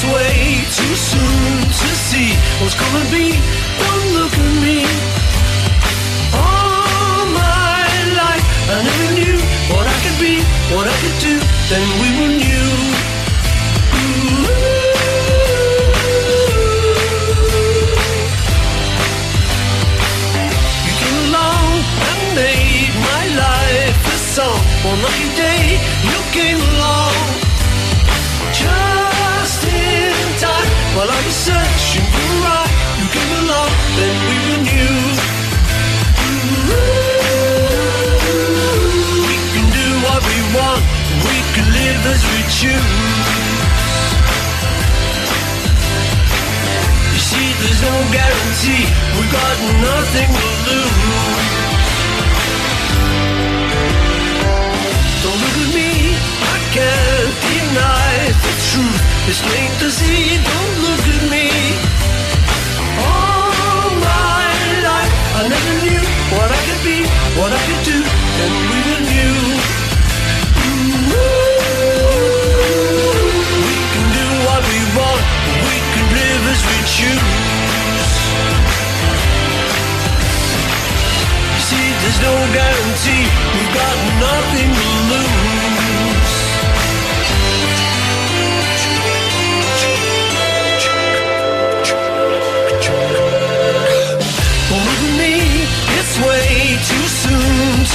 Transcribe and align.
It's 0.00 0.06
way 0.14 0.62
too 0.78 0.94
soon 0.94 1.58
to 1.66 1.88
see 2.06 2.30
what's 2.62 2.78
gonna 2.78 3.02
be. 3.10 3.34
Don't 3.82 4.06
look 4.14 4.30
at 4.30 4.50
me. 4.62 4.86
All 6.38 7.26
my 7.34 7.82
life 8.14 8.46
I 8.70 8.78
never 8.86 9.08
knew 9.18 9.38
what 9.74 9.86
I 9.90 9.96
could 10.04 10.18
be, 10.22 10.34
what 10.70 10.86
I 10.86 10.96
could 11.02 11.18
do. 11.18 11.34
Then 11.70 11.82
we 11.98 12.08
were 12.14 12.32
new. 12.46 12.70
You 20.86 20.92
came 21.02 21.18
along 21.26 21.70
and 22.06 22.22
made 22.38 22.94
my 23.10 23.24
life 23.34 23.98
a 24.06 24.18
song. 24.36 24.62
Lucky 24.84 25.26
day 25.26 25.37
you 25.37 25.37
searching 31.48 32.06
for 32.12 32.30
right. 32.44 32.72
You 33.00 33.06
came 33.16 33.32
along, 33.40 33.72
then 33.96 34.14
we 34.28 34.36
were 34.46 34.62
new. 34.68 34.96
We 39.28 39.36
can 39.52 39.66
do 39.80 39.86
what 40.04 40.20
we 40.28 40.38
want. 40.56 40.82
We 41.24 41.36
can 41.54 41.66
live 41.78 42.02
as 42.12 42.22
we 42.32 42.40
choose. 42.58 42.96
You 47.14 47.20
see, 47.30 47.48
there's 47.60 47.82
no 47.88 47.94
guarantee. 48.16 48.84
We've 49.16 49.32
got 49.40 49.56
nothing 49.88 50.30
to 50.36 50.44
lose. 50.68 51.67
Truth. 58.78 59.28
It's 59.28 59.42
plain 59.42 59.70
to 59.82 59.88
see. 59.90 60.38
Don't 60.50 60.74
look 60.86 61.04
at 61.14 61.22
me. 61.34 61.46
All 63.02 63.90
my 64.10 64.46
life 64.88 65.12
I 65.38 65.42
never 65.54 65.74
knew 65.84 66.02
what 66.34 66.48
I 66.58 66.60
could 66.66 66.82
be, 66.86 66.98
what 67.38 67.50
I 67.58 67.60
could 67.66 67.82
do, 67.92 67.98
and 68.42 68.52
we 68.70 68.78
were 68.88 69.04
new. 69.14 69.36
We 73.66 73.76
can 73.92 74.06
do 74.18 74.26
what 74.46 74.62
we 74.70 74.80
want. 74.98 75.22
We 75.66 75.76
can 75.94 76.06
live 76.18 76.42
as 76.54 76.60
we 76.68 76.78
choose. 76.96 78.16
You 81.54 81.62
see, 81.70 81.86
there's 82.00 82.20
no 82.28 82.34
guarantee. 82.58 83.24
We've 83.54 83.74
got 83.82 83.96
nothing 84.26 84.70
to 84.80 84.88
lose. 85.12 85.47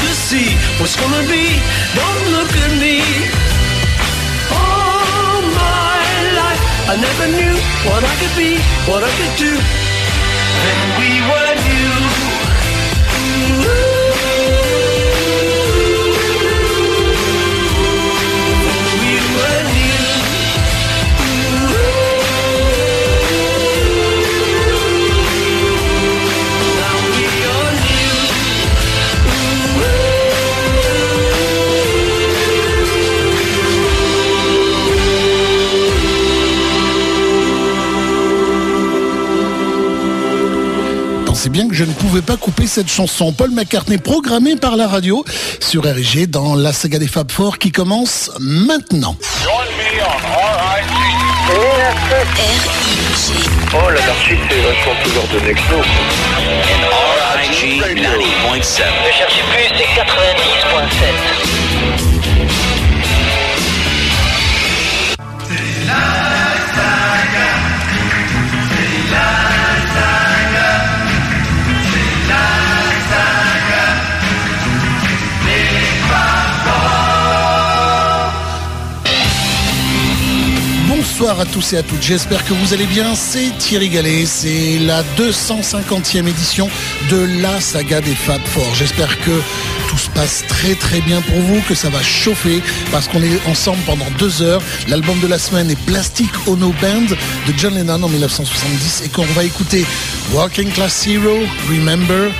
To 0.07 0.13
see 0.13 0.47
what's 0.79 0.95
gonna 0.95 1.23
be. 1.27 1.45
Don't 1.99 2.25
look 2.35 2.51
at 2.65 2.71
me. 2.83 2.95
All 4.51 5.41
my 5.63 6.03
life, 6.41 6.63
I 6.91 6.95
never 7.07 7.25
knew 7.35 7.55
what 7.87 8.01
I 8.11 8.13
could 8.19 8.35
be, 8.35 8.51
what 8.89 9.01
I 9.03 9.11
could 9.19 9.35
do. 9.45 9.51
Then 10.63 10.79
we 10.99 11.09
were 11.29 11.53
new. 11.69 11.93
Pensez 41.43 41.51
bien 41.51 41.67
que 41.67 41.75
je 41.75 41.83
ne 41.83 41.91
pouvais 41.91 42.21
pas 42.21 42.37
couper 42.37 42.67
cette 42.67 42.89
chanson. 42.89 43.33
Paul 43.33 43.51
McCartney 43.51 43.97
programmée 43.97 44.55
par 44.55 44.77
la 44.77 44.87
radio 44.87 45.25
sur 45.59 45.83
RG 45.83 46.27
dans 46.27 46.55
la 46.55 46.71
saga 46.71 46.99
des 46.99 47.07
Fab 47.09 47.29
Four 47.29 47.57
qui 47.57 47.69
commence 47.69 48.31
maintenant. 48.39 49.17
Oh, 53.73 53.89
l'anarchie, 53.89 54.37
c'est 54.49 54.61
vachement 54.61 54.93
l'heure 55.13 55.27
de 55.33 55.39
Nexo. 55.45 55.81
RIG 57.35 57.81
90.7. 57.81 58.83
Ne 59.03 59.11
cherchez 59.11 59.43
plus, 59.51 59.67
c'est 59.75 59.91
90.7. 59.99 61.62
Bonsoir 81.23 81.39
à 81.39 81.45
tous 81.45 81.71
et 81.71 81.77
à 81.77 81.83
toutes, 81.83 82.01
j'espère 82.01 82.43
que 82.43 82.53
vous 82.53 82.73
allez 82.73 82.85
bien, 82.85 83.15
c'est 83.15 83.57
Thierry 83.57 83.87
Gallet, 83.87 84.25
c'est 84.25 84.77
la 84.79 85.03
250e 85.17 86.27
édition 86.27 86.69
de 87.09 87.41
la 87.41 87.61
saga 87.61 88.01
des 88.01 88.13
Fab 88.13 88.41
Four. 88.43 88.75
J'espère 88.75 89.17
que 89.21 89.31
tout 89.87 89.97
se 89.97 90.09
passe 90.09 90.43
très 90.49 90.75
très 90.75 90.99
bien 90.99 91.21
pour 91.21 91.39
vous, 91.39 91.61
que 91.61 91.75
ça 91.75 91.89
va 91.89 92.01
chauffer, 92.01 92.61
parce 92.91 93.07
qu'on 93.07 93.23
est 93.23 93.39
ensemble 93.47 93.77
pendant 93.85 94.11
deux 94.19 94.41
heures. 94.41 94.61
L'album 94.89 95.17
de 95.21 95.27
la 95.27 95.39
semaine 95.39 95.71
est 95.71 95.79
Plastic 95.85 96.29
Ono 96.45 96.73
Band 96.81 97.15
de 97.47 97.53
John 97.57 97.73
Lennon 97.73 98.03
en 98.03 98.09
1970 98.09 99.03
et 99.05 99.07
qu'on 99.07 99.23
va 99.27 99.45
écouter 99.45 99.85
Working 100.33 100.71
Class 100.73 101.07
Hero, 101.07 101.37
Remember, 101.69 102.33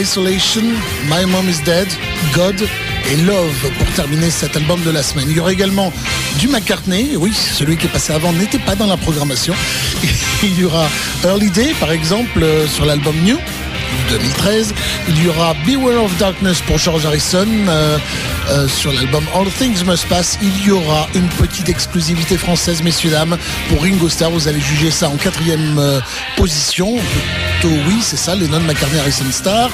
Isolation, 0.00 0.64
My 1.04 1.26
Mom 1.26 1.50
is 1.50 1.62
Dead, 1.66 1.88
God 2.34 2.66
et 3.10 3.16
Love 3.16 3.70
pour 3.78 3.86
terminer 3.94 4.30
cet 4.30 4.56
album 4.56 4.80
de 4.82 4.90
la 4.90 5.02
semaine. 5.02 5.26
Il 5.28 5.36
y 5.36 5.40
aura 5.40 5.52
également 5.52 5.92
du 6.38 6.48
McCartney, 6.48 7.16
oui, 7.16 7.32
celui 7.32 7.76
qui 7.76 7.86
est 7.86 7.90
passé 7.90 8.12
avant 8.12 8.32
n'était 8.32 8.58
pas 8.58 8.74
dans 8.74 8.86
la 8.86 8.96
programmation. 8.96 9.54
Il 10.42 10.58
y 10.58 10.64
aura 10.64 10.86
Early 11.24 11.50
Day 11.50 11.74
par 11.80 11.92
exemple 11.92 12.42
euh, 12.42 12.66
sur 12.66 12.84
l'album 12.84 13.14
New. 13.24 13.38
2013. 14.10 14.74
Il 15.08 15.24
y 15.24 15.28
aura 15.28 15.54
Beware 15.66 16.04
of 16.04 16.16
Darkness 16.18 16.60
pour 16.62 16.78
George 16.78 17.04
Harrison 17.04 17.46
euh, 17.68 17.98
euh, 18.52 18.68
sur 18.68 18.92
l'album 18.92 19.24
All 19.34 19.50
Things 19.50 19.84
Must 19.84 20.06
Pass. 20.08 20.38
Il 20.42 20.66
y 20.66 20.70
aura 20.70 21.08
une 21.14 21.28
petite 21.28 21.68
exclusivité 21.68 22.36
française, 22.36 22.82
messieurs 22.82 23.10
dames, 23.10 23.38
pour 23.68 23.82
Ringo 23.82 24.08
Starr. 24.08 24.30
Vous 24.30 24.46
allez 24.46 24.60
juger 24.60 24.90
ça 24.90 25.08
en 25.08 25.16
quatrième 25.16 25.78
euh, 25.78 26.00
position. 26.36 26.96
Oui, 27.64 27.98
c'est 28.02 28.16
ça, 28.16 28.34
Lennon, 28.34 28.60
McCartney, 28.60 28.98
Harrison 28.98 29.24
Starr. 29.30 29.70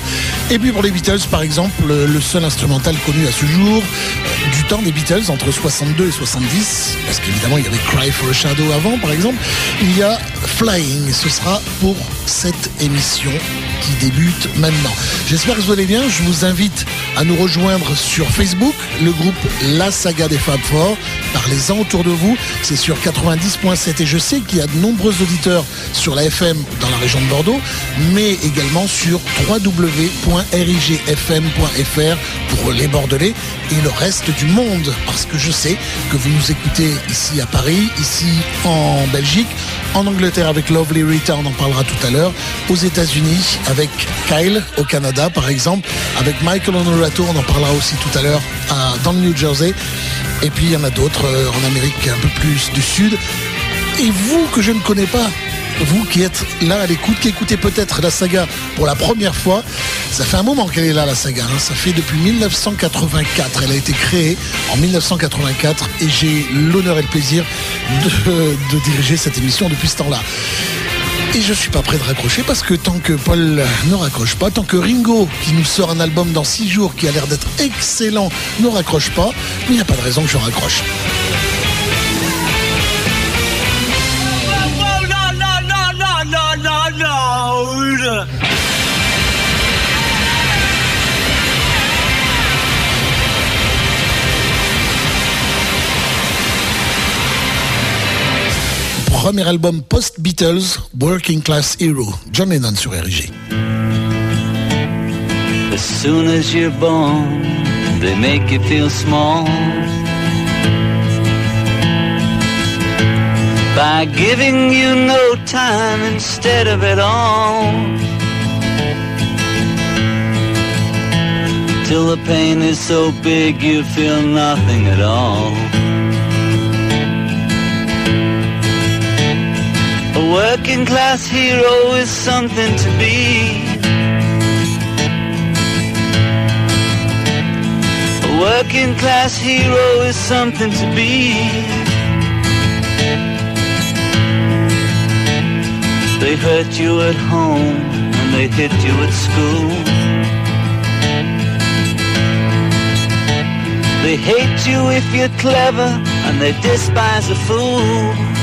Et 0.50 0.58
puis 0.58 0.70
pour 0.72 0.82
les 0.82 0.90
Beatles, 0.90 1.26
par 1.30 1.42
exemple, 1.42 1.82
le 1.86 2.20
seul 2.20 2.44
instrumental 2.44 2.94
connu 3.04 3.26
à 3.26 3.32
ce 3.32 3.46
jour 3.46 3.82
euh, 3.82 4.50
du 4.56 4.64
temps 4.64 4.82
des 4.82 4.92
Beatles 4.92 5.30
entre 5.30 5.50
62 5.50 6.08
et 6.08 6.12
70, 6.12 6.96
parce 7.06 7.18
qu'évidemment 7.20 7.58
il 7.58 7.64
y 7.64 7.66
avait 7.66 7.78
Cry 7.78 8.10
for 8.10 8.28
a 8.28 8.32
Shadow 8.32 8.70
avant, 8.72 8.98
par 8.98 9.10
exemple. 9.12 9.38
Il 9.80 9.96
y 9.96 10.02
a 10.02 10.18
Flying. 10.34 11.12
Ce 11.12 11.28
sera 11.28 11.60
pour 11.80 11.96
cette 12.26 12.70
émission 12.80 13.32
qui 13.80 13.92
débute 14.04 14.48
maintenant. 14.56 14.94
J'espère 15.26 15.56
que 15.56 15.60
vous 15.60 15.72
allez 15.72 15.86
bien. 15.86 16.02
Je 16.08 16.22
vous 16.22 16.44
invite 16.44 16.86
à 17.16 17.24
nous 17.24 17.36
rejoindre 17.36 17.96
sur 17.96 18.26
Facebook, 18.28 18.74
le 19.02 19.12
groupe 19.12 19.34
La 19.76 19.90
Saga 19.90 20.28
des 20.28 20.38
Fab 20.38 20.60
Four. 20.60 20.96
Parlez-en 21.32 21.78
autour 21.78 22.04
de 22.04 22.10
vous. 22.10 22.36
C'est 22.62 22.76
sur 22.76 22.96
90.7 22.96 24.02
et 24.02 24.06
je 24.06 24.18
sais 24.18 24.40
qu'il 24.40 24.58
y 24.58 24.60
a 24.60 24.66
de 24.66 24.76
nombreux 24.78 25.14
auditeurs 25.22 25.64
sur 25.92 26.14
la 26.14 26.24
FM 26.24 26.56
dans 26.80 26.90
la 26.90 26.96
région 26.98 27.20
de 27.20 27.26
Bordeaux, 27.26 27.60
mais 28.12 28.32
également 28.44 28.86
sur 28.86 29.20
www.rigfm.fr 29.48 29.76
pour 32.56 32.72
les 32.72 32.88
Bordelais 32.88 33.34
et 33.70 33.80
le 33.82 33.90
reste 33.90 34.30
du 34.38 34.46
monde. 34.46 34.92
Parce 35.06 35.26
que 35.26 35.38
je 35.38 35.50
sais 35.50 35.76
que 36.10 36.16
vous 36.16 36.30
nous 36.30 36.50
écoutez 36.50 36.90
ici 37.08 37.40
à 37.40 37.46
Paris, 37.46 37.88
ici 38.00 38.26
en 38.64 39.06
Belgique, 39.12 39.48
en 39.94 40.06
Angleterre 40.06 40.48
avec 40.48 40.70
Lovely 40.70 41.02
Rita, 41.02 41.36
on 41.36 41.46
en 41.46 41.52
parlera 41.52 41.84
tout 41.84 42.06
à 42.06 42.10
l'heure, 42.10 42.32
aux 42.68 42.76
États-Unis 42.76 43.58
avec 43.66 43.90
Kyle 44.28 44.62
au 44.76 44.84
Canada 44.84 45.30
par 45.30 45.48
exemple, 45.48 45.88
avec 46.18 46.40
Michael 46.42 46.76
Honorato, 46.76 47.24
on 47.28 47.36
en 47.36 47.42
parlera 47.42 47.72
aussi 47.72 47.94
tout 47.96 48.18
à 48.18 48.22
l'heure 48.22 48.40
dans 49.04 49.12
le 49.12 49.18
New 49.18 49.36
Jersey. 49.36 49.74
Et 50.42 50.50
puis 50.50 50.66
il 50.66 50.72
y 50.72 50.76
en 50.76 50.84
a 50.84 50.90
d'autres 50.90 51.26
euh, 51.26 51.50
en 51.50 51.66
Amérique 51.66 52.08
un 52.08 52.20
peu 52.20 52.28
plus 52.40 52.70
du 52.72 52.82
sud. 52.82 53.18
Et 54.00 54.10
vous 54.10 54.46
que 54.54 54.62
je 54.62 54.70
ne 54.70 54.78
connais 54.80 55.06
pas, 55.06 55.26
vous 55.86 56.04
qui 56.04 56.22
êtes 56.22 56.44
là 56.62 56.80
à 56.80 56.86
l'écoute, 56.86 57.18
qui 57.20 57.28
écoutez 57.28 57.56
peut-être 57.56 58.00
la 58.02 58.10
saga 58.10 58.46
pour 58.76 58.86
la 58.86 58.94
première 58.94 59.34
fois, 59.34 59.62
ça 60.10 60.24
fait 60.24 60.36
un 60.36 60.42
moment 60.42 60.66
qu'elle 60.66 60.84
est 60.84 60.92
là, 60.92 61.06
la 61.06 61.14
saga. 61.14 61.44
Hein. 61.44 61.58
Ça 61.58 61.74
fait 61.74 61.92
depuis 61.92 62.18
1984. 62.18 63.62
Elle 63.64 63.72
a 63.72 63.74
été 63.76 63.92
créée 63.92 64.36
en 64.72 64.76
1984 64.76 65.88
et 66.00 66.08
j'ai 66.08 66.46
l'honneur 66.52 66.98
et 66.98 67.02
le 67.02 67.08
plaisir 67.08 67.44
de, 68.04 68.78
diriger 68.84 69.16
cette 69.16 69.38
émission 69.38 69.68
depuis 69.68 69.88
ce 69.88 69.96
temps-là. 69.96 70.20
Et 71.34 71.42
je 71.42 71.52
suis 71.52 71.70
pas 71.70 71.82
prêt 71.82 71.98
de 71.98 72.02
raccrocher 72.02 72.42
parce 72.42 72.62
que 72.62 72.74
tant 72.74 72.98
que 72.98 73.12
Paul 73.12 73.62
ne 73.86 73.94
raccroche 73.94 74.34
pas, 74.36 74.50
tant 74.50 74.64
que 74.64 74.76
Ringo, 74.76 75.28
qui 75.42 75.52
nous 75.52 75.64
sort 75.64 75.90
un 75.90 76.00
album 76.00 76.32
dans 76.32 76.44
six 76.44 76.68
jours, 76.68 76.94
qui 76.94 77.06
a 77.06 77.12
l'air 77.12 77.26
d'être 77.26 77.46
excellent, 77.58 78.30
ne 78.60 78.68
raccroche 78.68 79.10
pas, 79.10 79.30
il 79.68 79.74
n'y 79.74 79.80
a 79.80 79.84
pas 79.84 79.94
de 79.94 80.00
raison 80.00 80.22
que 80.22 80.28
je 80.28 80.38
raccroche. 80.38 80.82
Premier 99.22 99.46
album 99.46 99.82
post-Beatles, 99.82 100.78
Working 101.00 101.42
Class 101.42 101.76
Hero, 101.80 102.06
John 102.30 102.50
Lennon 102.50 102.76
sur 102.76 102.92
RG. 102.92 103.30
As 105.72 105.80
soon 105.80 106.26
as 106.28 106.54
you're 106.54 106.76
born, 106.78 107.42
they 108.00 108.14
make 108.16 108.48
you 108.50 108.60
feel 108.68 108.88
small. 108.88 109.44
By 113.74 114.06
giving 114.16 114.72
you 114.72 114.94
no 114.94 115.34
time 115.46 116.00
instead 116.12 116.68
of 116.68 116.82
it 116.84 116.98
all. 116.98 117.72
Till 121.86 122.06
the 122.06 122.18
pain 122.24 122.62
is 122.62 122.78
so 122.78 123.10
big 123.22 123.62
you 123.62 123.82
feel 123.82 124.22
nothing 124.22 124.86
at 124.86 125.00
all. 125.00 125.87
A 130.28 130.30
working 130.30 130.84
class 130.84 131.26
hero 131.26 131.94
is 131.94 132.10
something 132.10 132.76
to 132.76 132.90
be. 132.98 133.64
A 138.28 138.30
working 138.38 138.94
class 138.96 139.38
hero 139.38 140.02
is 140.02 140.16
something 140.16 140.70
to 140.70 140.86
be. 140.94 141.32
They 146.20 146.36
hurt 146.36 146.78
you 146.78 147.00
at 147.00 147.16
home 147.32 147.78
and 148.20 148.34
they 148.34 148.48
hit 148.48 148.72
you 148.84 148.94
at 149.06 149.14
school. 149.24 149.70
They 154.02 154.16
hate 154.16 154.60
you 154.68 154.90
if 154.90 155.06
you're 155.14 155.34
clever 155.40 155.90
and 156.26 156.38
they 156.38 156.52
despise 156.60 157.30
a 157.30 157.34
fool. 157.46 158.37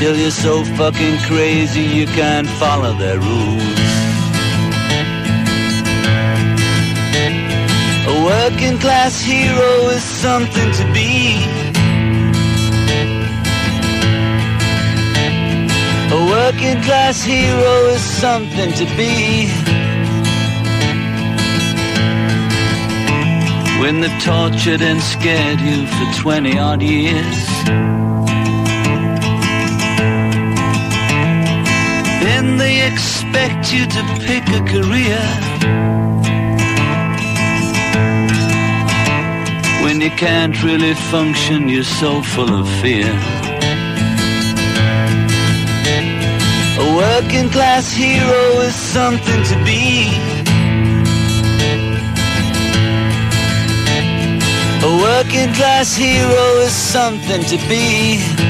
Till 0.00 0.16
you're 0.16 0.30
so 0.30 0.64
fucking 0.78 1.18
crazy 1.28 1.82
you 1.82 2.06
can't 2.06 2.48
follow 2.62 2.94
their 2.94 3.18
rules. 3.18 3.90
A 8.12 8.14
working 8.24 8.78
class 8.78 9.20
hero 9.20 9.72
is 9.96 10.02
something 10.02 10.70
to 10.80 10.84
be. 10.94 11.36
A 16.16 16.20
working 16.34 16.80
class 16.82 17.22
hero 17.22 17.74
is 17.94 18.00
something 18.00 18.72
to 18.80 18.86
be. 18.96 19.48
When 23.82 24.00
they've 24.00 24.22
tortured 24.22 24.80
and 24.80 25.02
scared 25.02 25.60
you 25.60 25.86
for 25.86 26.22
20 26.22 26.58
odd 26.58 26.80
years. 26.80 28.09
Then 32.30 32.56
they 32.58 32.76
expect 32.90 33.72
you 33.74 33.84
to 33.96 34.02
pick 34.26 34.44
a 34.60 34.62
career. 34.74 35.22
When 39.84 40.00
you 40.00 40.10
can't 40.10 40.56
really 40.62 40.94
function, 41.12 41.68
you're 41.68 41.92
so 42.02 42.22
full 42.22 42.52
of 42.60 42.68
fear. 42.80 43.12
A 46.84 46.86
working 47.04 47.48
class 47.50 47.92
hero 47.92 48.42
is 48.68 48.76
something 48.76 49.42
to 49.50 49.56
be. 49.68 49.86
A 54.88 54.90
working 55.06 55.52
class 55.58 55.96
hero 55.96 56.46
is 56.66 56.72
something 56.72 57.42
to 57.52 57.56
be. 57.68 58.49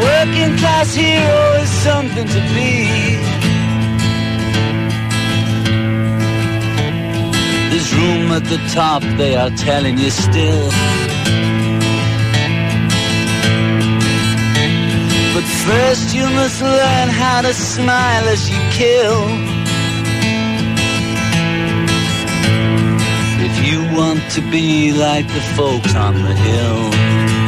Working 0.00 0.56
class 0.58 0.94
hero 0.94 1.40
is 1.62 1.68
something 1.68 2.26
to 2.26 2.40
be. 2.54 2.86
There's 7.70 7.90
room 7.94 8.32
at 8.32 8.44
the 8.44 8.60
top, 8.74 9.02
they 9.16 9.34
are 9.36 9.50
telling 9.50 9.98
you 9.98 10.10
still. 10.10 10.70
But 15.34 15.46
first 15.66 16.14
you 16.14 16.26
must 16.30 16.60
learn 16.60 17.08
how 17.08 17.42
to 17.42 17.52
smile 17.54 18.24
as 18.28 18.50
you 18.50 18.60
kill. 18.70 19.18
If 23.48 23.54
you 23.68 23.78
want 23.96 24.22
to 24.32 24.40
be 24.50 24.92
like 24.92 25.26
the 25.28 25.40
folks 25.56 25.94
on 25.94 26.14
the 26.14 26.34
hill. 26.34 27.47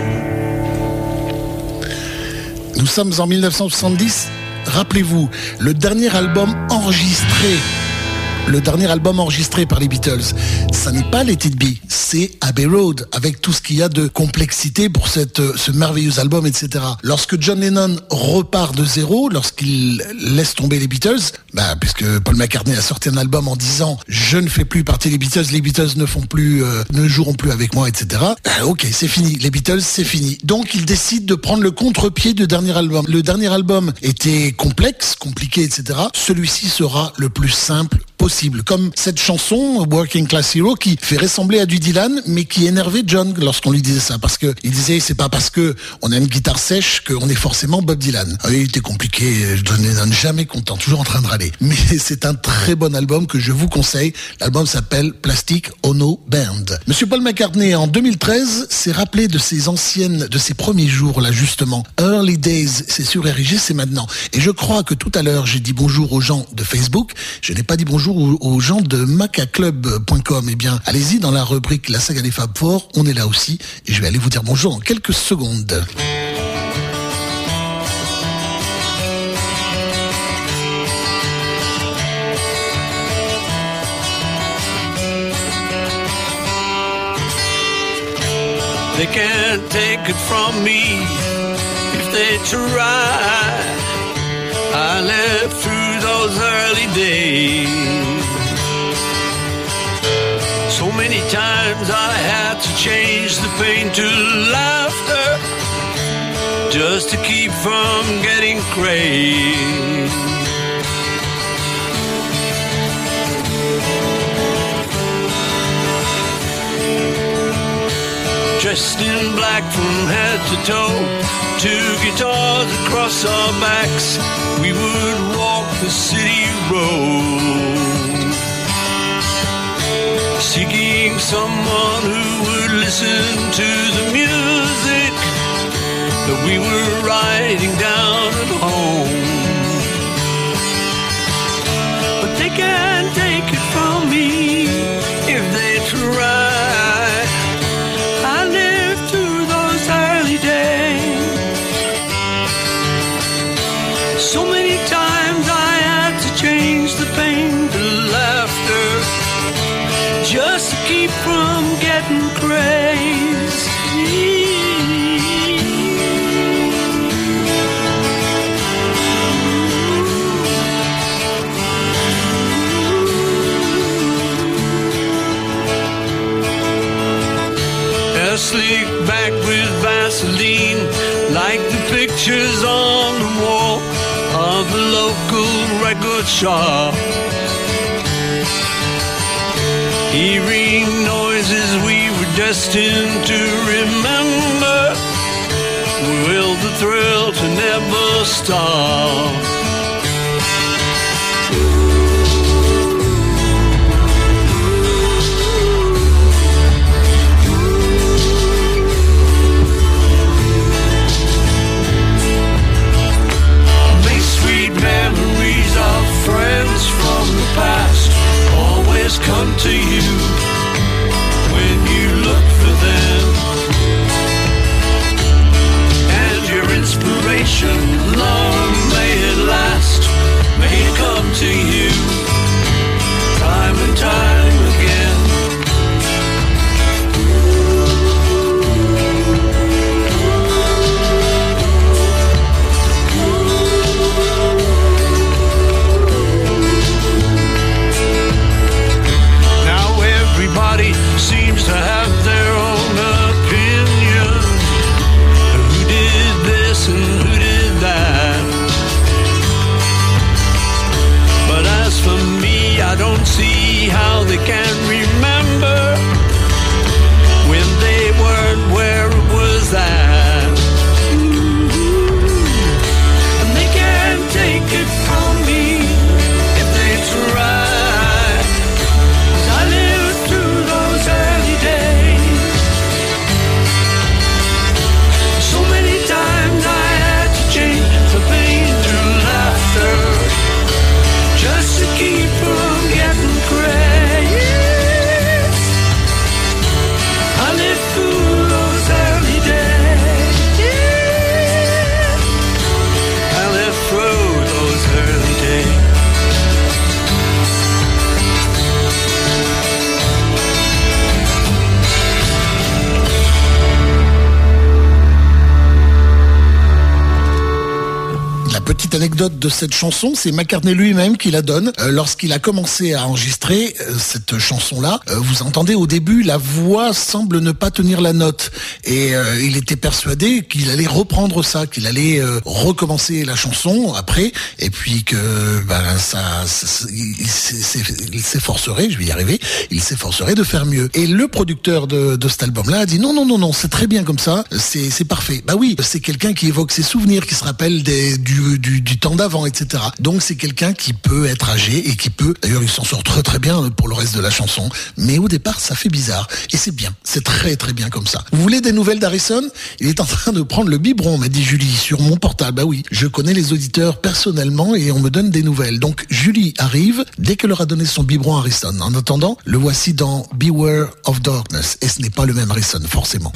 Nous 2.81 2.87
sommes 2.87 3.13
en 3.19 3.27
1970. 3.27 4.29
Rappelez-vous, 4.65 5.29
le 5.59 5.75
dernier 5.75 6.09
album 6.15 6.49
enregistré 6.71 7.59
le 8.47 8.59
dernier 8.59 8.87
album 8.89 9.19
enregistré 9.19 9.67
par 9.67 9.79
les 9.79 9.87
Beatles, 9.87 10.33
ça 10.81 10.91
n'est 10.91 11.03
pas 11.03 11.23
Let 11.23 11.33
It 11.33 11.59
Be, 11.59 11.77
c'est 11.87 12.31
Abbey 12.41 12.65
Road, 12.65 13.07
avec 13.11 13.39
tout 13.39 13.53
ce 13.53 13.61
qu'il 13.61 13.75
y 13.75 13.83
a 13.83 13.89
de 13.89 14.07
complexité 14.07 14.89
pour 14.89 15.09
cette, 15.09 15.39
euh, 15.39 15.53
ce 15.55 15.71
merveilleux 15.71 16.17
album, 16.17 16.47
etc. 16.47 16.83
Lorsque 17.03 17.39
John 17.39 17.59
Lennon 17.59 17.97
repart 18.09 18.75
de 18.75 18.83
zéro, 18.83 19.29
lorsqu'il 19.29 20.03
laisse 20.19 20.55
tomber 20.55 20.79
les 20.79 20.87
Beatles, 20.87 21.19
bah, 21.53 21.75
puisque 21.79 22.19
Paul 22.21 22.35
McCartney 22.35 22.75
a 22.75 22.81
sorti 22.81 23.09
un 23.09 23.17
album 23.17 23.47
en 23.47 23.55
disant 23.55 23.99
je 24.07 24.39
ne 24.39 24.49
fais 24.49 24.65
plus 24.65 24.83
partie 24.83 25.11
des 25.11 25.19
Beatles, 25.19 25.45
les 25.51 25.61
Beatles 25.61 25.91
ne 25.97 26.07
font 26.07 26.21
plus, 26.21 26.63
euh, 26.63 26.83
ne 26.91 27.07
joueront 27.07 27.35
plus 27.35 27.51
avec 27.51 27.75
moi, 27.75 27.87
etc. 27.87 28.19
Bah, 28.43 28.65
ok, 28.65 28.87
c'est 28.91 29.07
fini, 29.07 29.35
les 29.35 29.51
Beatles, 29.51 29.83
c'est 29.83 30.03
fini. 30.03 30.39
Donc 30.43 30.73
il 30.73 30.87
décide 30.87 31.27
de 31.27 31.35
prendre 31.35 31.61
le 31.61 31.69
contre-pied 31.69 32.33
du 32.33 32.47
dernier 32.47 32.75
album. 32.75 33.05
Le 33.07 33.21
dernier 33.21 33.53
album 33.53 33.93
était 34.01 34.51
complexe, 34.53 35.13
compliqué, 35.13 35.61
etc. 35.61 35.99
Celui-ci 36.15 36.69
sera 36.69 37.13
le 37.17 37.29
plus 37.29 37.49
simple 37.49 37.99
possible. 38.21 38.63
Comme 38.63 38.91
cette 38.95 39.19
chanson, 39.19 39.85
Working 39.89 40.27
Class 40.27 40.55
Hero, 40.55 40.70
qui 40.75 40.97
fait 41.01 41.17
ressembler 41.17 41.59
à 41.59 41.65
du 41.65 41.79
Dylan, 41.79 42.21
mais 42.25 42.45
qui 42.45 42.67
énervait 42.67 43.03
John 43.05 43.33
lorsqu'on 43.39 43.71
lui 43.71 43.81
disait 43.81 43.99
ça. 43.99 44.17
Parce 44.17 44.37
que 44.37 44.53
il 44.63 44.71
disait, 44.71 44.99
c'est 44.99 45.15
pas 45.15 45.29
parce 45.29 45.49
que 45.49 45.75
on 46.01 46.11
a 46.11 46.17
une 46.17 46.27
guitare 46.27 46.59
sèche 46.59 47.01
qu'on 47.01 47.29
est 47.29 47.35
forcément 47.35 47.81
Bob 47.81 47.97
Dylan. 47.97 48.37
Ah, 48.43 48.49
il 48.51 48.61
était 48.61 48.79
compliqué, 48.79 49.55
je 49.55 49.63
ne 49.63 50.11
jamais 50.11 50.45
content, 50.45 50.77
toujours 50.77 50.99
en 50.99 51.03
train 51.03 51.21
de 51.21 51.27
râler. 51.27 51.51
Mais 51.61 51.75
c'est 51.75 52.25
un 52.25 52.33
très 52.33 52.75
bon 52.75 52.95
album 52.95 53.27
que 53.27 53.39
je 53.39 53.51
vous 53.51 53.67
conseille. 53.67 54.13
L'album 54.39 54.65
s'appelle 54.65 55.13
Plastic 55.13 55.69
Ono 55.83 56.19
Band. 56.27 56.65
Monsieur 56.87 57.07
Paul 57.07 57.21
McCartney, 57.21 57.75
en 57.75 57.87
2013, 57.87 58.67
s'est 58.69 58.91
rappelé 58.91 59.27
de 59.27 59.37
ses 59.37 59.67
anciennes, 59.67 60.27
de 60.27 60.37
ses 60.37 60.53
premiers 60.53 60.87
jours, 60.87 61.21
là, 61.21 61.31
justement. 61.31 61.85
Early 61.99 62.37
Days, 62.37 62.83
c'est 62.87 63.03
sur 63.03 63.23
RG, 63.23 63.57
c'est 63.57 63.73
maintenant. 63.73 64.07
Et 64.33 64.41
je 64.41 64.51
crois 64.51 64.83
que 64.83 64.93
tout 64.93 65.11
à 65.15 65.21
l'heure, 65.21 65.45
j'ai 65.45 65.59
dit 65.59 65.73
bonjour 65.73 66.13
aux 66.13 66.21
gens 66.21 66.45
de 66.53 66.63
Facebook. 66.63 67.13
Je 67.41 67.53
n'ai 67.53 67.63
pas 67.63 67.77
dit 67.77 67.85
bonjour 67.85 68.17
aux 68.45 68.59
gens 68.59 68.81
de 68.81 68.97
macaclub.com. 68.97 70.49
Eh 70.53 70.55
bien, 70.55 70.81
allez-y 70.85 71.19
dans 71.19 71.31
la 71.31 71.45
rubrique 71.45 71.87
La 71.87 72.01
saga 72.01 72.21
des 72.21 72.29
Fab 72.29 72.57
Four. 72.57 72.89
On 72.95 73.05
est 73.05 73.13
là 73.13 73.25
aussi. 73.25 73.57
Et 73.87 73.93
je 73.93 74.01
vais 74.01 74.07
aller 74.07 74.17
vous 74.17 74.29
dire 74.29 74.43
bonjour 74.43 74.75
en 74.75 74.79
quelques 74.79 75.13
secondes. 75.13 75.81
So 100.81 100.91
many 100.93 101.19
times 101.29 101.91
I 101.91 102.11
had 102.33 102.55
to 102.59 102.71
change 102.75 103.37
the 103.37 103.49
pain 103.61 103.93
to 103.93 104.07
laughter 104.49 105.27
just 106.71 107.11
to 107.11 107.17
keep 107.17 107.51
from 107.51 108.01
getting 108.23 108.57
crazy. 108.73 110.09
dressed 118.59 119.01
in 119.01 119.35
black 119.35 119.63
from 119.71 120.07
head 120.15 120.39
to 120.49 120.55
toe. 120.65 120.97
Two 121.59 121.87
guitars 122.03 122.69
across 122.81 123.23
our 123.23 123.51
backs, 123.61 124.17
we 124.59 124.71
would 124.71 125.37
walk 125.37 125.69
the 125.83 125.91
city 125.91 126.49
road. 126.71 127.90
Seeking 130.41 131.17
someone 131.19 132.03
who 132.03 132.27
would 132.45 132.71
listen 132.81 133.23
to 133.59 133.69
the 133.97 134.05
music 134.11 135.13
that 136.27 136.39
we 136.45 136.59
were 136.59 137.07
writing 137.07 137.73
down 137.77 138.33
at 138.43 138.51
home. 138.59 139.21
But 142.21 142.37
they 142.37 142.49
can't 142.49 143.15
take 143.15 143.47
it 143.53 143.65
from 143.73 144.09
me 144.09 144.60
shop. 186.27 186.93
Hearing 190.11 190.85
noises 191.05 191.71
we 191.85 192.09
were 192.17 192.31
destined 192.35 193.25
to 193.25 193.41
remember, 193.75 194.79
will 196.27 196.55
the 196.55 196.71
thrill 196.79 197.31
to 197.31 197.47
never 197.55 198.25
stop. 198.25 199.50
To 219.63 219.69
you 219.69 220.20
De 319.29 319.49
cette 319.49 319.75
chanson, 319.75 320.13
c'est 320.15 320.31
McCartney 320.31 320.73
lui-même 320.73 321.15
qui 321.15 321.29
la 321.29 321.43
donne. 321.43 321.71
Euh, 321.79 321.91
lorsqu'il 321.91 322.33
a 322.33 322.39
commencé 322.39 322.95
à 322.95 323.05
enregistrer 323.05 323.75
euh, 323.81 323.93
cette 323.99 324.39
chanson-là, 324.39 324.99
euh, 325.09 325.15
vous 325.19 325.43
entendez 325.43 325.75
au 325.75 325.85
début, 325.85 326.23
la 326.23 326.37
voix 326.37 326.91
semble 326.91 327.39
ne 327.39 327.51
pas 327.51 327.69
tenir 327.69 328.01
la 328.01 328.13
note. 328.13 328.49
Et 328.83 329.11
il 329.43 329.57
était 329.57 329.75
persuadé 329.75 330.41
qu'il 330.41 330.71
allait 330.71 330.87
reprendre 330.87 331.43
ça, 331.43 331.67
qu'il 331.67 331.85
allait 331.85 332.21
recommencer 332.45 333.23
la 333.25 333.35
chanson 333.35 333.93
après, 333.93 334.31
et 334.57 334.69
puis 334.69 335.03
que 335.03 335.61
ben, 335.67 335.97
ça, 335.99 336.43
il 336.91 338.21
s'efforcerait, 338.21 338.89
je 338.89 338.97
vais 338.97 339.05
y 339.05 339.11
arriver, 339.11 339.39
il 339.69 339.81
s'efforcerait 339.81 340.35
de 340.35 340.43
faire 340.43 340.65
mieux. 340.65 340.89
Et 340.93 341.05
le 341.05 341.27
producteur 341.27 341.85
de, 341.87 342.17
cet 342.27 342.43
album-là 342.43 342.79
a 342.79 342.85
dit 342.85 342.99
non, 342.99 343.13
non, 343.13 343.25
non, 343.25 343.37
non, 343.37 343.53
c'est 343.53 343.69
très 343.69 343.87
bien 343.87 344.03
comme 344.03 344.19
ça, 344.19 344.43
c'est 344.57 345.05
parfait. 345.05 345.43
Bah 345.45 345.53
oui, 345.57 345.75
c'est 345.81 345.99
quelqu'un 345.99 346.33
qui 346.33 346.47
évoque 346.47 346.71
ses 346.71 346.83
souvenirs, 346.83 347.27
qui 347.27 347.35
se 347.35 347.43
rappelle 347.43 347.83
des, 347.83 348.17
du 348.17 348.97
temps 348.97 349.10
d'avant, 349.15 349.45
etc. 349.45 349.83
Donc 349.99 350.21
c'est 350.21 350.35
quelqu'un 350.35 350.73
qui 350.73 350.93
peut 350.93 351.25
être 351.25 351.49
âgé 351.49 351.89
et 351.89 351.95
qui 351.95 352.09
peut, 352.09 352.33
d'ailleurs 352.41 352.63
il 352.63 352.69
s'en 352.69 352.83
sort 352.83 353.03
très 353.03 353.23
très 353.23 353.39
bien 353.39 353.69
pour 353.69 353.87
le 353.87 353.95
reste 353.95 354.15
de 354.15 354.21
la 354.21 354.29
chanson, 354.29 354.69
mais 354.97 355.17
au 355.17 355.27
départ 355.27 355.59
ça 355.59 355.75
fait 355.75 355.89
bizarre. 355.89 356.27
Et 356.51 356.57
c'est 356.57 356.75
bien, 356.75 356.93
c'est 357.03 357.23
très 357.23 357.55
très 357.55 357.73
bien 357.73 357.89
comme 357.89 358.07
ça. 358.07 358.23
Vous 358.31 358.41
voulez 358.41 358.61
des 358.61 358.71
nouvelles 358.71 358.99
d'Harrison? 358.99 359.43
Il 359.79 359.87
est 359.87 359.99
en 359.99 360.05
train 360.05 360.31
de 360.31 360.41
prendre 360.41 360.69
le 360.69 360.77
biberon, 360.77 361.17
m'a 361.17 361.29
dit 361.29 361.43
Julie, 361.43 361.75
sur 361.75 362.01
mon 362.01 362.17
portable. 362.17 362.57
Bah 362.57 362.65
oui, 362.65 362.83
je 362.91 363.07
connais 363.07 363.33
les 363.33 363.53
auditeurs 363.53 364.01
personnellement 364.01 364.75
et 364.75 364.91
on 364.91 364.99
me 364.99 365.09
donne 365.09 365.29
des 365.29 365.43
nouvelles. 365.43 365.79
Donc 365.79 366.05
Julie 366.09 366.53
arrive 366.57 367.05
dès 367.17 367.35
qu'elle 367.35 367.49
leur 367.49 367.61
a 367.61 367.65
donné 367.65 367.85
son 367.85 368.03
biberon 368.03 368.37
Harrison. 368.37 368.79
En 368.81 368.93
attendant, 368.95 369.37
le 369.45 369.57
voici 369.57 369.93
dans 369.93 370.27
Beware 370.35 370.89
of 371.05 371.21
Darkness. 371.21 371.77
Et 371.81 371.87
ce 371.87 372.01
n'est 372.01 372.09
pas 372.09 372.25
le 372.25 372.33
même 372.33 372.51
Harrison, 372.51 372.81
forcément. 372.87 373.31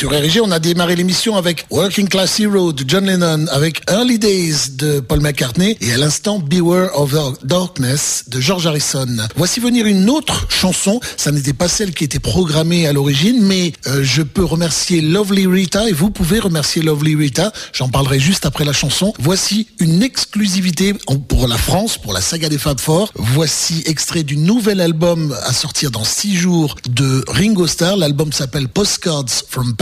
Sur 0.00 0.12
RG. 0.12 0.40
On 0.42 0.50
a 0.50 0.58
démarré 0.58 0.96
l'émission 0.96 1.36
avec 1.36 1.66
Working 1.68 2.08
Class 2.08 2.40
Hero 2.40 2.72
de 2.72 2.84
John 2.88 3.04
Lennon, 3.04 3.46
avec 3.48 3.82
Early 3.86 4.18
Days 4.18 4.70
de 4.70 5.00
Paul 5.00 5.20
McCartney 5.20 5.76
et 5.82 5.92
à 5.92 5.98
l'instant 5.98 6.38
Beware 6.38 6.98
of 6.98 7.14
Darkness 7.44 8.24
de 8.28 8.40
George 8.40 8.66
Harrison. 8.66 9.18
Voici 9.36 9.60
venir 9.60 9.84
une 9.84 10.08
autre 10.08 10.46
chanson. 10.48 11.00
Ça 11.18 11.32
n'était 11.32 11.52
pas 11.52 11.68
celle 11.68 11.92
qui 11.92 12.04
était 12.04 12.18
programmée 12.18 12.86
à 12.86 12.94
l'origine, 12.94 13.42
mais 13.42 13.74
euh, 13.88 14.00
je 14.02 14.22
peux 14.22 14.42
remercier 14.42 15.02
Lovely 15.02 15.46
Rita 15.46 15.86
et 15.86 15.92
vous 15.92 16.08
pouvez 16.08 16.38
remercier 16.38 16.80
Lovely 16.80 17.14
Rita. 17.14 17.52
J'en 17.74 17.90
parlerai 17.90 18.18
juste 18.20 18.46
après 18.46 18.64
la 18.64 18.72
chanson. 18.72 19.12
Voici 19.18 19.68
une 19.80 20.02
exclusivité 20.02 20.94
pour 21.28 21.46
la 21.46 21.58
France, 21.58 21.98
pour 21.98 22.14
la 22.14 22.22
saga 22.22 22.48
des 22.48 22.56
Fab 22.56 22.80
Four. 22.80 23.12
Voici 23.16 23.82
extrait 23.84 24.22
du 24.22 24.38
nouvel 24.38 24.80
album 24.80 25.36
à 25.44 25.52
sortir 25.52 25.90
dans 25.90 26.04
six 26.04 26.36
jours 26.36 26.76
de 26.88 27.22
Ringo 27.28 27.66
Starr. 27.66 27.98
L'album 27.98 28.32
s'appelle 28.32 28.68
Postcards 28.68 29.44
from 29.46 29.74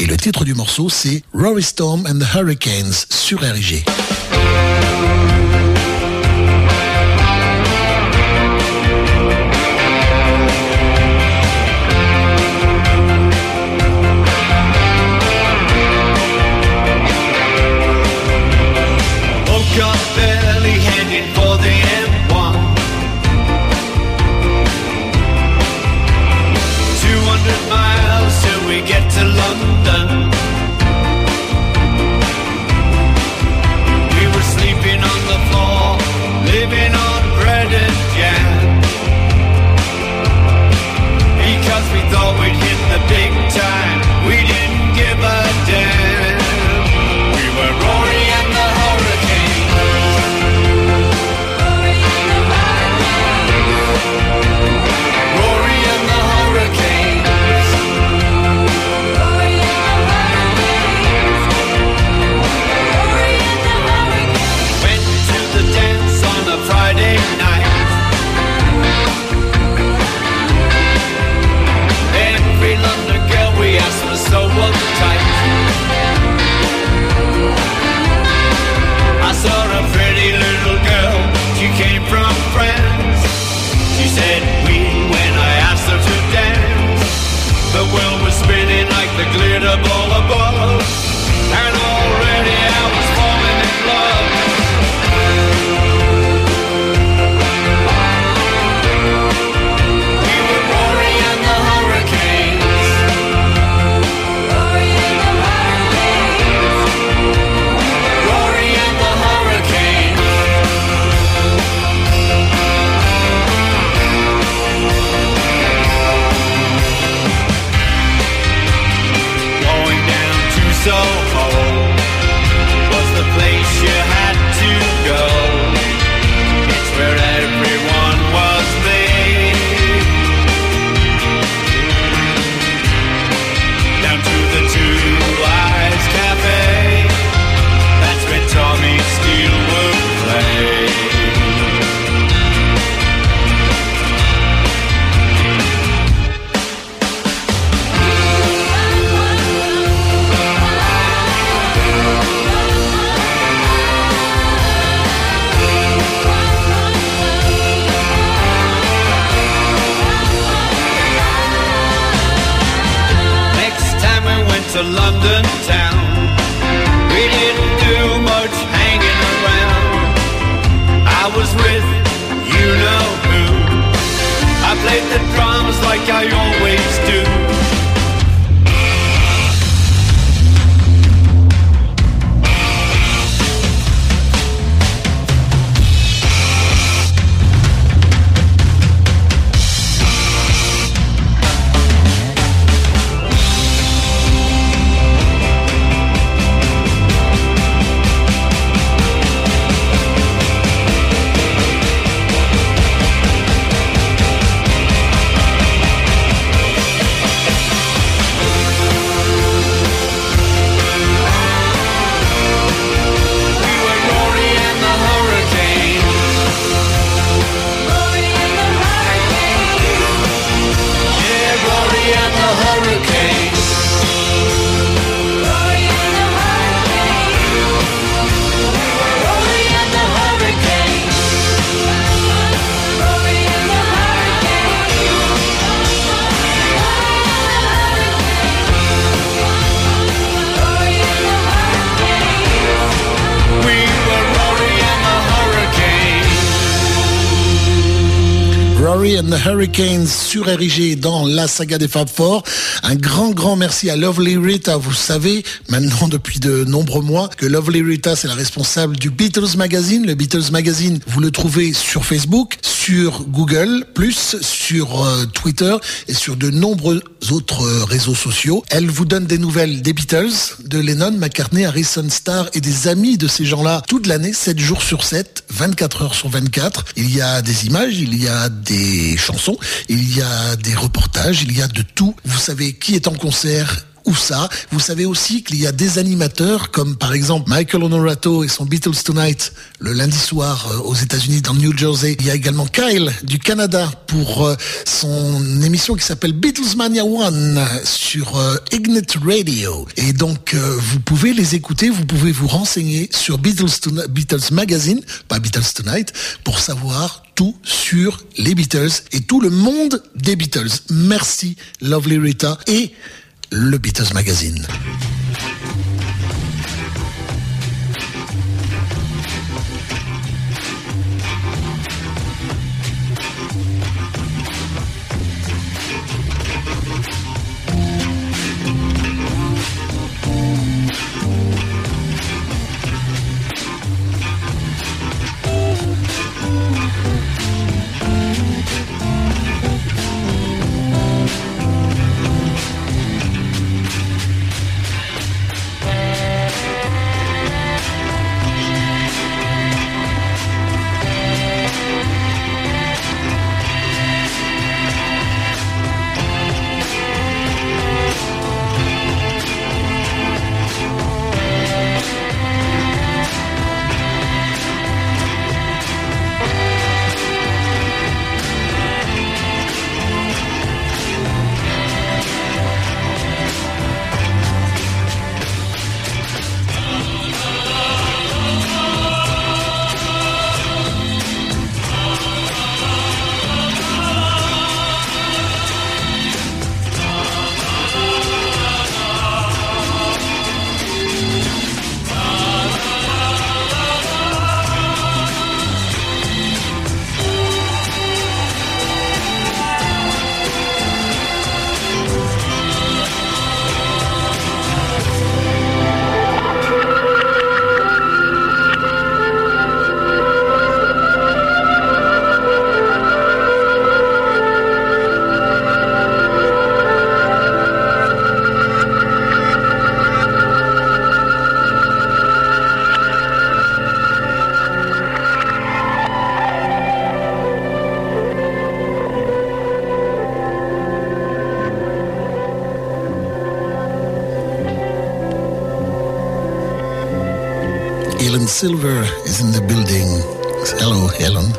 Et 0.00 0.06
le 0.06 0.16
titre 0.16 0.44
du 0.44 0.52
morceau 0.52 0.88
c'est 0.88 1.22
Rory 1.32 1.62
Storm 1.62 2.08
and 2.08 2.18
the 2.18 2.34
Hurricanes 2.34 3.06
sur 3.08 3.38
RG. 3.38 3.84
like 175.92 176.08
I 176.08 176.24
always 176.30 177.36
do. 177.36 177.41
Hurricanes 249.44 250.06
sur 250.06 250.46
RIG 250.46 251.00
dans 251.00 251.26
la 251.26 251.48
saga 251.48 251.76
des 251.76 251.88
Fab 251.88 252.08
Four. 252.08 252.44
Un 252.84 252.94
grand, 252.94 253.30
grand 253.30 253.56
merci 253.56 253.90
à 253.90 253.96
Lovely 253.96 254.36
Rita. 254.36 254.76
Vous 254.76 254.92
savez, 254.92 255.42
maintenant 255.68 256.06
depuis 256.06 256.38
de 256.38 256.64
nombreux 256.64 257.02
mois, 257.02 257.28
que 257.28 257.46
Lovely 257.46 257.82
Rita, 257.82 258.14
c'est 258.14 258.28
la 258.28 258.34
responsable 258.34 258.96
du 258.96 259.10
Beatles 259.10 259.56
Magazine. 259.56 260.06
Le 260.06 260.14
Beatles 260.14 260.52
Magazine, 260.52 261.00
vous 261.08 261.20
le 261.20 261.30
trouvez 261.32 261.72
sur 261.72 262.04
Facebook, 262.04 262.58
sur 262.62 263.24
Google, 263.24 263.84
plus 263.94 264.36
sur 264.40 265.04
euh, 265.04 265.26
Twitter 265.26 265.74
et 266.06 266.14
sur 266.14 266.36
de 266.36 266.50
nombreux 266.50 267.02
autres 267.30 267.62
euh, 267.64 267.84
réseaux 267.84 268.14
sociaux. 268.14 268.62
Elle 268.70 268.90
vous 268.90 269.04
donne 269.04 269.26
des 269.26 269.38
nouvelles 269.38 269.82
des 269.82 269.92
Beatles, 269.92 270.32
de 270.64 270.78
Lennon, 270.78 271.12
McCartney, 271.12 271.64
Harrison 271.64 272.08
Starr 272.08 272.48
et 272.54 272.60
des 272.60 272.86
amis 272.86 273.18
de 273.18 273.26
ces 273.26 273.44
gens-là 273.44 273.82
toute 273.88 274.06
l'année, 274.06 274.32
7 274.32 274.58
jours 274.58 274.82
sur 274.82 275.04
7, 275.04 275.44
24 275.50 276.02
heures 276.02 276.14
sur 276.14 276.28
24. 276.28 276.84
Il 276.96 277.14
y 277.14 277.20
a 277.20 277.42
des 277.42 277.66
images, 277.66 277.98
il 277.98 278.20
y 278.22 278.28
a 278.28 278.48
des 278.48 279.16
chansons, 279.16 279.31
il 279.88 280.16
y 280.16 280.22
a 280.22 280.56
des 280.56 280.74
reportages, 280.74 281.42
il 281.42 281.56
y 281.56 281.62
a 281.62 281.68
de 281.68 281.82
tout. 281.82 282.14
Vous 282.24 282.38
savez 282.38 282.74
qui 282.74 282.94
est 282.94 283.08
en 283.08 283.14
concert, 283.14 283.86
où 284.06 284.14
ça. 284.14 284.48
Vous 284.70 284.80
savez 284.80 285.04
aussi 285.04 285.42
qu'il 285.42 285.60
y 285.60 285.66
a 285.66 285.72
des 285.72 285.98
animateurs 285.98 286.70
comme 286.70 286.96
par 286.96 287.12
exemple 287.12 287.48
Michael 287.48 287.82
Honorato 287.84 288.44
et 288.44 288.48
son 288.48 288.64
Beatles 288.64 289.02
Tonight 289.04 289.52
le 289.78 289.92
lundi 289.92 290.16
soir 290.16 290.68
euh, 290.70 290.78
aux 290.78 290.94
États-Unis 290.94 291.42
dans 291.42 291.52
le 291.52 291.60
New 291.60 291.76
Jersey. 291.76 292.16
Il 292.20 292.26
y 292.26 292.30
a 292.30 292.34
également 292.34 292.66
Kyle 292.66 293.10
du 293.22 293.38
Canada 293.38 293.90
pour 294.06 294.46
euh, 294.46 294.54
son 294.84 295.62
émission 295.62 295.94
qui 295.94 296.04
s'appelle 296.04 296.32
Beatles 296.32 296.76
Mania 296.76 297.04
One 297.04 297.64
sur 297.84 298.36
euh, 298.36 298.56
Ignite 298.72 299.16
Radio. 299.24 299.86
Et 299.96 300.12
donc 300.12 300.54
vous 300.54 301.00
pouvez 301.00 301.32
les 301.32 301.54
écouter, 301.54 301.90
vous 301.90 302.06
pouvez 302.06 302.32
vous 302.32 302.46
renseigner 302.46 303.08
sur 303.12 303.38
Beatles, 303.38 304.08
Beatles 304.08 304.52
Magazine, 304.52 305.00
pas 305.28 305.38
Beatles 305.38 305.72
Tonight, 305.74 306.12
pour 306.44 306.58
savoir 306.58 307.22
tout 307.34 307.56
sur 307.62 308.22
les 308.36 308.54
Beatles 308.54 308.90
et 309.12 309.20
tout 309.20 309.40
le 309.40 309.50
monde 309.50 310.02
des 310.14 310.36
Beatles. 310.36 310.70
Merci 310.90 311.56
Lovely 311.80 312.18
Rita 312.18 312.58
et 312.66 312.92
le 313.52 313.76
Beatles 313.76 314.14
Magazine. 314.14 314.66
Silver 438.46 439.04
is 439.26 439.40
in 439.40 439.52
the 439.52 439.60
building. 439.66 440.06
Hello, 440.78 441.08
Helen. 441.18 441.52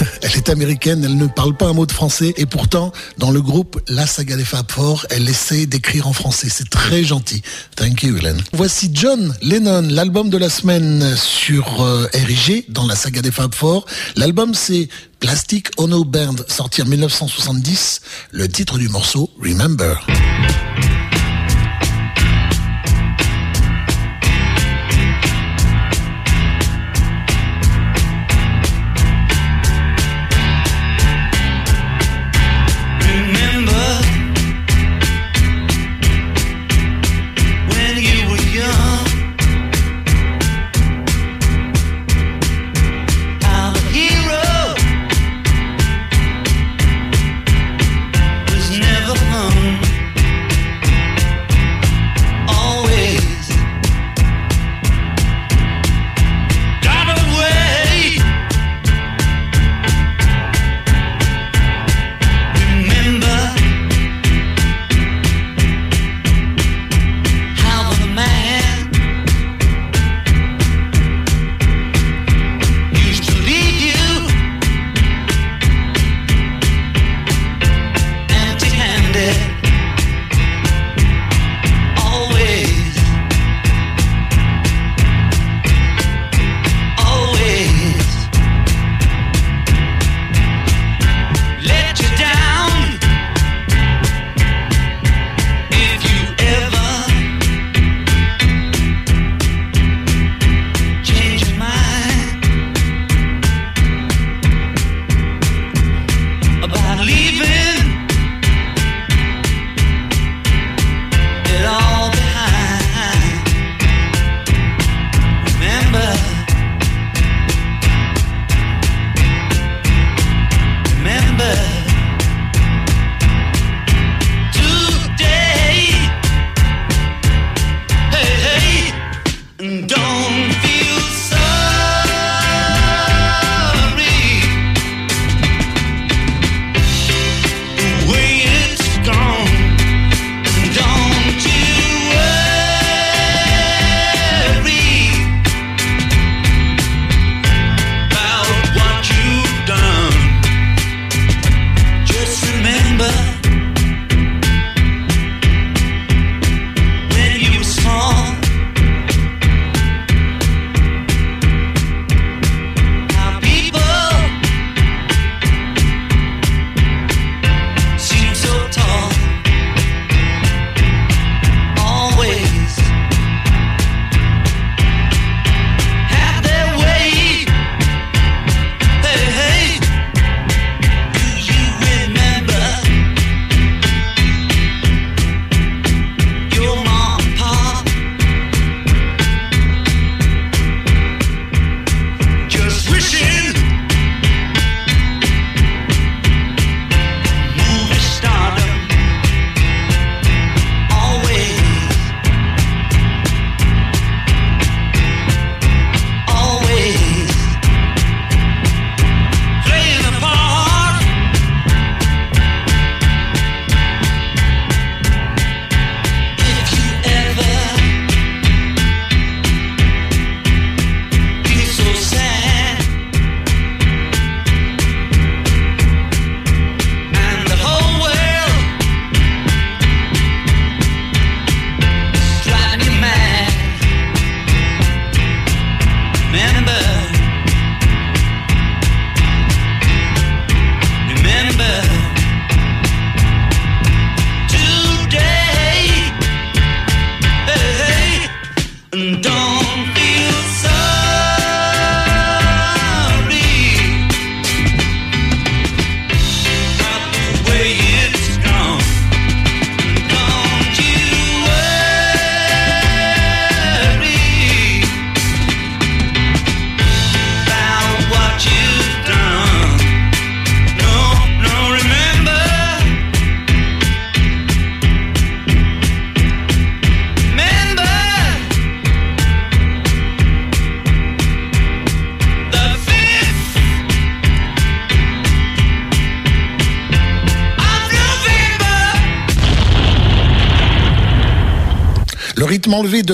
Elle 0.22 0.36
est 0.36 0.48
américaine, 0.48 1.04
elle 1.04 1.16
ne 1.16 1.26
parle 1.26 1.56
pas 1.56 1.66
un 1.66 1.72
mot 1.72 1.86
de 1.86 1.92
français 1.92 2.34
et 2.36 2.46
pourtant, 2.46 2.92
dans 3.18 3.30
le 3.30 3.40
groupe 3.40 3.80
La 3.88 4.06
Saga 4.06 4.36
des 4.36 4.44
Fab 4.44 4.70
Four, 4.70 5.06
elle 5.10 5.28
essaie 5.28 5.66
d'écrire 5.66 6.06
en 6.06 6.12
français. 6.12 6.48
C'est 6.50 6.68
très 6.70 7.02
gentil. 7.02 7.42
Thank 7.76 8.02
you, 8.02 8.16
Helen. 8.16 8.40
Voici 8.52 8.90
John 8.92 9.34
Lennon, 9.42 9.86
l'album 9.88 10.30
de 10.30 10.38
la 10.38 10.50
semaine 10.50 11.16
sur 11.16 11.82
euh, 11.82 12.06
RIG 12.12 12.66
dans 12.68 12.86
La 12.86 12.96
Saga 12.96 13.22
des 13.22 13.32
Fab 13.32 13.54
Four. 13.54 13.86
L'album, 14.16 14.54
c'est 14.54 14.88
Plastic 15.20 15.68
Ono 15.78 16.04
Band, 16.04 16.36
sorti 16.48 16.82
en 16.82 16.86
1970. 16.86 18.00
Le 18.30 18.48
titre 18.48 18.78
du 18.78 18.88
morceau, 18.88 19.30
Remember. 19.42 20.06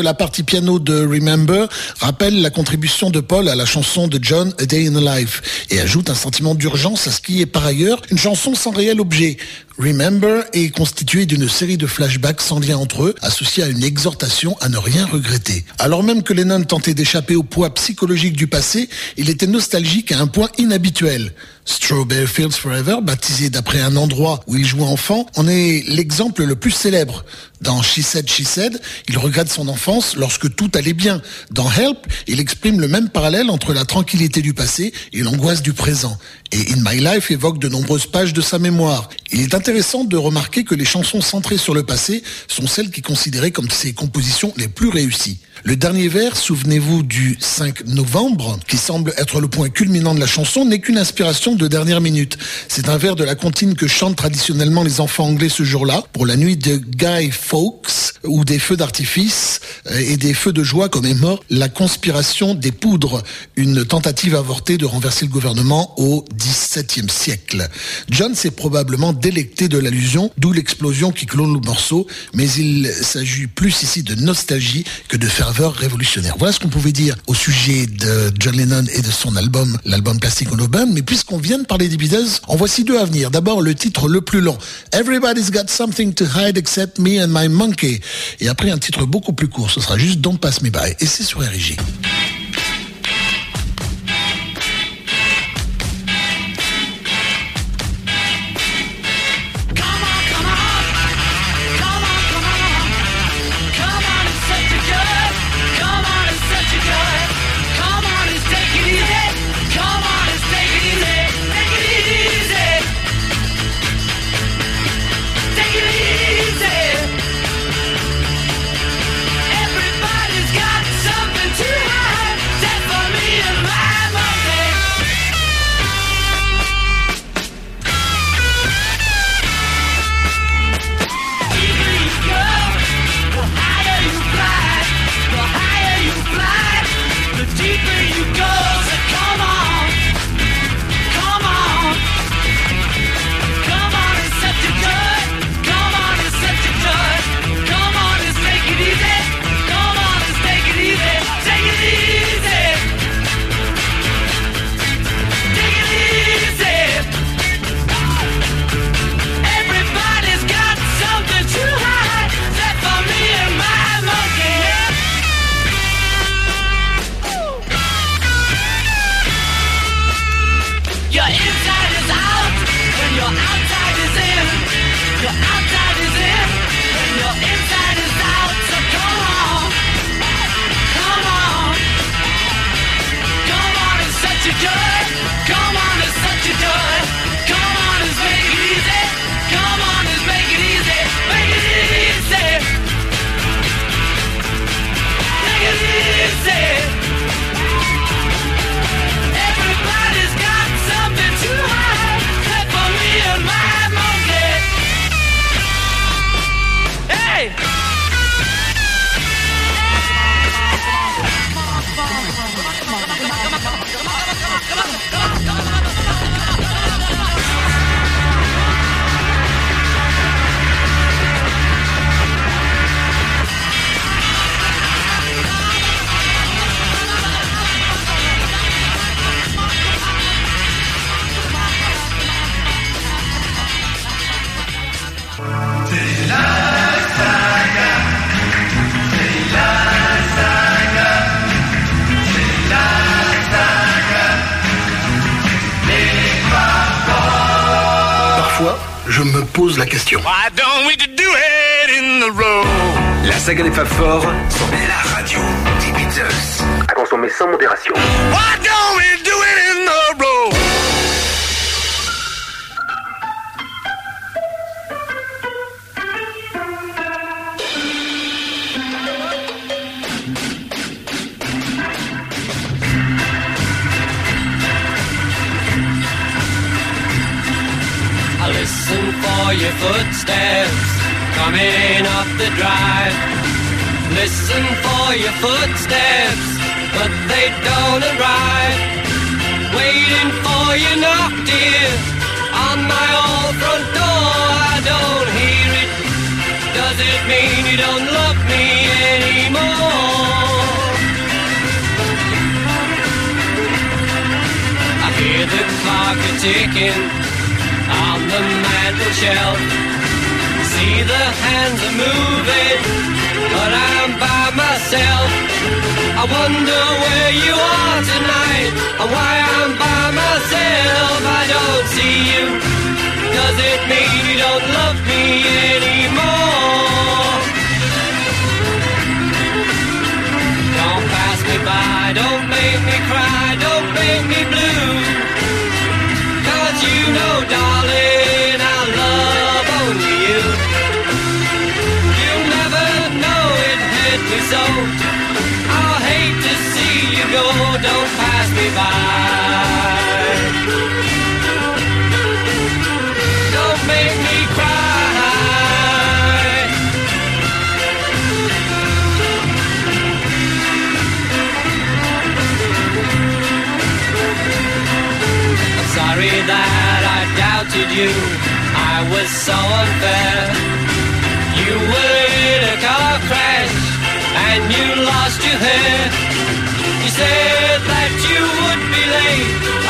La 0.04 0.12
partie 0.12 0.42
piano 0.42 0.78
de 0.78 1.06
Remember 1.06 1.66
rappelle 1.98 2.42
la 2.42 2.50
contribution 2.50 3.08
de 3.08 3.20
Paul 3.20 3.48
à 3.48 3.54
la 3.54 3.64
chanson 3.64 4.06
de 4.06 4.18
John 4.20 4.52
A 4.58 4.66
Day 4.66 4.86
in 4.86 4.96
a 4.96 5.18
Life 5.18 5.66
et 5.70 5.80
ajoute 5.80 6.10
un 6.10 6.14
sentiment 6.14 6.54
d'urgence 6.54 7.06
à 7.06 7.10
ce 7.10 7.22
qui 7.22 7.40
est 7.40 7.46
par 7.46 7.64
ailleurs 7.64 8.02
une 8.10 8.18
chanson 8.18 8.54
sans 8.54 8.70
réel 8.70 9.00
objet. 9.00 9.38
Remember 9.76 10.44
est 10.52 10.70
constitué 10.70 11.26
d'une 11.26 11.48
série 11.48 11.76
de 11.76 11.88
flashbacks 11.88 12.40
sans 12.40 12.60
lien 12.60 12.76
entre 12.76 13.06
eux, 13.06 13.14
associés 13.22 13.64
à 13.64 13.66
une 13.66 13.82
exhortation 13.82 14.56
à 14.60 14.68
ne 14.68 14.78
rien 14.78 15.04
regretter. 15.04 15.64
Alors 15.78 16.04
même 16.04 16.22
que 16.22 16.32
Lennon 16.32 16.62
tentait 16.62 16.94
d'échapper 16.94 17.34
au 17.34 17.42
poids 17.42 17.74
psychologique 17.74 18.36
du 18.36 18.46
passé, 18.46 18.88
il 19.16 19.30
était 19.30 19.48
nostalgique 19.48 20.12
à 20.12 20.20
un 20.20 20.28
point 20.28 20.48
inhabituel. 20.58 21.32
Strawberry 21.66 22.26
Fields 22.26 22.52
Forever, 22.52 22.96
baptisé 23.02 23.48
d'après 23.48 23.80
un 23.80 23.96
endroit 23.96 24.40
où 24.46 24.56
il 24.56 24.66
jouait 24.66 24.82
enfant, 24.82 25.26
en 25.34 25.48
est 25.48 25.82
l'exemple 25.88 26.44
le 26.44 26.56
plus 26.56 26.70
célèbre. 26.70 27.24
Dans 27.62 27.80
She 27.80 28.02
Said, 28.02 28.28
She 28.28 28.42
Said, 28.42 28.78
il 29.08 29.16
regrette 29.16 29.50
son 29.50 29.68
enfance 29.68 30.16
lorsque 30.16 30.54
tout 30.54 30.70
allait 30.74 30.92
bien. 30.92 31.22
Dans 31.50 31.70
Help, 31.70 32.06
il 32.26 32.38
exprime 32.38 32.80
le 32.80 32.88
même 32.88 33.08
parallèle 33.08 33.48
entre 33.48 33.72
la 33.72 33.86
tranquillité 33.86 34.42
du 34.42 34.52
passé 34.52 34.92
et 35.14 35.22
l'angoisse 35.22 35.62
du 35.62 35.72
présent. 35.72 36.18
Et 36.52 36.74
In 36.74 36.82
My 36.86 37.00
Life 37.00 37.30
évoque 37.30 37.58
de 37.58 37.68
nombreuses 37.68 38.06
pages 38.06 38.34
de 38.34 38.42
sa 38.42 38.58
mémoire. 38.58 39.08
Intéressant 39.64 40.04
de 40.04 40.18
remarquer 40.18 40.62
que 40.62 40.74
les 40.74 40.84
chansons 40.84 41.22
centrées 41.22 41.56
sur 41.56 41.72
le 41.72 41.84
passé 41.84 42.22
sont 42.48 42.66
celles 42.66 42.90
qui 42.90 43.00
considérées 43.00 43.50
comme 43.50 43.70
ses 43.70 43.94
compositions 43.94 44.52
les 44.58 44.68
plus 44.68 44.90
réussies. 44.90 45.38
Le 45.62 45.76
dernier 45.76 46.08
vers, 46.08 46.36
souvenez-vous 46.36 47.02
du 47.02 47.36
5 47.40 47.86
novembre, 47.86 48.58
qui 48.66 48.76
semble 48.76 49.14
être 49.16 49.40
le 49.40 49.48
point 49.48 49.70
culminant 49.70 50.14
de 50.14 50.20
la 50.20 50.26
chanson, 50.26 50.64
n'est 50.64 50.80
qu'une 50.80 50.98
inspiration 50.98 51.54
de 51.54 51.68
dernière 51.68 52.00
minute. 52.00 52.36
C'est 52.68 52.88
un 52.88 52.98
vers 52.98 53.16
de 53.16 53.24
la 53.24 53.34
comptine 53.34 53.74
que 53.74 53.86
chantent 53.86 54.16
traditionnellement 54.16 54.82
les 54.82 55.00
enfants 55.00 55.26
anglais 55.26 55.48
ce 55.48 55.62
jour-là, 55.62 56.02
pour 56.12 56.26
la 56.26 56.36
nuit 56.36 56.56
de 56.56 56.76
Guy 56.76 57.30
Fawkes, 57.30 58.14
ou 58.24 58.44
des 58.44 58.58
feux 58.58 58.76
d'artifice 58.76 59.60
euh, 59.90 59.98
et 59.98 60.16
des 60.16 60.34
feux 60.34 60.52
de 60.52 60.62
joie 60.62 60.88
comme 60.88 61.04
mort 61.14 61.44
la 61.50 61.68
conspiration 61.68 62.54
des 62.54 62.72
poudres, 62.72 63.22
une 63.56 63.84
tentative 63.84 64.34
avortée 64.34 64.78
de 64.78 64.86
renverser 64.86 65.26
le 65.26 65.30
gouvernement 65.30 65.94
au 65.98 66.24
XVIIe 66.34 67.10
siècle. 67.10 67.68
John 68.10 68.34
s'est 68.34 68.50
probablement 68.50 69.12
délecté 69.12 69.68
de 69.68 69.78
l'allusion, 69.78 70.30
d'où 70.38 70.52
l'explosion 70.52 71.12
qui 71.12 71.26
clôt 71.26 71.46
le 71.46 71.60
morceau, 71.60 72.06
mais 72.32 72.50
il 72.52 72.90
s'agit 72.90 73.46
plus 73.46 73.82
ici 73.82 74.02
de 74.02 74.14
nostalgie 74.14 74.84
que 75.08 75.16
de 75.16 75.26
faire 75.26 75.43
révolutionnaire. 75.50 76.34
Voilà 76.38 76.52
ce 76.52 76.60
qu'on 76.60 76.68
pouvait 76.68 76.92
dire 76.92 77.16
au 77.26 77.34
sujet 77.34 77.86
de 77.86 78.32
John 78.38 78.56
Lennon 78.56 78.84
et 78.92 79.02
de 79.02 79.10
son 79.10 79.36
album, 79.36 79.78
l'album 79.84 80.18
Plastic 80.18 80.50
Ono 80.52 80.68
Band. 80.68 80.86
Mais 80.92 81.02
puisqu'on 81.02 81.38
vient 81.38 81.58
de 81.58 81.66
parler 81.66 81.88
des 81.88 81.96
Beatles, 81.96 82.40
en 82.48 82.56
voici 82.56 82.84
deux 82.84 82.98
à 82.98 83.04
venir. 83.04 83.30
D'abord, 83.30 83.62
le 83.62 83.74
titre 83.74 84.08
le 84.08 84.20
plus 84.20 84.40
long, 84.40 84.58
Everybody's 84.92 85.50
Got 85.50 85.68
Something 85.68 86.14
to 86.14 86.24
Hide 86.24 86.56
Except 86.56 86.98
Me 86.98 87.22
and 87.22 87.28
My 87.28 87.48
Monkey. 87.48 88.00
Et 88.40 88.48
après, 88.48 88.70
un 88.70 88.78
titre 88.78 89.06
beaucoup 89.06 89.32
plus 89.32 89.48
court, 89.48 89.70
ce 89.70 89.80
sera 89.80 89.98
juste 89.98 90.20
Don't 90.20 90.38
Pass 90.38 90.62
Me 90.62 90.70
By. 90.70 90.94
Et 91.00 91.06
c'est 91.06 91.24
sur 91.24 91.40
RG. 91.40 91.76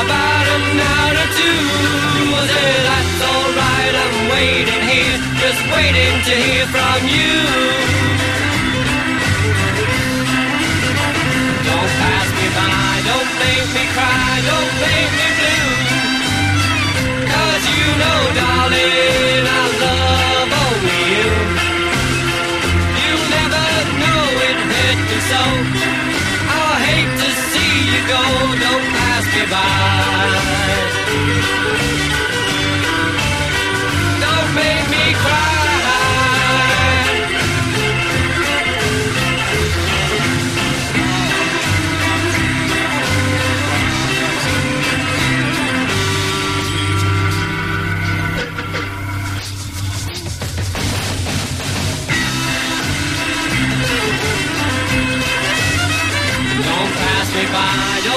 about 0.03 0.47
an 0.55 0.81
hour 0.81 1.15
or 1.25 1.31
two. 1.39 1.61
Well, 2.31 2.47
say, 2.51 2.73
that's 2.89 3.21
alright, 3.31 3.95
I'm 4.05 4.17
waiting 4.35 4.83
here, 4.91 5.19
just 5.43 5.63
waiting 5.71 6.15
to 6.29 6.35
hear 6.35 6.67
from 6.75 7.01
you. 7.07 7.39
Don't 11.69 11.93
pass 12.03 12.29
me 12.39 12.47
by, 12.59 12.93
don't 13.11 13.31
make 13.45 13.69
me 13.77 13.85
cry, 13.95 14.33
don't 14.51 14.75
make 14.85 15.13
me 15.19 15.29
blue. 15.39 15.73
Cause 17.31 17.65
you 17.75 17.87
know, 18.03 18.21
darling, 18.39 19.45
I 19.47 19.65
love 19.85 20.51
only 20.65 21.01
you. 21.15 21.31
You 23.05 23.15
never 23.37 23.67
know 24.03 24.23
it 24.49 24.59
hurt 24.71 24.99
me 25.09 25.19
so. 25.31 25.43
I 26.57 26.71
hate 26.89 27.13
to 27.23 27.31
see 27.51 27.75
you 27.93 28.03
go, 28.11 28.23
don't 28.65 29.04
goodbye. 29.35 30.75
Don't 34.21 34.55
make 34.55 34.84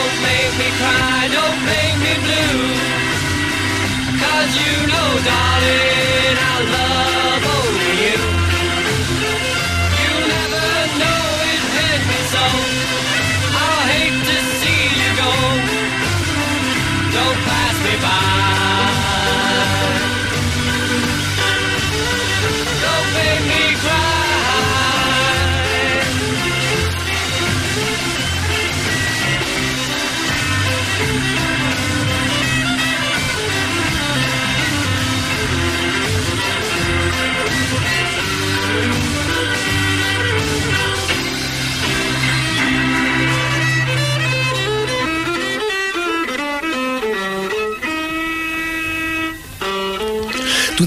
Don't 0.08 0.22
make 0.22 0.54
me 0.58 0.70
cry, 0.80 1.28
don't 1.34 1.60
make 1.66 1.98
me 2.00 2.14
blue. 2.24 2.64
Cause 4.24 4.52
you 4.56 4.88
know, 4.88 5.10
darling, 5.28 6.38
I 6.40 6.56
love 6.76 7.44
only 7.58 7.92
you. 8.06 8.27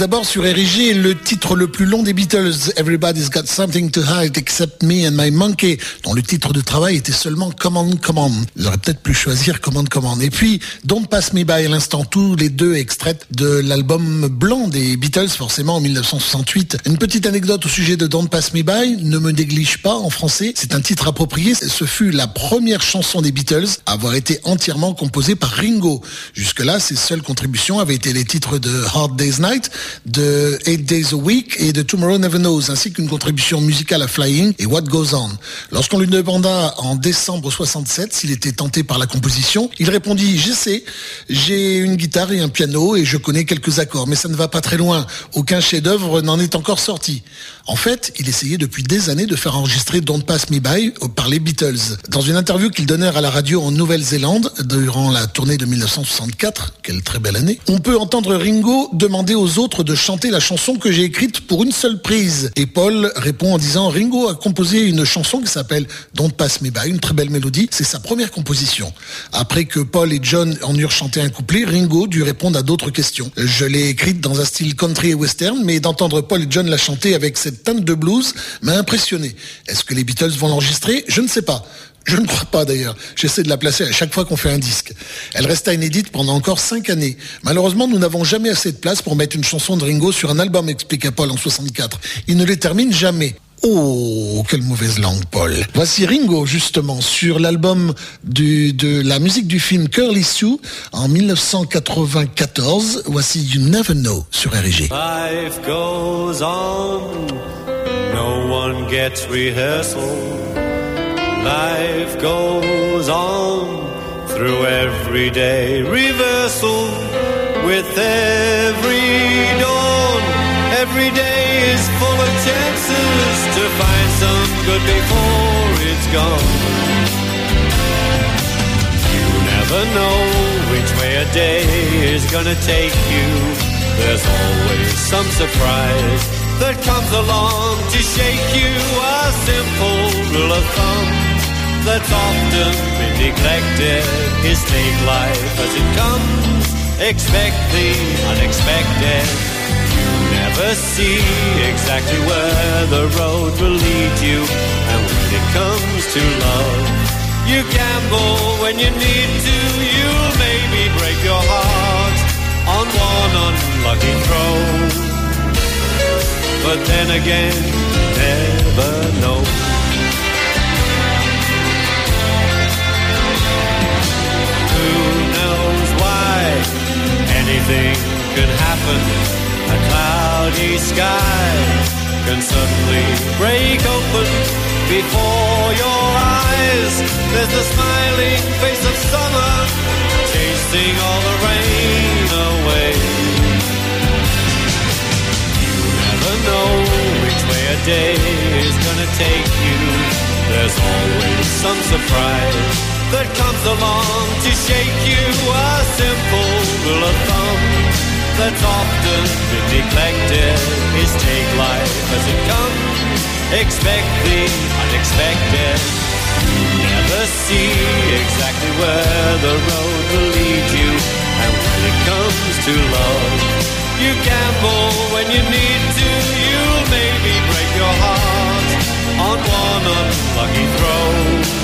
D'abord 0.01 0.25
sur 0.25 0.47
Érigé, 0.47 0.95
le 0.95 1.15
titre 1.15 1.55
le 1.55 1.71
plus 1.71 1.85
long 1.85 2.03
des 2.03 2.15
Beatles, 2.15 2.73
Everybody's 2.77 3.29
Got 3.29 3.45
Something 3.45 3.91
to 3.91 4.01
Hide 4.01 4.39
Except 4.39 4.83
Me 4.83 5.07
and 5.07 5.13
My 5.13 5.31
Monkey, 5.31 5.77
dont 6.05 6.15
le 6.15 6.23
titre 6.23 6.55
de 6.55 6.63
travail 6.63 6.97
était 6.97 7.13
seulement 7.13 7.51
Command 7.51 8.01
Command. 8.01 8.33
Ils 8.57 8.67
auraient 8.67 8.79
peut-être 8.79 9.03
pu 9.03 9.13
choisir 9.13 9.61
Command 9.61 9.87
Command. 9.87 10.23
Et 10.23 10.31
puis 10.31 10.59
Don't 10.87 11.05
Pass 11.05 11.35
Me 11.35 11.45
By 11.45 11.53
à 11.53 11.69
l'instant, 11.69 12.07
tous 12.07 12.35
les 12.35 12.49
deux 12.49 12.77
extraits 12.77 13.27
de 13.33 13.47
l'album 13.47 14.29
blanc 14.29 14.69
des 14.69 14.97
Beatles, 14.97 15.29
forcément 15.29 15.77
en 15.77 15.81
1968. 15.81 16.79
Une 16.87 16.97
petite 16.97 17.27
anecdote 17.27 17.67
au 17.67 17.69
sujet 17.69 17.99
de 17.99 18.07
Don't 18.07 18.29
Pass 18.29 18.55
Me 18.55 18.63
By, 18.63 19.03
ne 19.03 19.19
me 19.19 19.33
néglige 19.33 19.83
pas 19.83 19.95
en 19.95 20.09
français, 20.09 20.55
c'est 20.57 20.75
un 20.75 20.81
titre 20.81 21.09
approprié. 21.09 21.55
Ce 21.55 21.85
fut 21.85 22.11
la 22.11 22.27
première 22.27 22.81
chanson 22.81 23.21
des 23.21 23.33
Beatles 23.33 23.69
à 23.85 23.93
avoir 23.93 24.15
été 24.15 24.41
entièrement 24.45 24.95
composée 24.95 25.35
par 25.35 25.51
Ringo. 25.51 26.01
Jusque-là, 26.33 26.81
ses 26.81 26.97
seules 26.97 27.21
contributions 27.21 27.81
avaient 27.81 27.97
été 27.97 28.15
les 28.15 28.25
titres 28.25 28.57
de 28.57 28.85
Hard 28.95 29.15
Day's 29.17 29.41
Night, 29.41 29.71
de 30.07 30.59
Eight 30.67 30.85
Days 30.85 31.09
a 31.13 31.17
Week 31.17 31.57
et 31.59 31.73
de 31.73 31.83
Tomorrow 31.83 32.19
Never 32.19 32.39
Knows, 32.39 32.71
ainsi 32.71 32.93
qu'une 32.93 33.09
contribution 33.09 33.61
musicale 33.61 34.03
à 34.03 34.09
Flying 34.09 34.55
et 34.59 34.67
What 34.67 34.83
Goes 34.83 35.15
On. 35.15 35.31
Lorsqu'on 35.73 35.99
lui 35.99 36.07
demanda 36.07 36.75
en 36.79 36.97
décembre 36.97 37.51
67 37.51 38.13
s'il 38.13 38.31
était 38.31 38.53
tenté 38.53 38.83
par 38.83 38.99
la 38.99 39.07
composition, 39.07 39.71
il 39.79 39.91
répondit 39.91 40.39
J'essaie, 40.39 40.85
j'ai 41.29 41.79
une 41.79 41.97
guitare 41.97 42.33
et 42.33 42.41
un 42.41 42.49
piano 42.49 42.97
et 42.97 43.05
je 43.05 43.17
connais 43.17 43.45
quelques 43.45 43.79
accords, 43.79 44.07
mais 44.07 44.17
ça 44.17 44.29
ne 44.29 44.35
va 44.35 44.49
pas 44.49 44.61
très 44.61 44.77
loin. 44.77 45.07
Aucun 45.35 45.61
chef-d'œuvre 45.61 46.21
n'en 46.23 46.39
est 46.39 46.55
encore 46.55 46.81
sorti. 46.81 47.23
En 47.67 47.77
fait, 47.77 48.13
il 48.19 48.29
essayait 48.29 48.59
depuis 48.59 48.83
des 48.83 49.11
années 49.11 49.27
de 49.27 49.37
faire 49.37 49.57
enregistrer 49.57 50.01
Don't 50.01 50.23
Pass 50.23 50.51
Me 50.51 50.59
By 50.59 50.93
par 51.15 51.29
les 51.29 51.39
Beatles. 51.39 51.97
Dans 52.09 52.21
une 52.21 52.37
interview 52.37 52.71
qu'ils 52.71 52.87
donnèrent 52.87 53.17
à 53.17 53.21
la 53.21 53.31
radio 53.31 53.63
en 53.63 53.71
Nouvelle-Zélande 53.71 54.53
durant 54.65 55.11
la 55.11 55.27
tournée 55.27 55.57
de 55.57 55.67
1964, 55.67 56.75
quelle 56.83 57.03
très 57.03 57.19
belle 57.19 57.37
année, 57.37 57.59
on 57.69 57.79
peut 57.79 57.99
entendre 57.99 58.35
Ringo 58.35 58.91
demander 58.93 59.35
aux 59.35 59.59
autres 59.59 59.85
de 59.85 59.95
chanter 59.95 60.31
la 60.31 60.41
chanson 60.41 60.77
que 60.77 60.91
j'ai 60.91 61.05
écrite 61.05 61.47
pour 61.47 61.63
une 61.63 61.73
seule 61.73 62.01
prise. 62.01 62.51
Et 62.57 62.67
Paul 62.67 63.13
répond 63.17 63.55
en 63.55 63.59
disant 63.59 63.89
Ringo 63.89 64.29
a 64.29 64.35
composé 64.35 64.81
une 64.87 65.05
chanson 65.05 65.41
qui 65.41 65.49
s'appelle 65.49 65.87
Don't 66.15 66.33
Pass 66.33 66.61
Me 66.63 66.71
By, 66.71 66.89
une 66.89 67.01
très 67.01 67.15
belle 67.15 67.31
mélodie. 67.31 67.69
C'est 67.71 67.85
sa 67.85 68.01
première 68.01 68.31
composition. 68.31 68.93
Après 69.33 69.65
que 69.65 69.81
Paul 69.81 70.13
et 70.13 70.21
John 70.23 70.57
en 70.63 70.75
eurent 70.75 70.91
chanté 70.91 71.21
un 71.21 71.29
couplet, 71.29 71.65
Ringo 71.65 72.07
dut 72.07 72.23
répondre 72.23 72.59
à 72.59 72.63
d'autres 72.63 72.91
questions. 72.91 73.31
Je 73.37 73.65
l'ai 73.65 73.89
écrite 73.89 74.21
dans 74.21 74.41
un 74.41 74.45
style 74.45 74.75
country 74.77 75.11
et 75.11 75.15
western, 75.15 75.61
mais 75.65 75.81
d'entendre 75.81 76.21
Paul 76.21 76.43
et 76.43 76.47
John 76.49 76.69
la 76.69 76.77
chanter 76.77 77.15
avec 77.15 77.37
cette 77.37 77.50
teinte 77.51 77.85
de 77.85 77.95
blues 77.95 78.35
m'a 78.63 78.77
impressionné. 78.77 79.35
Est-ce 79.67 79.85
que 79.85 79.95
les 79.95 80.05
Beatles 80.05 80.31
vont 80.39 80.49
l'enregistrer? 80.49 81.05
Je 81.09 81.21
ne 81.21 81.29
sais 81.29 81.43
pas. 81.43 81.65
Je 82.05 82.17
ne 82.17 82.27
crois 82.27 82.47
pas 82.47 82.65
d'ailleurs. 82.65 82.97
J'essaie 83.15 83.43
de 83.43 83.49
la 83.49 83.57
placer 83.57 83.85
à 83.85 83.93
chaque 83.93 84.13
fois 84.13 84.25
qu'on 84.25 84.37
fait 84.37 84.51
un 84.51 84.59
disque. 84.59 84.95
Elle 85.35 85.47
resta 85.47 85.75
inédite 85.75 86.11
pendant 86.11 86.35
encore 86.35 86.59
cinq 86.59 86.91
années. 86.91 87.17
Malheureusement, 87.43 87.87
nous 87.87 87.99
n'avons 87.99 88.25
jamais 88.25 88.51
assez 88.51 88.73
de 88.73 88.79
place 88.79 89.03
pour 89.03 89.17
mettre 89.17 89.37
une 89.37 89.45
chanson 89.45 89.77
de 89.77 89.85
Ringo 89.85 90.11
sur 90.11 90.31
un 90.31 90.39
album, 90.39 90.69
expliqua 90.69 91.13
Paul 91.13 91.31
en 91.31 91.37
64. 91.37 92.01
Il 92.27 92.37
ne 92.37 92.45
les 92.45 92.57
termine 92.57 92.93
jamais. 92.93 93.37
Oh, 93.63 94.43
quelle 94.49 94.63
mauvaise 94.63 94.99
langue, 94.99 95.25
Paul. 95.31 95.53
Voici 95.75 96.07
Ringo, 96.07 96.47
justement, 96.47 97.03
sur 97.03 97.39
l'album 97.39 97.93
de 98.25 99.03
la 99.03 99.19
musique 99.19 99.47
du 99.47 99.61
film 99.61 99.89
Curly 99.89 100.25
Sue 100.25 100.57
en 100.93 101.09
1994. 101.09 103.03
Voici 103.07 103.43
You 103.43 103.61
Never 103.61 103.93
Know 103.95 104.25
sur 104.31 104.53
RG. 104.53 104.89
Life 104.91 105.61
goes 105.67 106.43
on, 106.43 107.27
no 108.15 108.51
one 108.51 108.87
gets 108.89 109.27
rehearsal. 109.31 110.01
Life 111.45 112.17
goes 112.21 113.11
on 113.11 113.85
through 114.29 114.65
everyday 114.65 115.83
reversal 115.83 116.89
with 117.67 117.87
every 117.99 119.61
dawn. 119.61 120.23
Every 120.81 121.11
day 121.11 121.75
is 121.75 121.89
full 121.99 122.21
of 122.21 122.31
chances 122.43 123.30
to 123.61 123.69
find 123.77 124.11
some 124.25 124.51
good 124.65 124.85
before 124.89 125.73
it's 125.85 126.09
gone. 126.17 126.51
You 129.13 129.27
never 129.53 129.83
know 129.97 130.17
which 130.73 130.91
way 130.99 131.13
a 131.21 131.27
day 131.45 131.61
is 132.15 132.25
gonna 132.33 132.57
take 132.65 132.97
you. 133.13 133.29
There's 134.01 134.25
always 134.25 134.97
some 135.13 135.29
surprise 135.43 136.23
that 136.63 136.77
comes 136.89 137.13
along 137.13 137.77
to 137.93 137.99
shake 138.01 138.49
you. 138.57 138.73
A 139.21 139.29
simple 139.45 140.01
rule 140.33 140.53
of 140.57 140.65
thumb 140.77 141.09
that's 141.85 142.13
often 142.25 142.73
been 142.97 143.15
neglected 143.29 144.03
is 144.51 144.59
take 144.73 144.99
life 145.05 145.53
as 145.65 145.73
it 145.81 145.89
comes. 146.01 146.65
Expect 147.13 147.57
the 147.77 147.91
unexpected. 148.33 149.60
Never 150.51 150.75
see 150.75 151.19
exactly 151.71 152.19
where 152.27 152.87
the 152.87 153.07
road 153.19 153.53
will 153.61 153.79
lead 153.87 154.15
you. 154.19 154.41
And 154.91 155.01
when 155.07 155.29
it 155.39 155.47
comes 155.55 156.03
to 156.15 156.23
love, 156.43 156.87
you 157.47 157.63
gamble 157.71 158.59
when 158.63 158.79
you 158.79 158.91
need 158.91 159.31
to. 159.47 159.59
You'll 159.97 160.35
maybe 160.43 160.83
break 160.99 161.19
your 161.23 161.43
heart 161.51 162.19
on 162.77 162.87
one 163.11 163.35
unlucky 163.47 164.15
throw. 164.27 164.55
But 166.67 166.79
then 166.87 167.09
again, 167.21 167.57
never 168.19 168.93
know. 169.23 169.41
Who 174.75 174.91
knows 175.37 175.89
why 176.03 176.43
anything 177.39 177.95
can 178.35 178.49
happen? 178.67 179.40
Cloudy 180.51 180.79
sky 180.79 181.53
can 182.27 182.43
suddenly 182.43 183.07
break 183.39 183.81
open 183.87 184.29
before 184.91 185.67
your 185.79 186.03
eyes. 186.19 186.95
There's 187.31 187.53
the 187.55 187.65
smiling 187.73 188.43
face 188.59 188.85
of 188.91 188.97
summer 189.15 189.55
chasing 190.33 190.95
all 191.07 191.21
the 191.29 191.37
rain 191.47 192.27
away. 192.51 192.93
You 195.63 195.75
never 196.03 196.35
know 196.47 196.71
which 197.23 197.43
way 197.51 197.63
a 197.71 197.79
day 197.87 198.15
is 198.67 198.77
gonna 198.87 199.09
take 199.23 199.53
you. 199.67 199.81
There's 200.51 200.77
always 200.91 201.47
some 201.63 201.81
surprise 201.95 202.75
that 203.15 203.27
comes 203.39 203.63
along 203.75 204.27
to 204.45 204.51
shake 204.67 205.01
you. 205.07 205.25
A 205.47 205.85
simple 206.01 206.53
rule 206.85 207.05
of 207.07 207.17
thumb 207.29 208.10
that's 208.39 208.63
often 208.63 209.23
been 209.51 209.67
neglected 209.81 210.59
is 211.03 211.11
take 211.19 211.51
life 211.57 211.95
as 212.17 212.25
it 212.29 212.41
comes. 212.47 212.99
Expect 213.63 214.09
the 214.27 214.41
unexpected. 214.83 215.79
You 216.47 216.87
never 216.87 217.23
see 217.47 217.73
exactly 218.23 218.73
where 218.79 219.33
the 219.47 219.55
road 219.55 220.05
will 220.13 220.31
lead 220.39 220.67
you. 220.71 220.91
And 221.43 221.53
when 221.65 221.81
it 221.91 221.99
comes 222.07 222.55
to 222.67 222.75
love, 222.95 223.71
you 224.03 224.13
gamble 224.23 224.91
when 225.15 225.27
you 225.35 225.43
need 225.43 225.83
to. 225.99 226.11
You'll 226.51 226.87
maybe 226.93 227.33
break 227.51 227.71
your 227.81 227.95
heart 228.05 228.71
on 229.29 229.39
one 229.39 229.85
unlucky 229.99 230.67
throw. 230.77 231.61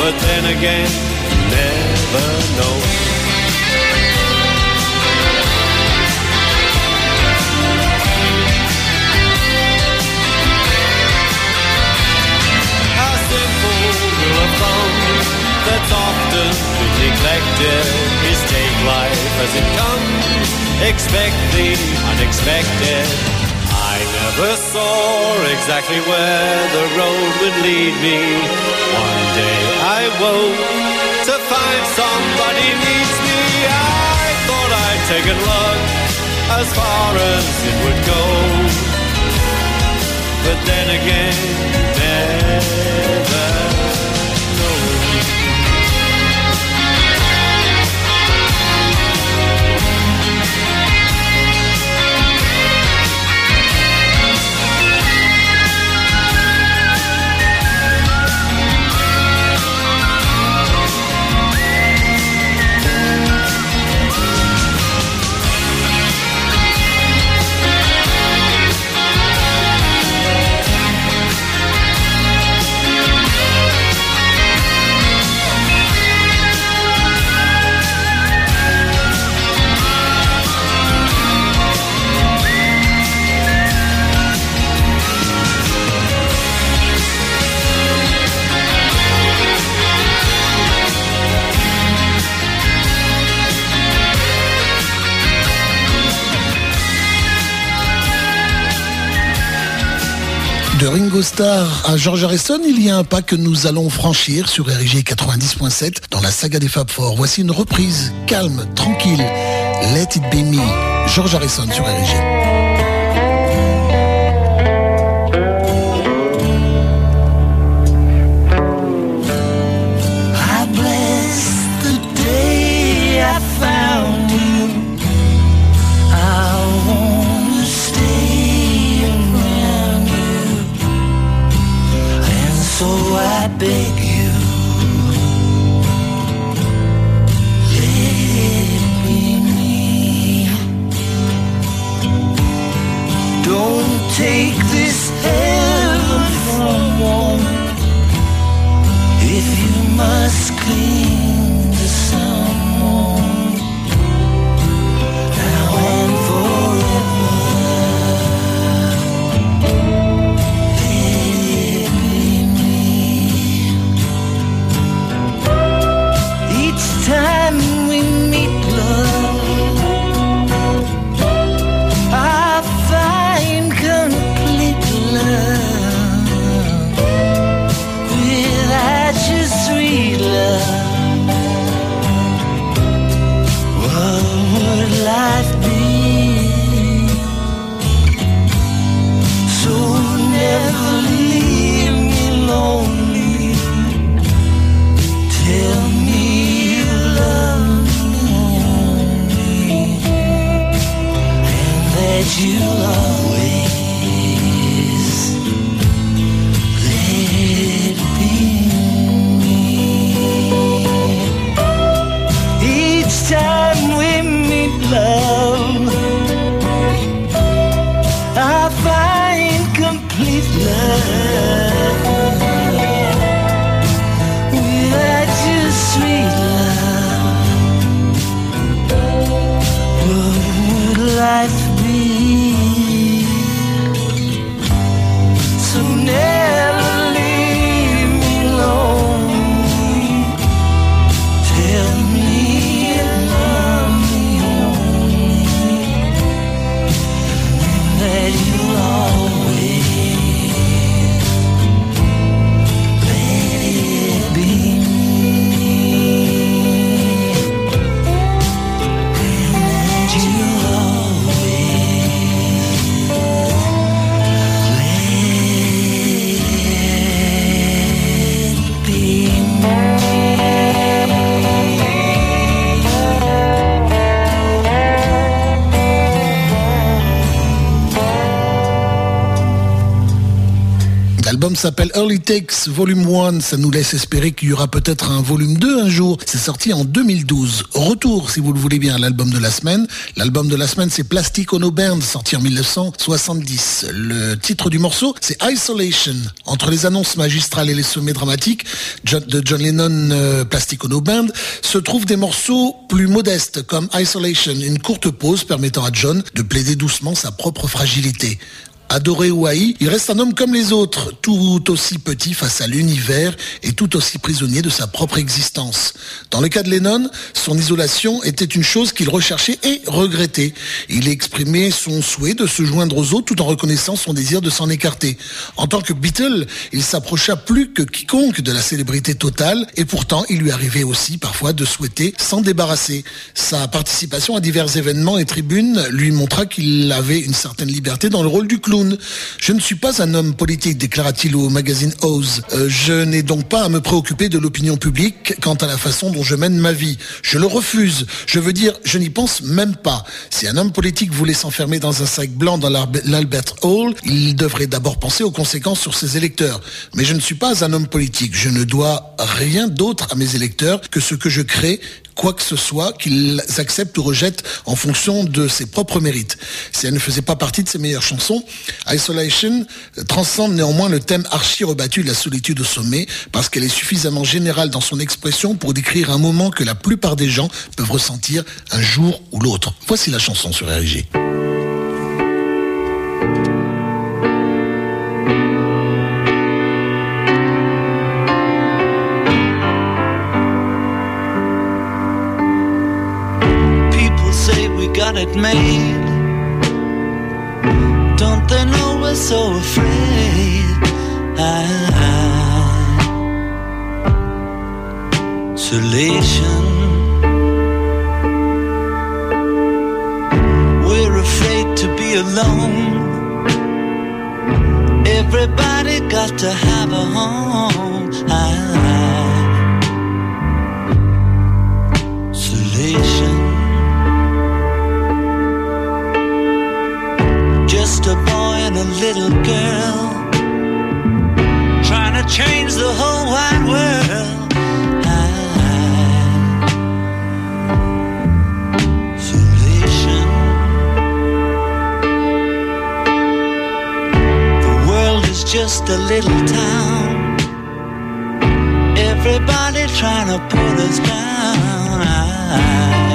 But 0.00 0.14
then 0.26 0.42
again, 0.56 0.90
you 1.30 1.36
never 1.54 2.26
know. 2.58 3.13
That's 15.66 15.92
often 15.92 16.74
neglected 17.04 17.84
is 18.30 18.40
take 18.48 18.76
life 18.84 19.24
as 19.44 19.52
it 19.60 19.68
comes. 19.80 20.24
Expect 20.90 21.36
the 21.56 21.68
unexpected. 22.12 23.06
I 23.92 23.96
never 24.20 24.52
saw 24.72 25.04
exactly 25.54 26.00
where 26.10 26.58
the 26.76 26.84
road 26.98 27.32
would 27.40 27.56
lead 27.66 27.94
me. 28.06 28.20
One 29.04 29.24
day 29.40 29.60
I 29.98 30.02
woke 30.22 30.64
to 31.28 31.34
find 31.52 31.82
somebody 32.00 32.68
needs 32.84 33.16
me. 33.28 33.42
I 33.68 34.26
thought 34.46 34.70
I'd 34.86 35.02
taken 35.14 35.38
luck 35.52 35.80
as 36.60 36.66
far 36.78 37.10
as 37.32 37.46
it 37.70 37.76
would 37.84 38.00
go. 38.14 38.24
But 40.44 40.58
then 40.68 40.86
again, 40.98 41.38
never 41.98 43.63
De 100.80 100.86
Ringo 100.88 101.22
Starr 101.22 101.88
à 101.88 101.96
George 101.96 102.24
Harrison, 102.24 102.58
il 102.66 102.82
y 102.82 102.90
a 102.90 102.96
un 102.96 103.04
pas 103.04 103.22
que 103.22 103.36
nous 103.36 103.66
allons 103.66 103.88
franchir 103.90 104.48
sur 104.48 104.66
RG 104.66 105.02
90.7 105.02 106.10
dans 106.10 106.20
la 106.20 106.30
saga 106.32 106.58
des 106.58 106.68
Fab 106.68 106.90
Four. 106.90 107.14
Voici 107.16 107.42
une 107.42 107.52
reprise 107.52 108.12
calme, 108.26 108.66
tranquille. 108.74 109.24
Let 109.94 110.16
It 110.16 110.22
Be 110.32 110.44
Me. 110.44 111.08
George 111.08 111.34
Harrison 111.34 111.70
sur 111.70 111.84
RG. 111.84 112.43
S'appelle 281.56 281.90
Early 281.94 282.20
Takes 282.20 282.68
Volume 282.68 283.06
1. 283.06 283.40
Ça 283.40 283.56
nous 283.56 283.70
laisse 283.70 283.94
espérer 283.94 284.32
qu'il 284.32 284.48
y 284.48 284.52
aura 284.52 284.68
peut-être 284.68 285.10
un 285.10 285.20
volume 285.20 285.56
2 285.58 285.82
un 285.82 285.88
jour. 285.88 286.18
C'est 286.26 286.38
sorti 286.38 286.72
en 286.72 286.84
2012. 286.84 287.64
Retour, 287.74 288.30
si 288.30 288.40
vous 288.40 288.52
le 288.52 288.58
voulez 288.58 288.78
bien, 288.78 288.98
l'album 288.98 289.30
de 289.30 289.38
la 289.38 289.50
semaine. 289.50 289.86
L'album 290.16 290.48
de 290.48 290.56
la 290.56 290.66
semaine, 290.66 290.90
c'est 290.90 291.04
Plastic 291.04 291.52
Ono 291.52 291.70
Band, 291.70 292.00
sorti 292.00 292.36
en 292.36 292.40
1970. 292.40 293.86
Le 293.92 294.36
titre 294.36 294.70
du 294.70 294.78
morceau, 294.78 295.14
c'est 295.20 295.36
Isolation. 295.42 296.14
Entre 296.46 296.70
les 296.70 296.86
annonces 296.86 297.16
magistrales 297.16 297.70
et 297.70 297.74
les 297.74 297.82
sommets 297.82 298.12
dramatiques 298.12 298.64
de 299.04 299.42
John 299.44 299.60
Lennon, 299.60 300.10
euh, 300.10 300.44
Plastic 300.44 300.84
Ono 300.84 301.00
Band, 301.00 301.26
se 301.62 301.78
trouvent 301.78 302.06
des 302.06 302.16
morceaux 302.16 302.74
plus 302.88 303.06
modestes, 303.06 303.62
comme 303.62 303.88
Isolation, 303.94 304.54
une 304.54 304.78
courte 304.78 305.10
pause 305.10 305.44
permettant 305.44 305.84
à 305.84 305.90
John 305.92 306.22
de 306.34 306.42
plaider 306.42 306.76
doucement 306.76 307.14
sa 307.14 307.32
propre 307.32 307.68
fragilité. 307.68 308.38
Adoré 308.94 309.32
ou 309.32 309.48
haï, 309.48 309.74
il 309.80 309.88
reste 309.88 310.08
un 310.10 310.20
homme 310.20 310.34
comme 310.34 310.54
les 310.54 310.70
autres, 310.70 311.12
tout 311.20 311.64
aussi 311.68 311.98
petit 311.98 312.32
face 312.32 312.60
à 312.60 312.68
l'univers 312.68 313.34
et 313.64 313.72
tout 313.72 313.96
aussi 313.96 314.18
prisonnier 314.18 314.62
de 314.62 314.70
sa 314.70 314.86
propre 314.86 315.18
existence. 315.18 315.94
Dans 316.30 316.40
le 316.40 316.48
cas 316.48 316.62
de 316.62 316.70
Lennon, 316.70 317.10
son 317.32 317.58
isolation 317.58 318.22
était 318.22 318.44
une 318.44 318.62
chose 318.62 318.92
qu'il 318.92 319.08
recherchait 319.08 319.58
et 319.64 319.82
regrettait. 319.88 320.54
Il 320.88 321.08
exprimait 321.08 321.72
son 321.72 322.02
souhait 322.02 322.34
de 322.34 322.46
se 322.46 322.64
joindre 322.64 322.96
aux 322.96 323.14
autres 323.14 323.34
tout 323.34 323.42
en 323.42 323.46
reconnaissant 323.46 323.96
son 323.96 324.14
désir 324.14 324.40
de 324.40 324.48
s'en 324.48 324.70
écarter. 324.70 325.18
En 325.56 325.66
tant 325.66 325.80
que 325.80 325.92
Beatle, 325.92 326.46
il 326.72 326.84
s'approcha 326.84 327.34
plus 327.34 327.72
que 327.72 327.82
quiconque 327.82 328.42
de 328.42 328.52
la 328.52 328.62
célébrité 328.62 329.16
totale 329.16 329.66
et 329.76 329.86
pourtant 329.86 330.24
il 330.30 330.38
lui 330.38 330.52
arrivait 330.52 330.84
aussi 330.84 331.18
parfois 331.18 331.52
de 331.52 331.64
souhaiter 331.64 332.14
s'en 332.16 332.42
débarrasser. 332.42 333.02
Sa 333.34 333.66
participation 333.66 334.36
à 334.36 334.40
divers 334.40 334.76
événements 334.76 335.18
et 335.18 335.24
tribunes 335.24 335.84
lui 335.90 336.12
montra 336.12 336.46
qu'il 336.46 336.92
avait 336.92 337.18
une 337.18 337.34
certaine 337.34 337.72
liberté 337.72 338.08
dans 338.08 338.22
le 338.22 338.28
rôle 338.28 338.46
du 338.46 338.60
clown 338.60 338.83
je 339.38 339.52
ne 339.52 339.60
suis 339.60 339.74
pas 339.74 340.02
un 340.02 340.14
homme 340.14 340.34
politique, 340.34 340.78
déclara-t-il 340.78 341.36
au 341.36 341.48
magazine 341.48 341.92
Oz. 342.02 342.42
Euh, 342.52 342.68
je 342.68 342.92
n'ai 343.04 343.22
donc 343.22 343.48
pas 343.48 343.64
à 343.64 343.68
me 343.68 343.80
préoccuper 343.80 344.28
de 344.28 344.38
l'opinion 344.38 344.76
publique 344.76 345.34
quant 345.40 345.54
à 345.54 345.66
la 345.66 345.76
façon 345.76 346.10
dont 346.10 346.22
je 346.22 346.34
mène 346.34 346.56
ma 346.56 346.72
vie. 346.72 346.98
Je 347.22 347.38
le 347.38 347.46
refuse. 347.46 348.06
Je 348.26 348.38
veux 348.38 348.52
dire, 348.52 348.74
je 348.84 348.98
n'y 348.98 349.10
pense 349.10 349.42
même 349.42 349.76
pas. 349.76 350.04
Si 350.30 350.46
un 350.46 350.56
homme 350.56 350.72
politique 350.72 351.12
voulait 351.12 351.34
s'enfermer 351.34 351.78
dans 351.78 352.02
un 352.02 352.06
sac 352.06 352.30
blanc 352.30 352.58
dans 352.58 352.70
l'Albert 352.70 353.54
Hall, 353.62 353.94
il 354.04 354.36
devrait 354.36 354.66
d'abord 354.66 354.98
penser 354.98 355.24
aux 355.24 355.30
conséquences 355.30 355.80
sur 355.80 355.94
ses 355.94 356.16
électeurs. 356.16 356.60
Mais 356.94 357.04
je 357.04 357.14
ne 357.14 357.20
suis 357.20 357.34
pas 357.34 357.64
un 357.64 357.72
homme 357.72 357.86
politique. 357.86 358.34
Je 358.34 358.48
ne 358.48 358.64
dois 358.64 359.14
rien 359.18 359.68
d'autre 359.68 360.08
à 360.10 360.14
mes 360.14 360.34
électeurs 360.36 360.80
que 360.90 361.00
ce 361.00 361.14
que 361.14 361.28
je 361.28 361.42
crée 361.42 361.80
quoi 362.14 362.32
que 362.32 362.42
ce 362.42 362.56
soit 362.56 362.92
qu'ils 362.92 363.42
acceptent 363.58 363.96
ou 363.98 364.02
rejettent 364.02 364.42
en 364.66 364.76
fonction 364.76 365.24
de 365.24 365.48
ses 365.48 365.66
propres 365.66 366.00
mérites. 366.00 366.38
Si 366.72 366.86
elle 366.86 366.94
ne 366.94 366.98
faisait 366.98 367.22
pas 367.22 367.36
partie 367.36 367.62
de 367.62 367.68
ses 367.68 367.78
meilleures 367.78 368.02
chansons, 368.02 368.44
Isolation 368.90 369.66
transcende 370.08 370.54
néanmoins 370.54 370.88
le 370.88 371.00
thème 371.00 371.26
archi 371.30 371.64
rebattu 371.64 372.02
de 372.02 372.08
la 372.08 372.14
solitude 372.14 372.60
au 372.60 372.64
sommet 372.64 373.06
parce 373.32 373.48
qu'elle 373.48 373.64
est 373.64 373.68
suffisamment 373.68 374.24
générale 374.24 374.70
dans 374.70 374.80
son 374.80 375.00
expression 375.00 375.54
pour 375.54 375.74
décrire 375.74 376.10
un 376.10 376.18
moment 376.18 376.50
que 376.50 376.64
la 376.64 376.74
plupart 376.74 377.16
des 377.16 377.28
gens 377.28 377.48
peuvent 377.76 377.90
ressentir 377.90 378.44
un 378.70 378.80
jour 378.80 379.22
ou 379.32 379.40
l'autre. 379.40 379.74
Voici 379.86 380.10
la 380.10 380.18
chanson 380.18 380.52
sur 380.52 380.68
RG. 380.68 381.53
made. 395.36 396.04
Don't 398.16 398.48
they 398.48 398.64
know 398.64 398.98
we're 399.02 399.14
so 399.14 399.56
afraid? 399.56 400.64
Isolation. 405.54 406.64
We're 410.88 411.16
afraid 411.26 411.76
to 411.78 411.86
be 411.96 412.14
alone. 412.14 412.74
Everybody 415.06 416.00
got 416.08 416.38
to 416.38 416.50
have 416.50 416.92
a 416.92 417.04
home. 417.16 418.10
Isolation. 422.32 423.33
Little 428.84 429.30
girl 429.42 429.98
trying 431.84 432.14
to 432.20 432.24
change 432.28 432.74
the 432.74 432.92
whole 433.00 433.26
wide 433.32 433.64
world. 433.72 434.52
Isolation. 439.16 440.26
The 444.66 444.76
world 444.88 445.24
is 445.28 445.44
just 445.44 445.88
a 445.88 445.98
little 446.12 446.40
town. 446.46 447.38
Everybody 448.96 449.86
trying 450.00 450.28
to 450.28 450.38
put 450.54 450.78
us 450.86 450.98
down. 450.98 452.00
Isolation. 452.00 453.13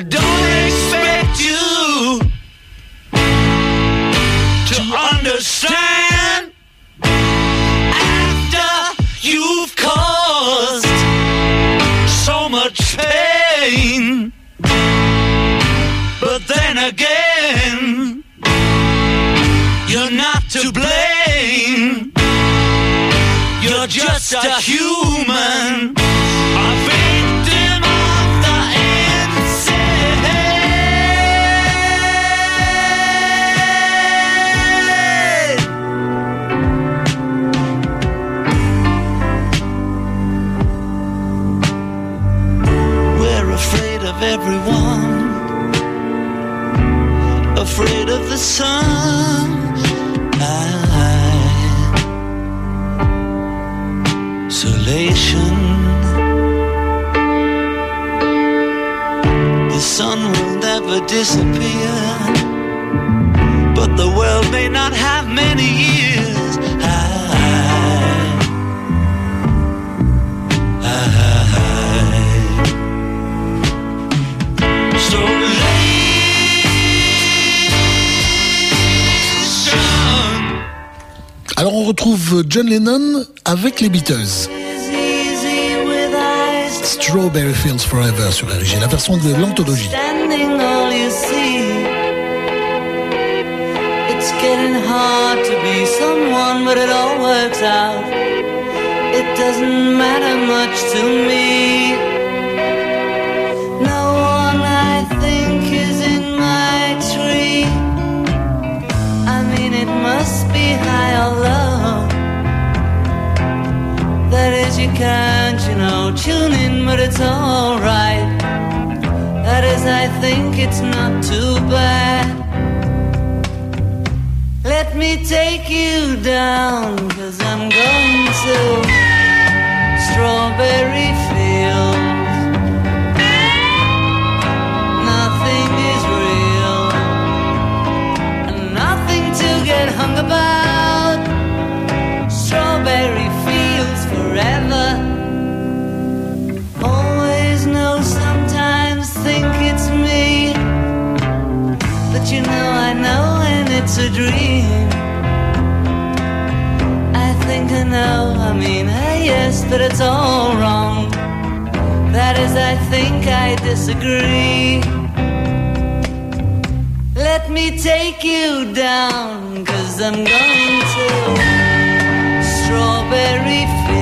I 0.00 0.02
don't 0.02 0.48
expect 0.64 1.44
you 1.44 2.20
to 4.70 4.80
understand 5.12 6.52
after 7.82 9.02
you've 9.20 9.76
caused 9.76 10.86
so 12.24 12.48
much 12.48 12.96
pain. 12.96 14.32
But 16.18 16.46
then 16.48 16.78
again, 16.78 18.24
you're 19.86 20.10
not 20.10 20.48
to 20.52 20.72
blame. 20.72 22.12
You're 23.60 23.86
just 23.86 24.32
a 24.32 24.60
human, 24.62 25.94
afraid 47.80 48.08
of 48.10 48.28
the 48.28 48.36
sun. 48.36 49.48
Isolation. 54.46 55.56
The 59.70 59.80
sun 59.80 60.18
will 60.32 60.56
never 60.58 61.06
disappear, 61.06 61.94
but 63.74 63.96
the 63.96 64.12
world 64.18 64.50
may 64.50 64.68
not 64.68 64.92
have 64.92 65.28
many 65.28 65.68
years. 65.92 66.29
Alors 81.60 81.76
on 81.76 81.84
retrouve 81.84 82.42
John 82.48 82.66
Lennon 82.70 83.22
avec 83.44 83.82
les 83.82 83.90
Beatles. 83.90 84.48
Strawberry 86.82 87.52
Fields 87.52 87.80
Forever 87.80 88.32
sur 88.32 88.48
RG, 88.48 88.80
la 88.80 88.86
version 88.86 89.18
de 89.18 89.34
l'anthologie. 89.38 89.90
It's 94.08 94.32
getting. 94.40 94.80
Can't, 115.00 115.60
you 115.66 115.76
know, 115.76 116.14
tune 116.14 116.52
in, 116.52 116.84
but 116.84 117.00
it's 117.00 117.20
alright. 117.20 118.28
That 119.46 119.64
is, 119.64 119.82
I 120.02 120.06
think 120.20 120.58
it's 120.58 120.82
not 120.82 121.24
too 121.24 121.54
bad. 121.74 122.28
Let 124.62 124.94
me 124.94 125.24
take 125.24 125.70
you 125.70 126.20
down, 126.22 126.98
cause 127.16 127.40
I'm 127.50 127.70
going 127.80 128.26
to 128.44 128.58
Strawberry 130.06 131.09
it's 153.90 153.98
a 153.98 154.08
dream. 154.08 154.88
I 157.12 157.34
think 157.46 157.72
I 157.72 157.82
know, 157.82 158.36
I 158.38 158.52
mean, 158.52 158.86
I 158.86 159.24
yes, 159.24 159.64
but 159.68 159.80
it's 159.80 160.00
all 160.00 160.54
wrong. 160.54 161.10
That 162.12 162.38
is, 162.38 162.54
I 162.54 162.76
think 162.92 163.26
I 163.26 163.56
disagree. 163.56 164.80
Let 167.16 167.50
me 167.50 167.76
take 167.78 168.22
you 168.22 168.72
down, 168.74 169.64
cause 169.64 170.00
I'm 170.00 170.22
going 170.34 170.80
to 170.94 171.06
Strawberry 172.54 173.66
Fields. 173.86 173.99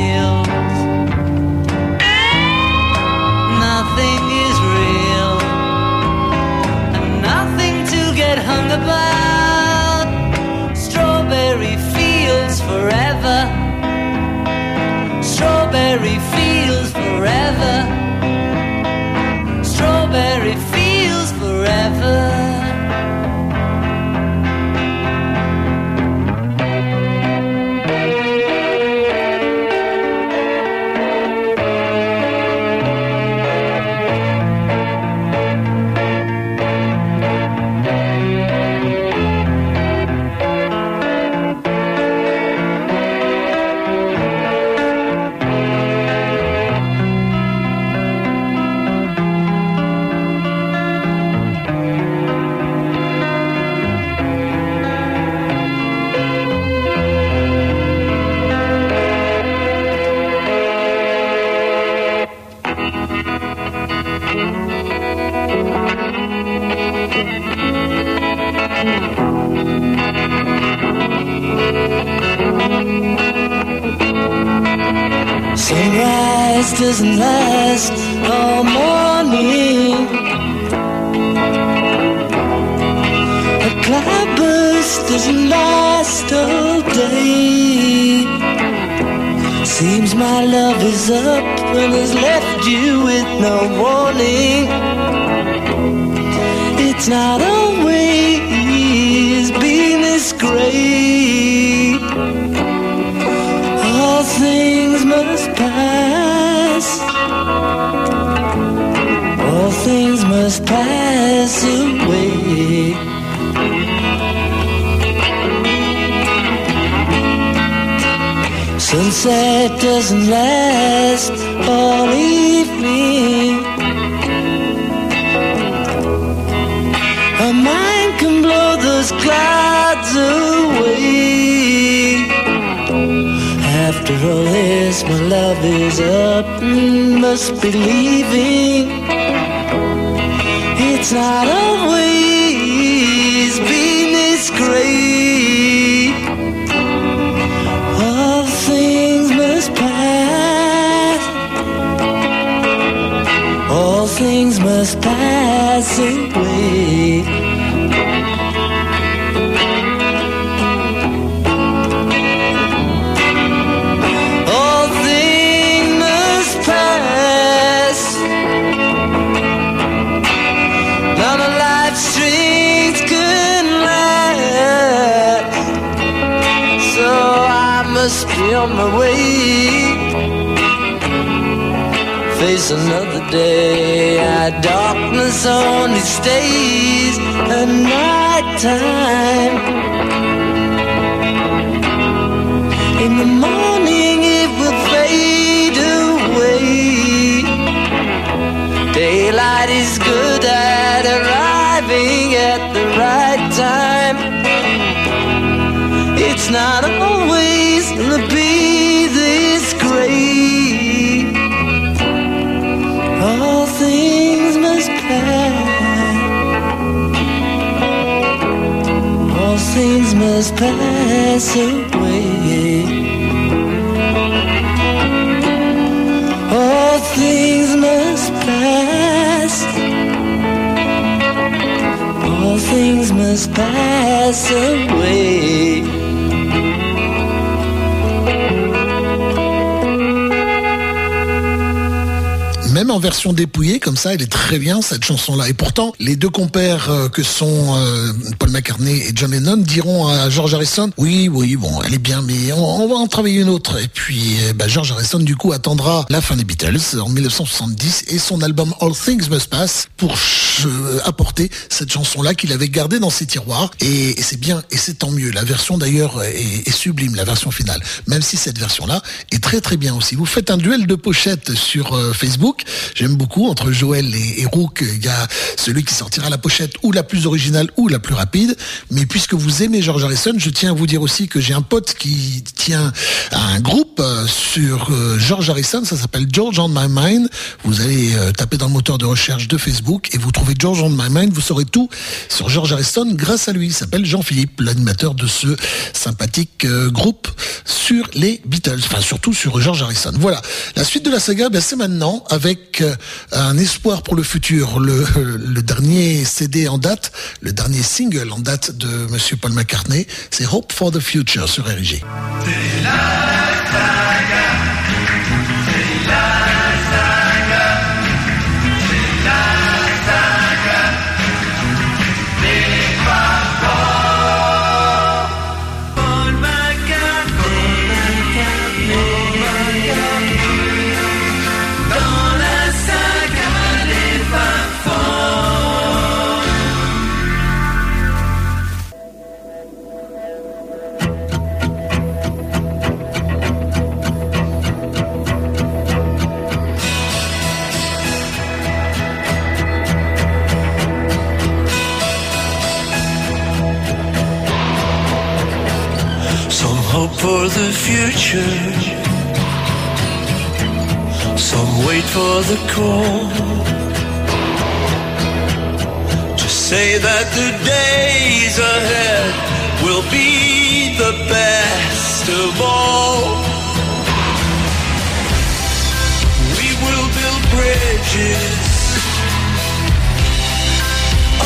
Doesn't 76.78 77.18
last 77.18 77.92
all 78.24 78.64
morning. 78.64 80.06
A 83.68 83.70
cloudburst 83.84 85.08
doesn't 85.08 85.48
last 85.50 86.32
all 86.32 86.80
day. 86.82 88.24
Seems 89.64 90.14
my 90.14 90.44
love 90.44 90.82
is 90.82 91.10
up 91.10 91.44
and 91.76 91.92
has 91.92 92.14
left 92.14 92.66
you 92.66 93.04
with 93.04 93.28
no 93.40 93.58
warning. 93.82 94.68
It's 96.88 97.08
not 97.08 97.42
always 97.42 99.50
been 99.50 100.00
this 100.00 100.32
great. 100.32 101.07
Must 110.48 110.64
pass 110.64 111.62
away. 111.62 112.94
Sunset 118.78 119.78
doesn't 119.78 120.26
last 120.30 121.32
all 121.68 122.08
evening. 122.14 123.58
A 127.46 127.52
mind 127.68 128.12
can 128.20 128.40
blow 128.40 128.70
those 128.88 129.10
clouds 129.22 130.12
away. 130.16 131.04
After 133.86 134.14
all 134.30 134.44
this, 134.56 135.02
my 135.10 135.20
love 135.36 135.62
is 135.62 136.00
up 136.00 136.46
and 136.62 137.20
must 137.20 137.60
be 137.60 137.70
leaving. 137.70 138.97
It's 141.00 141.12
not 141.12 141.46
always 141.46 142.00
been 143.60 144.12
this 144.12 144.50
great. 144.50 146.12
All 148.02 148.44
things 148.66 149.30
must 149.30 149.72
pass. 149.76 151.22
All 153.70 154.06
things 154.08 154.58
must 154.58 155.00
pass 155.00 155.37
Face 182.58 182.70
another 182.72 183.24
day. 183.30 184.18
Our 184.18 184.50
darkness 184.60 185.46
only 185.46 186.00
stays 186.00 187.16
at 187.56 187.68
night 187.68 188.48
time. 188.58 189.54
In 193.04 193.12
the 193.22 193.30
morning 193.46 194.18
it 194.40 194.50
will 194.58 194.78
fade 194.90 195.78
away. 196.02 197.42
Daylight 198.92 199.70
is 199.70 199.96
good 199.98 200.44
at 200.44 201.04
arriving 201.16 202.34
at 202.34 202.62
the 202.74 202.84
right 203.02 203.44
time. 203.66 204.16
It's 206.18 206.50
not 206.50 206.77
must 220.38 220.54
pass 220.54 221.56
away. 221.56 222.84
All 226.52 226.98
things 227.16 227.74
must 227.74 228.32
pass. 228.46 229.54
All 232.24 232.58
things 232.58 233.10
must 233.12 233.52
pass 233.52 234.50
away. 234.52 235.97
Version 242.98 243.32
dépouillée, 243.32 243.80
comme 243.80 243.96
ça, 243.96 244.14
elle 244.14 244.22
est 244.22 244.30
très 244.30 244.58
bien 244.58 244.82
cette 244.82 245.04
chanson-là. 245.04 245.48
Et 245.48 245.52
pourtant, 245.52 245.92
les 245.98 246.16
deux 246.16 246.28
compères 246.28 246.90
euh, 246.90 247.08
que 247.08 247.22
sont 247.22 247.76
euh, 247.76 248.12
Paul 248.38 248.50
McCartney 248.50 248.98
et 248.98 249.12
John 249.14 249.30
Lennon 249.30 249.56
diront 249.56 250.08
à 250.08 250.30
George 250.30 250.54
Harrison, 250.54 250.90
oui, 250.96 251.28
oui, 251.28 251.56
bon, 251.56 251.82
elle 251.82 251.94
est 251.94 251.98
bien, 251.98 252.22
mais 252.22 252.52
on, 252.52 252.88
va 252.88 252.96
en 252.96 253.06
travailler 253.06 253.40
une 253.40 253.48
autre. 253.48 253.80
Et 253.80 253.88
puis, 253.88 254.36
euh, 254.42 254.52
bah, 254.52 254.68
George 254.68 254.92
Harrison, 254.92 255.18
du 255.18 255.36
coup, 255.36 255.52
attendra 255.52 256.06
la 256.10 256.20
fin 256.20 256.36
des 256.36 256.44
Beatles 256.44 257.00
en 257.00 257.08
1970 257.08 258.04
et 258.08 258.18
son 258.18 258.42
album 258.42 258.74
All 258.80 258.92
Things 258.92 259.28
Must 259.30 259.48
Pass 259.48 259.88
pour 259.96 260.16
apporter 261.04 261.50
cette 261.68 261.92
chanson-là 261.92 262.34
qu'il 262.34 262.52
avait 262.52 262.68
gardée 262.68 262.98
dans 262.98 263.10
ses 263.10 263.26
tiroirs. 263.26 263.70
Et, 263.80 264.14
c'est 264.20 264.40
bien, 264.40 264.62
et 264.70 264.76
c'est 264.76 264.98
tant 264.98 265.10
mieux. 265.10 265.30
La 265.30 265.44
version 265.44 265.78
d'ailleurs 265.78 266.22
est, 266.22 266.66
est 266.66 266.72
sublime, 266.72 267.14
la 267.14 267.24
version 267.24 267.50
finale. 267.50 267.80
Même 268.06 268.22
si 268.22 268.36
cette 268.36 268.58
version-là 268.58 269.02
est 269.30 269.42
très 269.42 269.60
très 269.60 269.76
bien 269.76 269.94
aussi. 269.94 270.16
Vous 270.16 270.26
faites 270.26 270.50
un 270.50 270.56
duel 270.56 270.86
de 270.86 270.94
pochettes 270.94 271.54
sur 271.54 271.96
Facebook. 272.14 272.64
J'aime 272.94 273.14
beaucoup 273.14 273.48
entre 273.48 273.72
Joël 273.72 274.14
et, 274.14 274.44
Rook. 274.46 274.82
Il 274.82 275.04
y 275.04 275.08
a 275.08 275.26
celui 275.56 275.84
qui 275.84 275.94
sortira 275.94 276.30
la 276.30 276.38
pochette 276.38 276.74
ou 276.82 276.92
la 276.92 277.02
plus 277.02 277.26
originale 277.26 277.70
ou 277.76 277.88
la 277.88 277.98
plus 277.98 278.14
rapide. 278.14 278.56
Mais 278.90 279.06
puisque 279.06 279.34
vous 279.34 279.62
aimez 279.62 279.82
George 279.82 280.04
Harrison, 280.04 280.32
je 280.36 280.50
tiens 280.50 280.70
à 280.70 280.74
vous 280.74 280.86
dire 280.86 281.02
aussi 281.02 281.28
que 281.28 281.40
j'ai 281.40 281.54
un 281.54 281.62
pote 281.62 281.94
qui 281.94 282.42
tient 282.54 282.92
un 283.32 283.60
groupe 283.60 284.00
euh, 284.00 284.26
sur 284.26 284.88
euh, 284.90 285.18
George 285.18 285.50
Harrison. 285.50 285.84
Ça 285.84 285.96
s'appelle 285.96 286.26
George 286.32 286.58
on 286.58 286.68
My 286.68 286.88
Mind. 286.88 287.28
Vous 287.64 287.80
allez 287.80 288.14
euh, 288.14 288.32
taper 288.32 288.56
dans 288.56 288.66
le 288.66 288.72
moteur 288.72 288.98
de 288.98 289.06
recherche 289.06 289.48
de 289.48 289.58
Facebook 289.58 290.14
et 290.14 290.18
vous 290.18 290.32
trouvez 290.32 290.54
George 290.58 290.82
on 290.82 290.90
My 290.90 291.10
Mind. 291.10 291.32
Vous 291.32 291.40
saurez 291.40 291.64
tout 291.64 291.88
sur 292.28 292.48
George 292.48 292.72
Harrison 292.72 293.06
grâce 293.12 293.48
à 293.48 293.52
lui. 293.52 293.66
Il 293.66 293.74
s'appelle 293.74 294.04
Jean-Philippe, 294.04 294.60
l'animateur 294.60 295.14
de 295.14 295.26
ce 295.26 295.48
sympathique 295.92 296.66
groupe 296.88 297.28
sur 297.64 298.06
les 298.14 298.40
Beatles. 298.44 298.80
Enfin, 298.84 299.00
surtout 299.00 299.34
sur 299.34 299.60
George 299.60 299.82
Harrison. 299.82 300.12
Voilà. 300.18 300.40
La 300.76 300.84
suite 300.84 301.04
de 301.04 301.10
la 301.10 301.20
saga, 301.20 301.48
ben, 301.48 301.60
c'est 301.60 301.76
maintenant 301.76 302.24
avec 302.30 302.67
euh, 302.80 302.94
un 303.32 303.56
espoir 303.58 304.02
pour 304.02 304.14
le 304.14 304.22
futur. 304.22 304.80
Le, 304.80 305.62
dernier 305.62 306.24
CD 306.24 306.68
en 306.68 306.78
date, 306.78 307.12
le 307.40 307.52
dernier 307.52 307.82
single 307.82 308.32
en 308.32 308.38
date 308.38 308.76
de 308.76 308.88
Monsieur 309.10 309.36
Paul 309.36 309.52
McCartney, 309.52 310.06
c'est 310.30 310.46
Hope 310.46 310.72
for 310.72 310.90
the 310.90 311.00
Future 311.00 311.48
sur 311.48 311.64
RG. 311.64 312.02
The 357.48 357.72
future. 357.72 358.56
Some 361.36 361.86
wait 361.86 362.04
for 362.04 362.42
the 362.50 362.58
call. 362.74 363.28
To 366.36 366.48
say 366.48 366.98
that 366.98 367.26
the 367.38 367.50
days 367.64 368.58
ahead 368.58 369.32
will 369.82 370.04
be 370.10 370.96
the 370.98 371.12
best 371.28 372.28
of 372.28 372.60
all. 372.60 373.24
We 376.58 376.68
will 376.84 377.08
build 377.18 377.42
bridges 377.54 378.78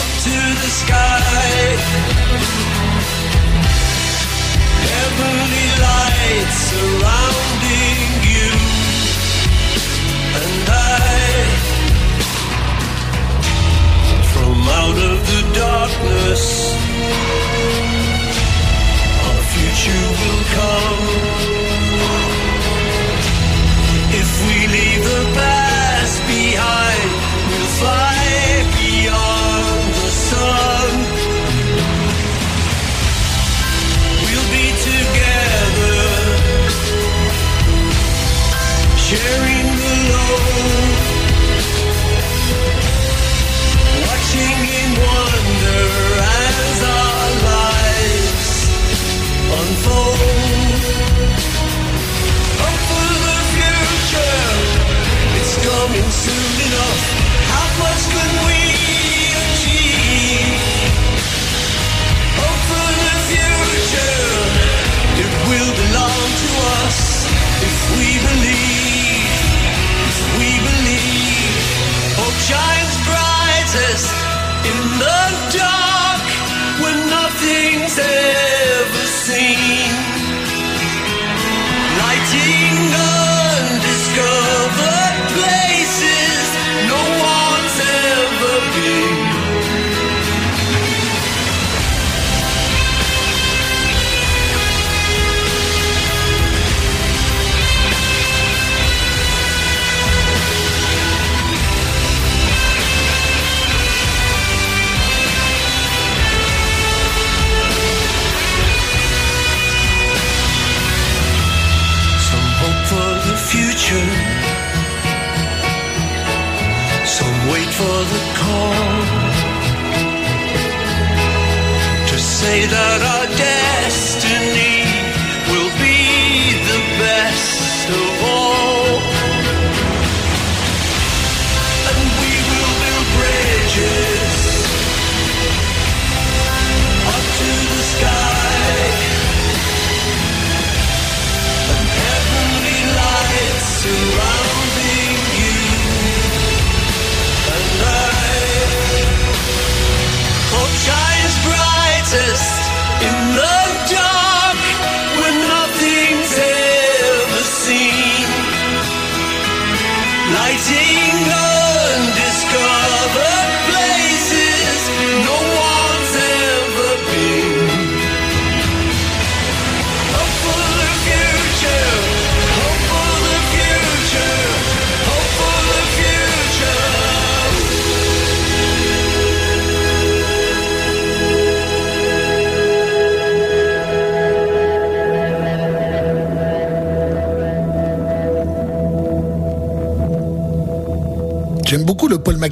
up 0.01 0.09
to 0.27 0.37
the 0.63 0.71
sky. 0.83 2.13
Heavenly 4.93 5.72
lights 5.93 6.73
around. 6.73 7.52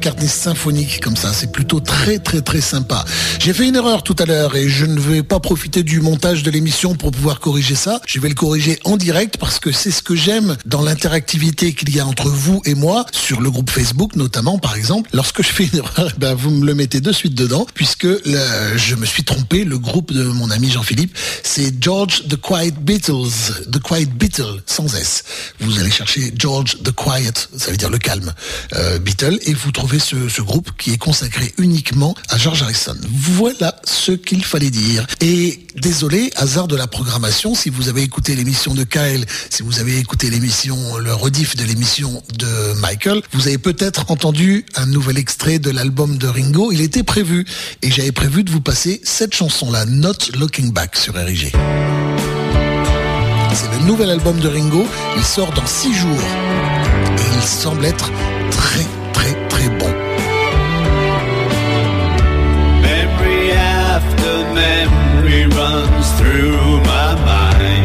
McCartney 0.00 0.19
symphonique 0.30 1.00
comme 1.00 1.16
ça, 1.16 1.32
c'est 1.32 1.52
plutôt 1.52 1.80
très 1.80 2.18
très 2.18 2.40
très 2.40 2.60
sympa. 2.60 3.04
J'ai 3.38 3.52
fait 3.52 3.68
une 3.68 3.76
erreur 3.76 4.02
tout 4.02 4.16
à 4.18 4.24
l'heure 4.24 4.56
et 4.56 4.68
je 4.68 4.86
ne 4.86 4.98
vais 5.00 5.22
pas 5.22 5.40
profiter 5.40 5.82
du 5.82 6.00
montage 6.00 6.42
de 6.42 6.50
l'émission 6.50 6.94
pour 6.94 7.10
pouvoir 7.10 7.40
corriger 7.40 7.74
ça. 7.74 8.00
Je 8.06 8.18
vais 8.20 8.28
le 8.28 8.34
corriger 8.34 8.78
en 8.84 8.96
direct 8.96 9.36
parce 9.38 9.58
que 9.58 9.72
c'est 9.72 9.90
ce 9.90 10.02
que 10.02 10.14
j'aime 10.14 10.56
dans 10.66 10.82
l'interactivité 10.82 11.74
qu'il 11.74 11.94
y 11.94 12.00
a 12.00 12.06
entre 12.06 12.28
vous 12.28 12.62
et 12.64 12.74
moi 12.74 13.04
sur 13.12 13.40
le 13.40 13.50
groupe 13.50 13.70
Facebook 13.70 14.16
notamment 14.16 14.58
par 14.58 14.76
exemple. 14.76 15.10
Lorsque 15.12 15.42
je 15.42 15.48
fais 15.48 15.64
une 15.64 15.78
erreur, 15.78 16.12
eh 16.16 16.18
ben, 16.18 16.34
vous 16.34 16.50
me 16.50 16.64
le 16.66 16.74
mettez 16.74 17.00
de 17.00 17.12
suite 17.12 17.34
dedans 17.34 17.66
puisque 17.74 18.04
le- 18.04 18.76
je 18.76 18.94
me 18.94 19.04
suis 19.06 19.24
trompé. 19.24 19.64
Le 19.64 19.78
groupe 19.78 20.12
de 20.12 20.24
mon 20.24 20.50
ami 20.50 20.70
Jean-Philippe, 20.70 21.16
c'est 21.42 21.82
George 21.82 22.24
the 22.28 22.36
Quiet 22.40 22.72
Beatles, 22.80 23.30
The 23.72 23.78
Quiet 23.80 24.06
Beatle 24.14 24.62
sans 24.66 24.94
S. 24.94 25.24
Vous 25.60 25.78
allez 25.78 25.90
chercher 25.90 26.32
George 26.36 26.78
the 26.84 26.92
Quiet, 26.92 27.32
ça 27.56 27.70
veut 27.70 27.76
dire 27.76 27.90
le 27.90 27.98
calme. 27.98 28.32
Euh, 28.74 28.98
Beatle 28.98 29.38
et 29.42 29.54
vous 29.54 29.72
trouvez 29.72 29.98
ce, 29.98 30.14
ce 30.28 30.42
groupe 30.42 30.70
qui 30.78 30.92
est 30.92 30.98
consacré 30.98 31.52
uniquement 31.58 32.14
à 32.28 32.38
George 32.38 32.62
Harrison. 32.62 32.96
Voilà 33.10 33.76
ce 33.84 34.12
qu'il 34.12 34.44
fallait 34.44 34.70
dire. 34.70 35.06
Et 35.20 35.66
désolé, 35.76 36.30
hasard 36.36 36.68
de 36.68 36.76
la 36.76 36.86
programmation, 36.86 37.54
si 37.54 37.70
vous 37.70 37.88
avez 37.88 38.02
écouté 38.02 38.34
l'émission 38.34 38.74
de 38.74 38.84
Kyle, 38.84 39.24
si 39.48 39.62
vous 39.62 39.80
avez 39.80 39.98
écouté 39.98 40.30
l'émission, 40.30 40.96
le 40.98 41.14
rediff 41.14 41.56
de 41.56 41.64
l'émission 41.64 42.22
de 42.38 42.74
Michael, 42.80 43.22
vous 43.32 43.48
avez 43.48 43.58
peut-être 43.58 44.10
entendu 44.10 44.66
un 44.76 44.86
nouvel 44.86 45.18
extrait 45.18 45.58
de 45.58 45.70
l'album 45.70 46.18
de 46.18 46.26
Ringo. 46.26 46.72
Il 46.72 46.80
était 46.80 47.02
prévu 47.02 47.46
et 47.82 47.90
j'avais 47.90 48.12
prévu 48.12 48.44
de 48.44 48.50
vous 48.50 48.60
passer 48.60 49.00
cette 49.04 49.34
chanson-là, 49.34 49.86
Not 49.86 50.32
Looking 50.38 50.72
Back 50.72 50.96
sur 50.96 51.14
RIG. 51.14 51.52
C'est 53.52 53.70
le 53.78 53.84
nouvel 53.84 54.10
album 54.10 54.38
de 54.38 54.48
Ringo. 54.48 54.86
Il 55.16 55.24
sort 55.24 55.52
dans 55.52 55.66
six 55.66 55.92
jours. 55.94 56.20
Et 57.18 57.36
il 57.36 57.42
semble 57.42 57.84
être 57.84 58.10
très, 58.50 58.86
runs 65.70 66.10
through 66.18 66.80
my 66.82 67.14
mind. 67.24 67.79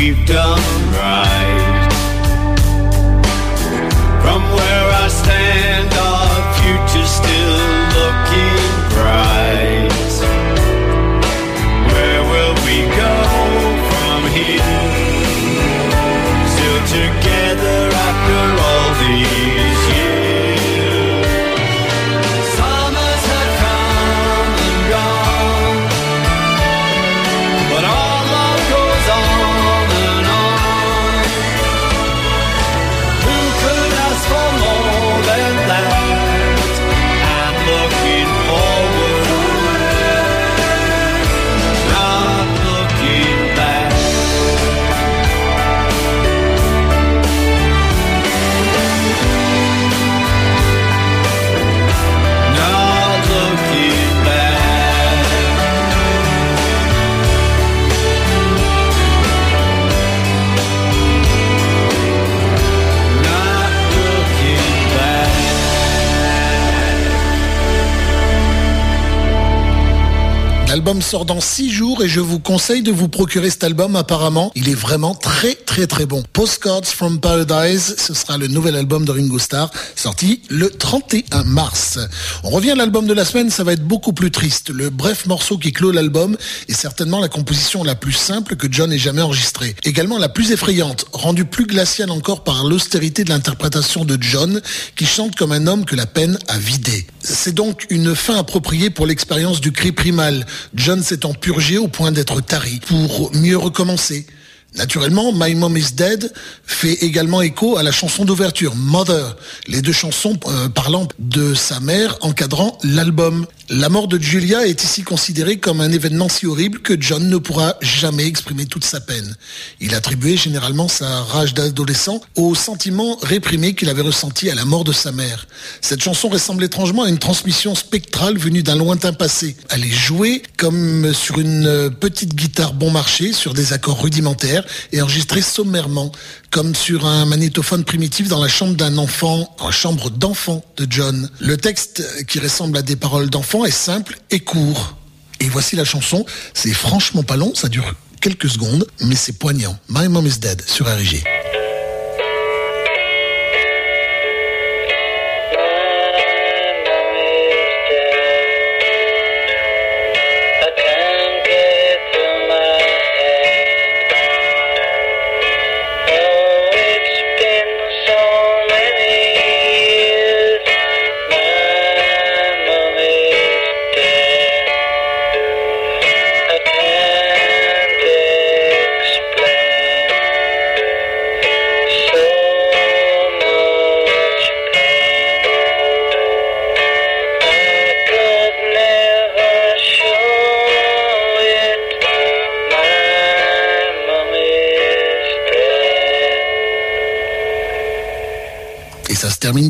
We've 0.00 0.26
done 0.26 0.58
right. 0.92 1.88
From 4.22 4.42
where 4.56 4.86
I 5.04 5.08
stand, 5.08 5.92
our 5.92 6.36
future's 6.58 7.10
still 7.10 7.58
looking 7.98 8.94
bright. 8.94 9.29
L'album 70.70 71.02
sort 71.02 71.24
dans 71.24 71.40
6 71.40 71.68
jours 71.68 72.04
et 72.04 72.08
je 72.08 72.20
vous 72.20 72.38
conseille 72.38 72.82
de 72.82 72.92
vous 72.92 73.08
procurer 73.08 73.50
cet 73.50 73.64
album 73.64 73.96
apparemment. 73.96 74.52
Il 74.54 74.68
est 74.68 74.74
vraiment 74.74 75.16
très 75.16 75.56
très 75.56 75.88
très 75.88 76.06
bon. 76.06 76.22
Postcards 76.32 76.84
from 76.84 77.18
Paradise, 77.18 77.96
ce 77.98 78.14
sera 78.14 78.38
le 78.38 78.46
nouvel 78.46 78.76
album 78.76 79.04
de 79.04 79.10
Ringo 79.10 79.40
Starr, 79.40 79.72
sorti 79.96 80.42
le 80.48 80.70
31 80.70 81.42
mars. 81.42 81.98
On 82.44 82.50
revient 82.50 82.70
à 82.70 82.74
l'album 82.76 83.08
de 83.08 83.12
la 83.12 83.24
semaine, 83.24 83.50
ça 83.50 83.64
va 83.64 83.72
être 83.72 83.82
beaucoup 83.82 84.12
plus 84.12 84.30
triste. 84.30 84.70
Le 84.70 84.90
bref 84.90 85.26
morceau 85.26 85.58
qui 85.58 85.72
clôt 85.72 85.90
l'album 85.90 86.36
est 86.68 86.72
certainement 86.72 87.18
la 87.18 87.28
composition 87.28 87.82
la 87.82 87.96
plus 87.96 88.12
simple 88.12 88.54
que 88.54 88.68
John 88.70 88.92
ait 88.92 88.98
jamais 88.98 89.22
enregistrée. 89.22 89.74
Également 89.82 90.18
la 90.18 90.28
plus 90.28 90.52
effrayante, 90.52 91.04
rendue 91.12 91.46
plus 91.46 91.66
glaciale 91.66 92.12
encore 92.12 92.44
par 92.44 92.62
l'austérité 92.62 93.24
de 93.24 93.30
l'interprétation 93.30 94.04
de 94.04 94.16
John, 94.20 94.60
qui 94.94 95.06
chante 95.06 95.34
comme 95.34 95.50
un 95.50 95.66
homme 95.66 95.84
que 95.84 95.96
la 95.96 96.06
peine 96.06 96.38
a 96.46 96.58
vidé. 96.58 97.08
C'est 97.22 97.56
donc 97.56 97.86
une 97.90 98.14
fin 98.14 98.36
appropriée 98.38 98.90
pour 98.90 99.06
l'expérience 99.06 99.60
du 99.60 99.72
cri 99.72 99.90
primal. 99.90 100.46
John 100.74 101.02
s'étant 101.02 101.34
purgé 101.34 101.78
au 101.78 101.88
point 101.88 102.12
d'être 102.12 102.40
tari 102.40 102.80
pour 102.86 103.34
mieux 103.34 103.56
recommencer. 103.56 104.26
Naturellement, 104.76 105.32
My 105.34 105.54
Mom 105.54 105.76
is 105.76 105.92
Dead 105.94 106.32
fait 106.64 106.94
également 107.02 107.42
écho 107.42 107.76
à 107.76 107.82
la 107.82 107.90
chanson 107.90 108.24
d'ouverture, 108.24 108.76
Mother, 108.76 109.36
les 109.66 109.82
deux 109.82 109.92
chansons 109.92 110.38
euh, 110.46 110.68
parlant 110.68 111.08
de 111.18 111.54
sa 111.54 111.80
mère 111.80 112.16
encadrant 112.20 112.78
l'album. 112.84 113.46
La 113.72 113.88
mort 113.88 114.08
de 114.08 114.20
Julia 114.20 114.66
est 114.66 114.82
ici 114.82 115.04
considérée 115.04 115.58
comme 115.58 115.80
un 115.80 115.92
événement 115.92 116.28
si 116.28 116.44
horrible 116.44 116.80
que 116.80 117.00
John 117.00 117.28
ne 117.28 117.36
pourra 117.36 117.76
jamais 117.80 118.26
exprimer 118.26 118.66
toute 118.66 118.82
sa 118.82 118.98
peine. 118.98 119.36
Il 119.78 119.94
attribuait 119.94 120.36
généralement 120.36 120.88
sa 120.88 121.22
rage 121.22 121.54
d'adolescent 121.54 122.20
au 122.34 122.56
sentiment 122.56 123.16
réprimé 123.22 123.76
qu'il 123.76 123.88
avait 123.88 124.02
ressenti 124.02 124.50
à 124.50 124.56
la 124.56 124.64
mort 124.64 124.82
de 124.82 124.90
sa 124.90 125.12
mère. 125.12 125.46
Cette 125.82 126.02
chanson 126.02 126.28
ressemble 126.28 126.64
étrangement 126.64 127.04
à 127.04 127.08
une 127.08 127.20
transmission 127.20 127.76
spectrale 127.76 128.36
venue 128.38 128.64
d'un 128.64 128.74
lointain 128.74 129.12
passé. 129.12 129.54
Elle 129.68 129.84
est 129.84 129.88
jouée 129.88 130.42
comme 130.56 131.14
sur 131.14 131.38
une 131.38 131.94
petite 132.00 132.34
guitare 132.34 132.72
bon 132.72 132.90
marché, 132.90 133.32
sur 133.32 133.54
des 133.54 133.72
accords 133.72 134.02
rudimentaires 134.02 134.64
et 134.90 135.00
enregistrée 135.00 135.42
sommairement, 135.42 136.10
comme 136.50 136.74
sur 136.74 137.06
un 137.06 137.24
magnétophone 137.24 137.84
primitif 137.84 138.26
dans 138.26 138.42
la 138.42 138.48
chambre 138.48 138.74
d'un 138.74 138.98
enfant, 138.98 139.54
en 139.60 139.70
chambre 139.70 140.10
d'enfant 140.10 140.64
de 140.76 140.88
John. 140.90 141.30
Le 141.38 141.56
texte, 141.56 142.02
qui 142.26 142.40
ressemble 142.40 142.76
à 142.76 142.82
des 142.82 142.96
paroles 142.96 143.30
d'enfant, 143.30 143.59
est 143.64 143.70
simple 143.70 144.18
et 144.30 144.40
court. 144.40 144.96
Et 145.40 145.48
voici 145.48 145.76
la 145.76 145.84
chanson. 145.84 146.24
C'est 146.54 146.72
franchement 146.72 147.22
pas 147.22 147.36
long, 147.36 147.54
ça 147.54 147.68
dure 147.68 147.94
quelques 148.20 148.50
secondes, 148.50 148.86
mais 149.00 149.14
c'est 149.14 149.38
poignant. 149.38 149.78
My 149.88 150.08
Mom 150.08 150.26
is 150.26 150.38
Dead 150.38 150.62
sur 150.66 150.86
RG. 150.86 151.24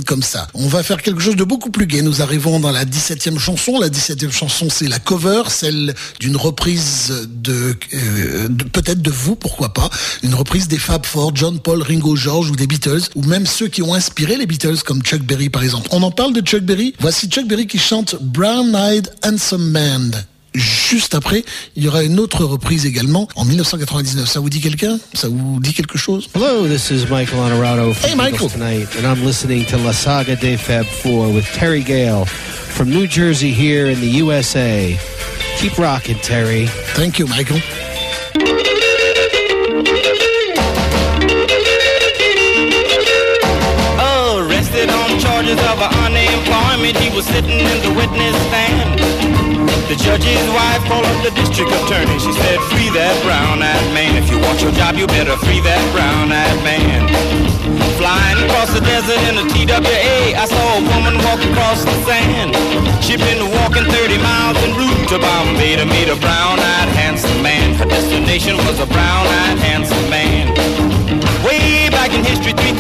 Comme 0.07 0.23
ça. 0.23 0.47
On 0.55 0.69
va 0.69 0.83
faire 0.83 1.03
quelque 1.03 1.21
chose 1.21 1.37
de 1.37 1.45
beaucoup 1.45 1.71
plus 1.71 1.87
gai. 1.87 2.03
Nous 2.03 2.23
arrivons 2.23 2.61
dans 2.61 2.71
la 2.71 2.85
17e 2.85 3.39
chanson. 3.39 3.79
La 3.81 3.89
17e 3.89 4.31
chanson, 4.31 4.69
c'est 4.71 4.89
la 4.89 4.99
cover, 4.99 5.43
celle 5.49 5.95
d'une 6.21 6.37
reprise 6.37 7.13
de, 7.29 7.75
euh, 7.95 8.49
de- 8.49 8.65
peut-être 8.65 9.03
de 9.03 9.11
vous, 9.11 9.37
pourquoi 9.37 9.73
pas, 9.73 9.89
une 10.23 10.35
reprise 10.35 10.69
des 10.69 10.79
Fab 10.79 11.05
Four, 11.07 11.33
John 11.35 11.59
Paul, 11.61 11.83
Ringo 11.83 12.15
George 12.17 12.51
ou 12.51 12.57
des 12.57 12.67
Beatles, 12.67 13.03
ou 13.15 13.23
même 13.25 13.47
ceux 13.47 13.69
qui 13.69 13.83
ont 13.83 13.95
inspiré 13.95 14.37
les 14.37 14.47
Beatles, 14.47 14.79
comme 14.85 15.03
Chuck 15.03 15.23
Berry 15.23 15.49
par 15.49 15.63
exemple. 15.63 15.89
On 15.93 16.03
en 16.03 16.11
parle 16.11 16.33
de 16.33 16.41
Chuck 16.41 16.63
Berry? 16.63 16.95
Voici 17.01 17.29
Chuck 17.29 17.47
Berry 17.47 17.67
qui 17.67 17.79
chante 17.79 18.17
Brown 18.21 18.75
Eyed 18.75 19.11
Handsome 19.25 19.71
Man. 19.71 20.25
Juste 20.55 21.15
après, 21.15 21.45
il 21.77 21.85
y 21.85 21.89
aura 21.89 22.03
une 22.03 22.19
autre 22.19 22.45
reprise 22.45 22.85
également 22.85 23.29
en 23.37 23.45
1999. 23.45 24.29
Ça 24.29 24.41
vous 24.41 24.51
dit 24.51 24.61
quelqu'un? 24.61 24.99
Ça 25.15 25.29
vous 25.29 25.61
dit 25.61 25.73
quelque 25.73 25.97
chose? 25.97 26.29
Hello, 26.35 26.67
this 26.67 26.91
is 26.91 27.07
Michael 27.09 27.39
Honorado 27.39 27.93
from 27.93 28.11
Hey, 28.11 28.17
Michael. 28.17 28.35
Eagles 28.47 28.53
Tonight, 28.55 28.89
and 28.99 29.07
I'm 29.07 29.25
listening 29.25 29.65
to 29.67 29.77
La 29.79 29.93
Saga 29.93 30.35
de 30.35 30.57
Fab 30.57 30.85
4 30.87 31.29
with 31.33 31.47
Terry 31.55 31.83
Gale 31.83 32.25
from 32.25 32.91
New 32.91 33.07
Jersey 33.07 33.53
here 33.53 33.87
in 33.87 34.01
the 34.01 34.09
USA. 34.25 34.99
Keep 35.59 35.79
rocking, 35.79 36.17
Terry. 36.19 36.67
Thank 36.95 37.19
you, 37.19 37.27
Michael. 37.27 37.61
Arrested 44.41 44.89
on 44.91 45.19
charges 45.21 45.59
of 45.71 45.79
unemployment, 46.05 46.97
he 46.97 47.15
was 47.15 47.27
sitting 47.27 47.61
in 47.61 47.79
the 47.83 47.93
witness 47.97 48.35
stand. 48.49 48.90
The 49.91 49.99
judge's 49.99 50.47
wife 50.55 50.87
called 50.87 51.03
up 51.03 51.19
the 51.27 51.35
district 51.35 51.67
attorney. 51.67 52.15
She 52.23 52.31
said, 52.31 52.63
free 52.71 52.95
that 52.95 53.11
brown-eyed 53.27 53.91
man. 53.91 54.15
If 54.15 54.31
you 54.31 54.39
want 54.39 54.63
your 54.63 54.71
job, 54.71 54.95
you 54.95 55.03
better 55.11 55.35
free 55.43 55.59
that 55.67 55.83
brown-eyed 55.91 56.63
man. 56.63 57.11
Flying 57.99 58.39
across 58.47 58.71
the 58.71 58.87
desert 58.87 59.19
in 59.27 59.43
a 59.43 59.45
TWA, 59.51 60.39
I 60.39 60.47
saw 60.47 60.79
a 60.79 60.83
woman 60.95 61.19
walk 61.27 61.43
across 61.43 61.83
the 61.83 61.91
sand. 62.07 62.55
She'd 63.03 63.19
been 63.19 63.43
walking 63.59 63.83
30 63.83 64.15
miles 64.23 64.63
en 64.63 64.79
route 64.79 65.11
to 65.11 65.19
Bombay 65.19 65.83
to 65.83 65.87
meet 65.91 66.07
a 66.07 66.15
brown-eyed 66.23 66.95
handsome 66.95 67.43
man. 67.43 67.75
Her 67.75 67.91
destination 67.91 68.63
was 68.71 68.79
a 68.79 68.87
brown-eyed 68.87 69.59
handsome 69.59 70.07
man. 70.07 70.55
Way 71.43 71.91
back 71.91 72.15
in 72.15 72.23
history, 72.23 72.55
3,000 72.55 72.79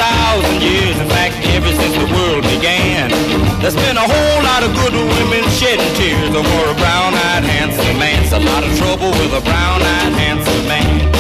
years. 0.62 0.95
In 0.95 1.11
fact, 1.11 1.35
ever 1.59 1.74
since 1.74 1.95
the 1.99 2.07
world 2.15 2.47
began. 2.47 3.49
There's 3.61 3.77
been 3.77 3.99
a 3.99 4.09
whole 4.09 4.43
lot 4.43 4.62
of 4.62 4.74
good 4.74 4.95
women 4.95 5.45
shedding 5.51 5.95
tears 5.95 6.35
over 6.35 6.70
a 6.70 6.74
brown-eyed 6.81 7.45
handsome 7.45 7.99
man. 7.99 8.23
It's 8.23 8.32
a 8.32 8.39
lot 8.39 8.65
of 8.65 8.74
trouble 8.78 9.11
with 9.11 9.37
a 9.37 9.43
brown-eyed 9.43 10.15
handsome 10.16 10.66
man. 10.66 11.19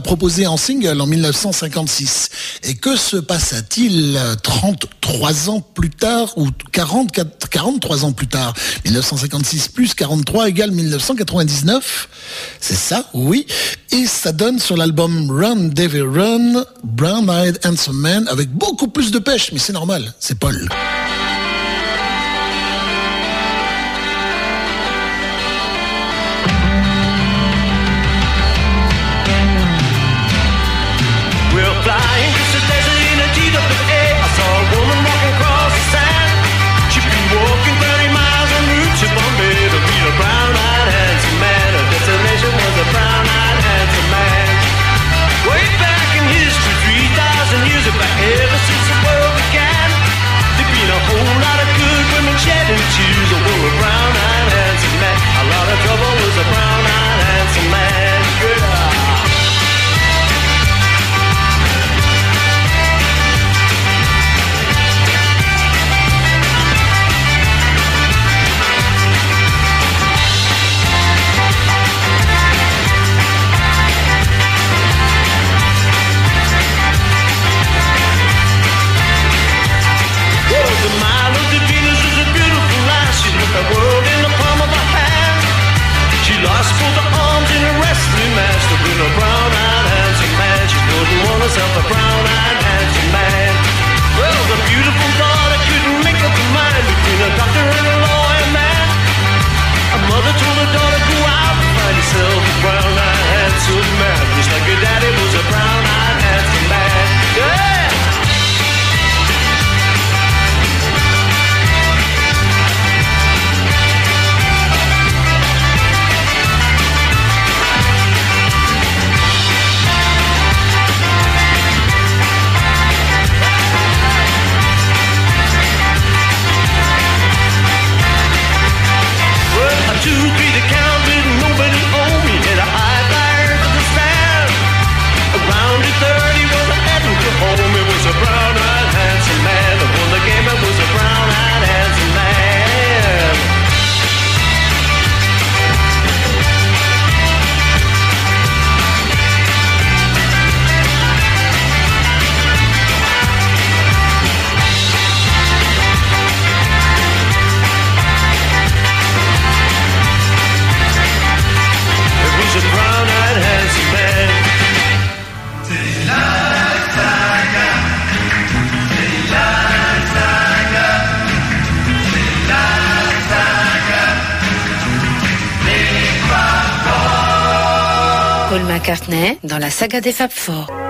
proposé 0.00 0.46
en 0.46 0.56
single 0.56 1.00
en 1.00 1.06
1956. 1.06 2.28
Et 2.64 2.74
que 2.74 2.96
se 2.96 3.16
passa-t-il 3.16 4.18
33 4.42 5.50
ans 5.50 5.60
plus 5.60 5.90
tard 5.90 6.36
ou 6.36 6.48
44, 6.72 7.48
43 7.48 8.04
ans 8.04 8.12
plus 8.12 8.26
tard? 8.26 8.54
1956 8.84 9.68
plus 9.68 9.94
43 9.94 10.48
égale 10.48 10.70
1999. 10.70 12.08
C'est 12.60 12.74
ça, 12.76 13.06
oui. 13.14 13.46
Et 13.92 14.06
ça 14.06 14.32
donne 14.32 14.58
sur 14.58 14.76
l'album 14.76 15.30
Run 15.30 15.68
Devil 15.68 16.02
Run, 16.02 16.64
Brown 16.84 17.28
Eyed 17.28 17.58
Handsome 17.64 17.96
Man 17.96 18.28
avec 18.28 18.50
beaucoup 18.50 18.88
plus 18.88 19.10
de 19.10 19.18
pêche, 19.18 19.50
mais 19.52 19.58
c'est 19.58 19.72
normal, 19.72 20.14
c'est 20.18 20.38
Paul. 20.38 20.68
Dans 179.44 179.58
la 179.58 179.70
saga 179.70 180.00
des 180.00 180.10
Fab 180.10 180.30
Four. 180.32 180.89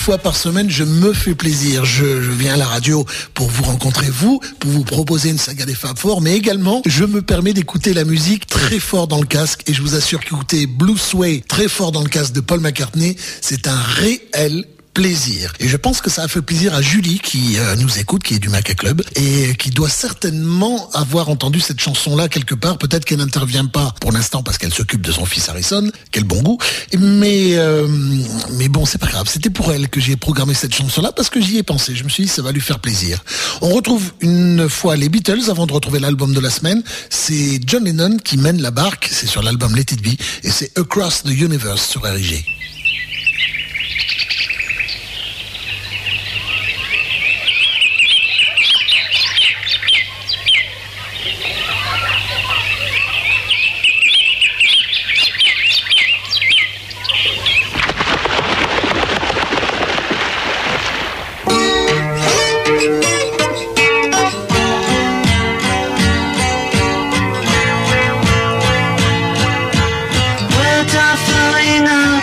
Fois 0.00 0.16
par 0.16 0.34
semaine, 0.34 0.70
je 0.70 0.82
me 0.82 1.12
fais 1.12 1.34
plaisir. 1.34 1.84
Je, 1.84 2.04
viens 2.04 2.54
à 2.54 2.56
la 2.56 2.66
radio 2.66 3.04
pour 3.34 3.50
vous 3.50 3.64
rencontrer, 3.64 4.06
vous, 4.08 4.40
pour 4.58 4.70
vous 4.70 4.82
proposer 4.82 5.28
une 5.28 5.38
saga 5.38 5.66
des 5.66 5.74
Fab 5.74 5.98
Four, 5.98 6.22
mais 6.22 6.34
également, 6.34 6.80
je 6.86 7.04
me 7.04 7.20
permets 7.20 7.52
d'écouter 7.52 7.92
la 7.92 8.04
musique 8.04 8.46
très 8.46 8.78
fort 8.78 9.08
dans 9.08 9.20
le 9.20 9.26
casque 9.26 9.62
et 9.66 9.74
je 9.74 9.82
vous 9.82 9.94
assure 9.94 10.20
qu'écouter 10.20 10.66
Blue 10.66 10.96
Sway 10.96 11.42
très 11.46 11.68
fort 11.68 11.92
dans 11.92 12.02
le 12.02 12.08
casque 12.08 12.32
de 12.32 12.40
Paul 12.40 12.60
McCartney, 12.60 13.14
c'est 13.42 13.68
un 13.68 13.78
réel 13.78 14.64
plaisir. 14.92 15.52
Et 15.60 15.68
je 15.68 15.76
pense 15.76 16.00
que 16.00 16.10
ça 16.10 16.22
a 16.22 16.28
fait 16.28 16.42
plaisir 16.42 16.74
à 16.74 16.82
Julie 16.82 17.20
qui 17.20 17.58
euh, 17.58 17.76
nous 17.76 17.98
écoute, 17.98 18.22
qui 18.22 18.34
est 18.34 18.38
du 18.38 18.48
Maca 18.48 18.74
Club 18.74 19.02
et 19.14 19.54
qui 19.54 19.70
doit 19.70 19.88
certainement 19.88 20.90
avoir 20.92 21.28
entendu 21.28 21.60
cette 21.60 21.80
chanson-là 21.80 22.28
quelque 22.28 22.54
part. 22.54 22.78
Peut-être 22.78 23.04
qu'elle 23.04 23.18
n'intervient 23.18 23.66
pas 23.66 23.94
pour 24.00 24.12
l'instant 24.12 24.42
parce 24.42 24.58
qu'elle 24.58 24.74
s'occupe 24.74 25.02
de 25.02 25.12
son 25.12 25.24
fils 25.24 25.48
Harrison. 25.48 25.90
Quel 26.10 26.24
bon 26.24 26.42
goût. 26.42 26.58
Mais 26.98 27.56
euh, 27.56 27.86
mais 28.52 28.68
bon, 28.68 28.84
c'est 28.84 28.98
pas 28.98 29.06
grave. 29.06 29.28
C'était 29.28 29.50
pour 29.50 29.72
elle 29.72 29.88
que 29.88 30.00
j'ai 30.00 30.16
programmé 30.16 30.54
cette 30.54 30.74
chanson-là 30.74 31.12
parce 31.12 31.30
que 31.30 31.40
j'y 31.40 31.58
ai 31.58 31.62
pensé. 31.62 31.94
Je 31.94 32.04
me 32.04 32.08
suis 32.08 32.24
dit 32.24 32.28
ça 32.28 32.42
va 32.42 32.52
lui 32.52 32.60
faire 32.60 32.80
plaisir. 32.80 33.22
On 33.60 33.70
retrouve 33.70 34.12
une 34.20 34.68
fois 34.68 34.96
les 34.96 35.08
Beatles 35.08 35.50
avant 35.50 35.66
de 35.66 35.72
retrouver 35.72 36.00
l'album 36.00 36.34
de 36.34 36.40
la 36.40 36.50
semaine. 36.50 36.82
C'est 37.10 37.60
John 37.66 37.84
Lennon 37.84 38.16
qui 38.18 38.36
mène 38.36 38.60
la 38.60 38.70
barque. 38.70 39.08
C'est 39.10 39.26
sur 39.26 39.42
l'album 39.42 39.74
Let 39.74 39.92
It 39.92 40.02
Be 40.02 40.20
et 40.42 40.50
c'est 40.50 40.76
Across 40.78 41.22
the 41.24 41.30
Universe 41.30 41.88
sur 41.88 42.02
RIG. 42.02 42.44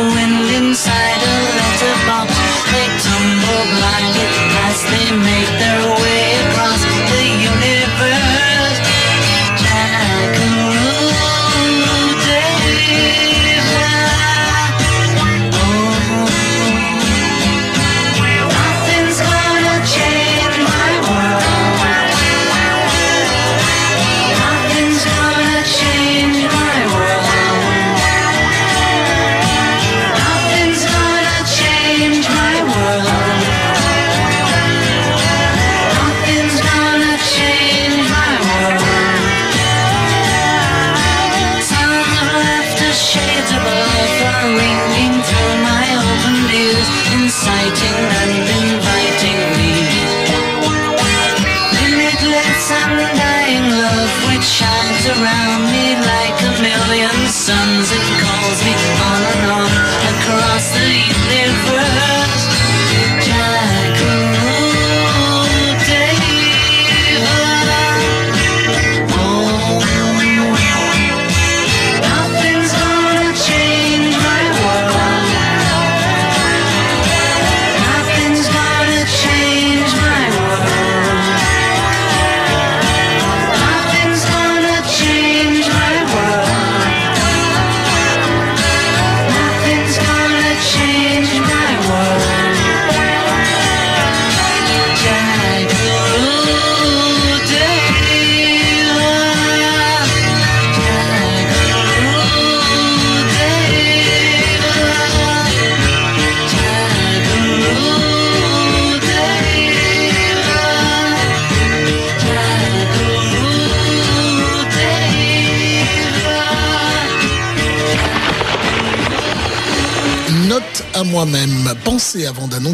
whistle 0.00 0.14
wind 0.14 0.64
inside 0.64 1.22
of 1.22 1.59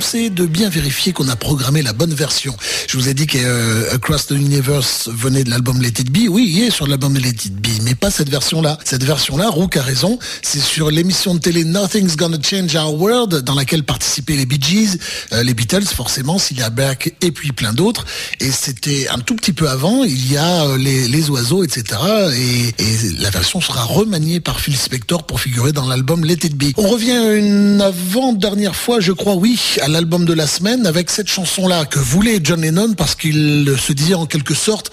d'annoncer 0.06 0.30
de 0.30 0.46
bien 0.46 0.68
vérifier 0.68 1.12
qu'on 1.12 1.28
a 1.28 1.36
programmé 1.36 1.82
la 1.82 1.92
bonne 1.92 2.14
version. 2.14 2.54
Je 2.88 2.96
vous 2.96 3.08
ai 3.08 3.14
dit 3.14 3.26
que 3.26 3.38
euh, 3.38 3.94
Across 3.94 4.26
the 4.26 4.32
Universe 4.32 5.08
venait 5.12 5.44
de 5.44 5.50
l'album 5.50 5.80
Let 5.80 5.88
It 5.88 6.10
Be. 6.10 6.28
Oui, 6.28 6.50
il 6.54 6.64
est 6.64 6.70
sur 6.70 6.86
l'album 6.86 7.14
Let 7.16 7.28
It 7.28 7.54
Be, 7.54 7.82
mais 7.82 7.94
pas 7.94 8.10
cette 8.10 8.28
version-là. 8.28 8.78
Cette 8.84 9.04
version-là, 9.04 9.48
Rook 9.48 9.76
a 9.76 9.82
raison, 9.82 10.18
c'est 10.42 10.60
sur 10.60 10.90
l'émission 10.90 11.34
de 11.34 11.40
télé 11.40 11.64
Nothing's 11.64 12.16
Gonna 12.16 12.38
Change 12.42 12.74
Our 12.74 12.94
World, 12.94 13.42
dans 13.42 13.54
laquelle 13.54 13.82
participaient 13.82 14.36
les 14.36 14.46
Bee 14.46 14.60
Gees, 14.60 14.98
euh, 15.32 15.42
les 15.42 15.54
Beatles, 15.54 15.86
forcément, 15.86 16.38
Celia 16.38 16.70
Beck 16.70 17.14
et 17.20 17.32
puis 17.32 17.52
plein 17.52 17.72
d'autres. 17.72 18.04
Et 18.46 18.52
c'était 18.52 19.08
un 19.08 19.18
tout 19.18 19.34
petit 19.34 19.52
peu 19.52 19.68
avant, 19.68 20.04
il 20.04 20.32
y 20.32 20.36
a 20.36 20.66
euh, 20.66 20.78
les, 20.78 21.30
oiseaux, 21.30 21.64
etc. 21.64 22.00
Et, 22.36 22.72
la 23.18 23.30
version 23.30 23.60
sera 23.60 23.82
remaniée 23.82 24.38
par 24.38 24.60
Phil 24.60 24.76
Spector 24.76 25.24
pour 25.24 25.40
figurer 25.40 25.72
dans 25.72 25.88
l'album 25.88 26.24
Let 26.24 26.44
It 26.44 26.54
Be. 26.54 26.66
On 26.76 26.86
revient 26.86 27.40
une 27.40 27.80
avant-dernière 27.80 28.76
fois, 28.76 29.00
je 29.00 29.10
crois, 29.10 29.34
oui, 29.34 29.58
à 29.82 29.88
l'album 29.88 30.24
de 30.24 30.32
la 30.32 30.46
semaine 30.46 30.86
avec 30.86 31.10
cette 31.10 31.26
chanson-là 31.26 31.86
que 31.86 31.98
voulait 31.98 32.38
John 32.40 32.60
Lennon 32.60 32.94
parce 32.94 33.16
qu'il 33.16 33.74
se 33.84 33.92
disait 33.92 34.14
en 34.14 34.26
quelque 34.26 34.54
sorte 34.54 34.92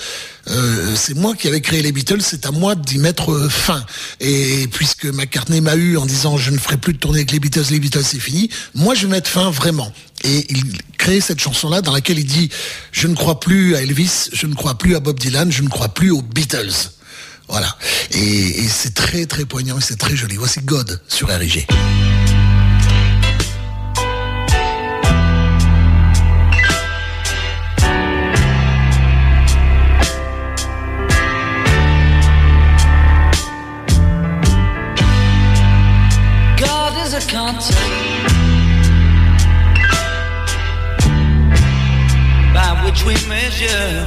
euh, 0.50 0.96
c'est 0.96 1.16
moi 1.16 1.36
qui 1.36 1.48
avais 1.48 1.62
créé 1.62 1.82
les 1.82 1.92
Beatles, 1.92 2.22
c'est 2.22 2.46
à 2.46 2.52
moi 2.52 2.76
d'y 2.76 2.98
mettre 2.98 3.32
euh, 3.32 3.48
fin. 3.48 3.86
Et 4.20 4.68
puisque 4.72 5.06
McCartney 5.06 5.62
m'a 5.62 5.76
eu 5.76 5.96
en 5.96 6.06
disant 6.06 6.38
je 6.38 6.52
ne 6.52 6.58
ferai 6.58 6.78
plus 6.78 6.94
de 6.94 6.98
tournée 6.98 7.20
avec 7.20 7.32
les 7.32 7.40
Beatles, 7.40 7.66
les 7.70 7.80
Beatles 7.80 8.04
c'est 8.04 8.20
fini, 8.20 8.50
moi 8.74 8.94
je 8.94 9.08
vais 9.08 9.12
mettre 9.14 9.30
fin 9.30 9.50
vraiment. 9.52 9.92
Et 10.24 10.45
il 10.50 10.78
crée 10.98 11.20
cette 11.20 11.40
chanson-là 11.40 11.82
dans 11.82 11.91
laquelle 11.91 12.20
il 12.20 12.26
dit 12.26 12.50
je 12.91 13.08
ne 13.08 13.16
crois 13.16 13.40
plus 13.40 13.76
à 13.76 13.82
Elvis, 13.82 14.30
je 14.32 14.48
ne 14.48 14.56
crois 14.56 14.78
plus 14.78 14.95
à 14.95 15.00
Bob 15.00 15.20
Dylan, 15.20 15.52
je 15.52 15.64
ne 15.64 15.70
crois 15.70 15.90
plus 15.90 16.12
aux 16.12 16.22
Beatles. 16.22 16.91
Voilà. 17.50 17.76
Et, 18.12 18.68
c'est 18.70 18.94
très 18.94 19.26
très 19.26 19.45
poignant 19.45 19.78
et 19.78 19.82
c'est 19.82 19.98
très 19.98 20.16
joli. 20.16 20.38
Voici 20.38 20.62
God 20.62 21.02
sur 21.08 21.28
RIG. 21.28 21.68
pleasure 43.68 44.03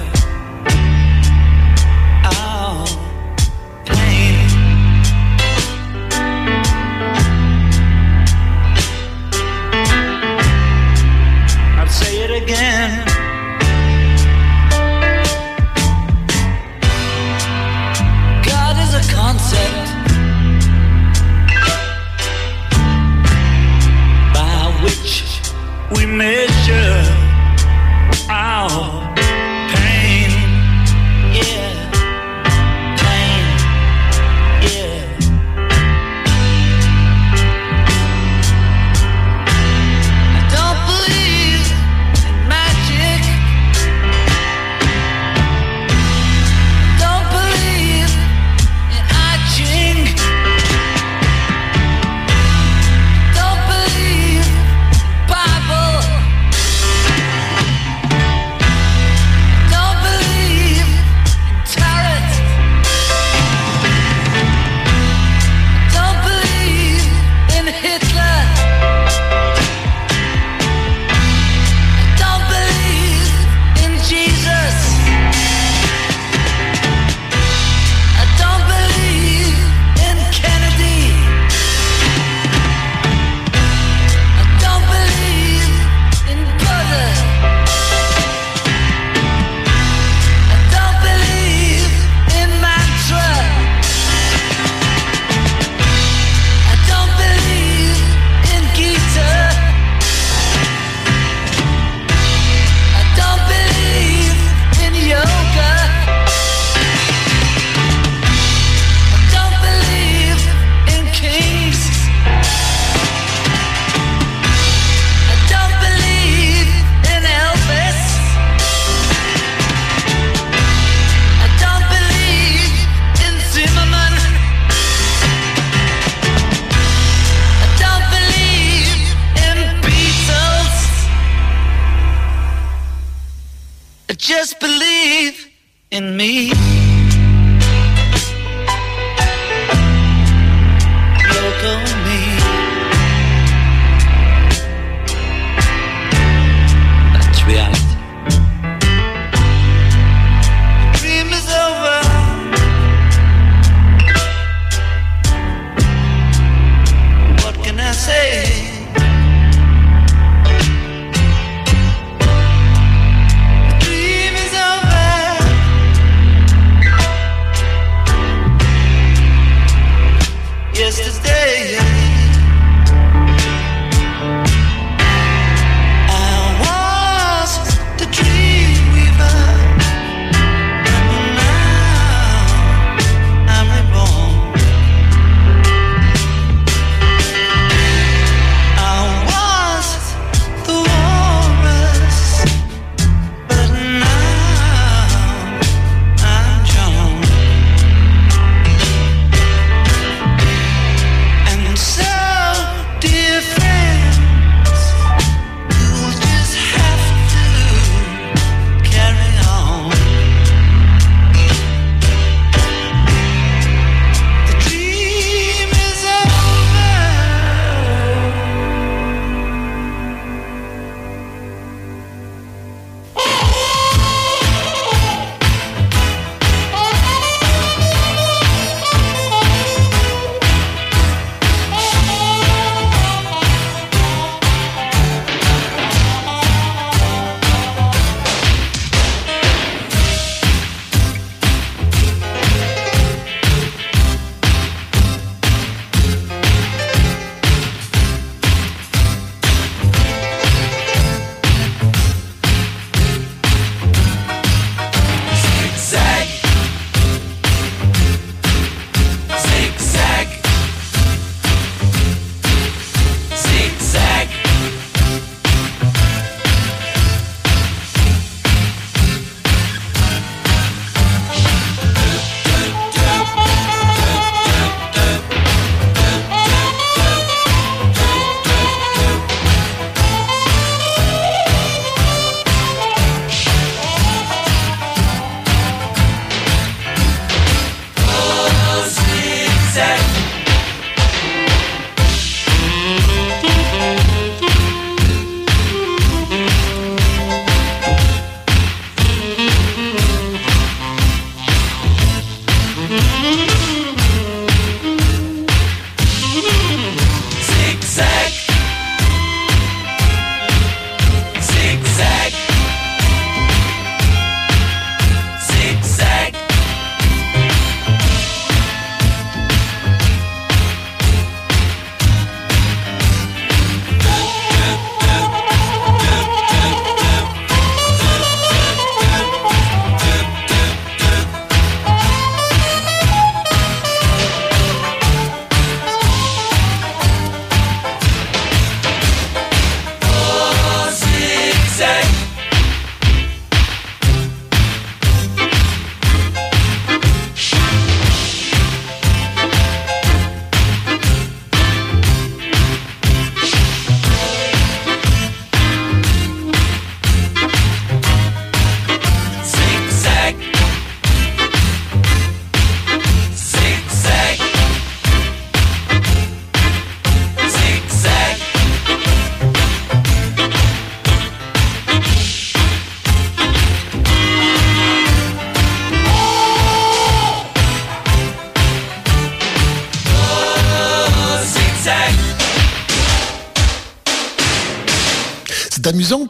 set. 289.77 290.26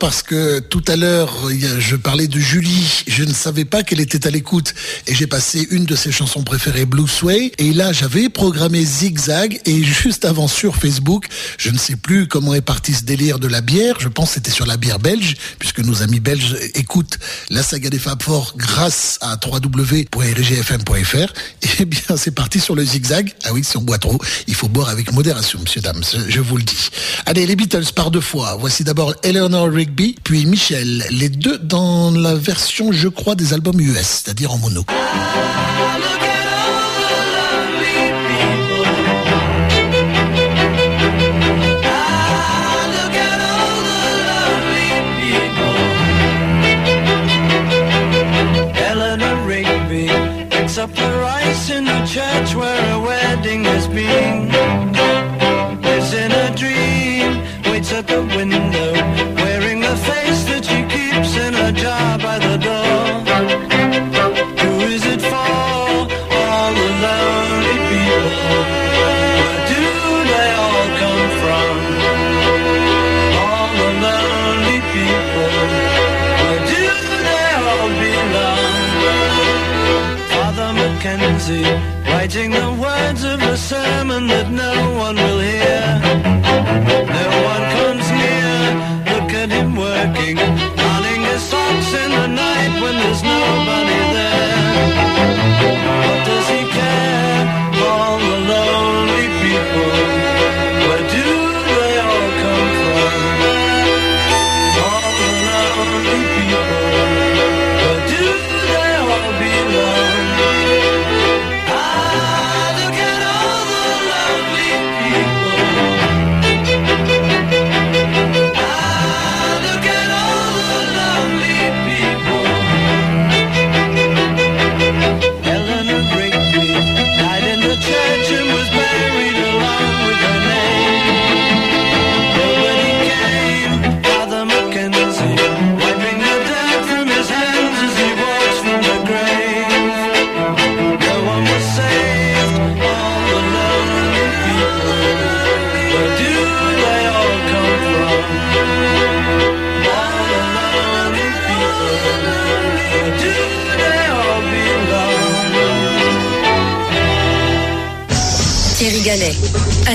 Parce 0.07 0.23
que 0.23 0.61
tout 0.61 0.85
à 0.87 0.95
l'heure, 0.95 1.35
je 1.81 1.97
parlais 1.97 2.29
de 2.29 2.39
Julie. 2.39 3.03
Je 3.09 3.25
ne 3.25 3.33
savais 3.33 3.65
pas 3.65 3.83
qu'elle 3.83 3.99
était 3.99 4.25
à 4.29 4.31
l'écoute 4.31 4.73
et 5.09 5.17
j'ai 5.17 5.27
passé 5.27 5.67
une 5.73 5.85
de 5.85 5.97
ses 5.97 6.13
chansons 6.13 6.45
préférées, 6.45 6.85
Blue 6.85 7.09
Sway. 7.09 7.51
Et 7.59 7.73
là, 7.73 7.93
j'avais 7.93 8.29
programmé 8.29 8.85
Zigzag 8.85 9.61
et 9.65 9.83
juste 9.83 10.25
avant 10.25 10.47
sur 10.47 10.77
Facebook, 10.77 11.27
je 11.59 11.71
ne 11.71 11.77
sais 11.77 11.97
plus 11.97 12.29
comment 12.29 12.55
est 12.55 12.61
parti 12.61 12.95
ce 12.95 13.03
délire 13.03 13.41
de 13.41 13.49
la 13.49 13.63
bière. 13.63 13.97
Je 13.99 14.07
pense 14.07 14.29
que 14.29 14.35
c'était 14.35 14.53
sur 14.53 14.65
la 14.65 14.77
bière 14.77 15.01
belge 15.01 15.35
puisque 15.59 15.81
nos 15.81 16.03
amis 16.03 16.21
belges 16.21 16.57
écoutent 16.75 17.19
la 17.51 17.65
saga 17.65 17.91
des 17.91 17.99
Fab 17.99 18.23
Four 18.23 18.55
grâce 18.57 19.19
à 19.23 19.37
www.rgfm.fr. 19.45 21.33
Et 21.81 21.85
bien, 21.85 22.17
c'est 22.17 22.31
parti 22.31 22.61
sur 22.61 22.77
le 22.77 22.85
Zigzag. 22.85 23.35
Ah 23.43 23.53
oui, 23.53 23.65
si 23.65 23.77
on 23.77 23.83
boit 23.83 23.99
trop, 23.99 24.21
il 24.47 24.55
faut 24.55 24.69
boire 24.69 24.89
avec 24.89 25.13
modération, 25.13 25.59
monsieur, 25.61 25.81
dames. 25.81 26.05
Je 26.29 26.39
vous 26.39 26.59
le 26.59 26.63
dis. 26.63 26.91
Allez, 27.25 27.45
les 27.45 27.57
Beatles 27.57 27.93
par 27.93 28.13
deux 28.13 28.21
fois. 28.21 28.57
Voici 28.61 28.85
d'abord 28.85 29.13
Eleanor 29.25 29.69
Rigby, 29.69 29.96
puis 29.97 30.47
Michel. 30.47 31.05
Les 31.11 31.29
deux 31.29 31.59
dans 31.59 32.11
la 32.11 32.35
version, 32.35 32.93
je 32.93 33.09
crois, 33.09 33.35
des 33.35 33.53
albums 33.55 33.81
US, 33.81 34.23
c'est-à-dire 34.25 34.53
en 34.53 34.59
mono. 34.59 34.85
up 50.79 50.95
the 50.95 51.11
rice 51.21 51.71
in 51.71 51.85
the 51.85 52.07
church 52.07 52.55
where 52.55 52.93
a 52.93 53.01
wedding 53.01 53.65
has 53.65 53.89
been. 53.89 54.51
Lives 55.81 56.13
in 56.13 56.31
a 56.33 56.55
dream, 56.55 57.43
waits 57.65 57.93
at 57.93 58.07
the 58.07 58.21
window, 58.37 58.86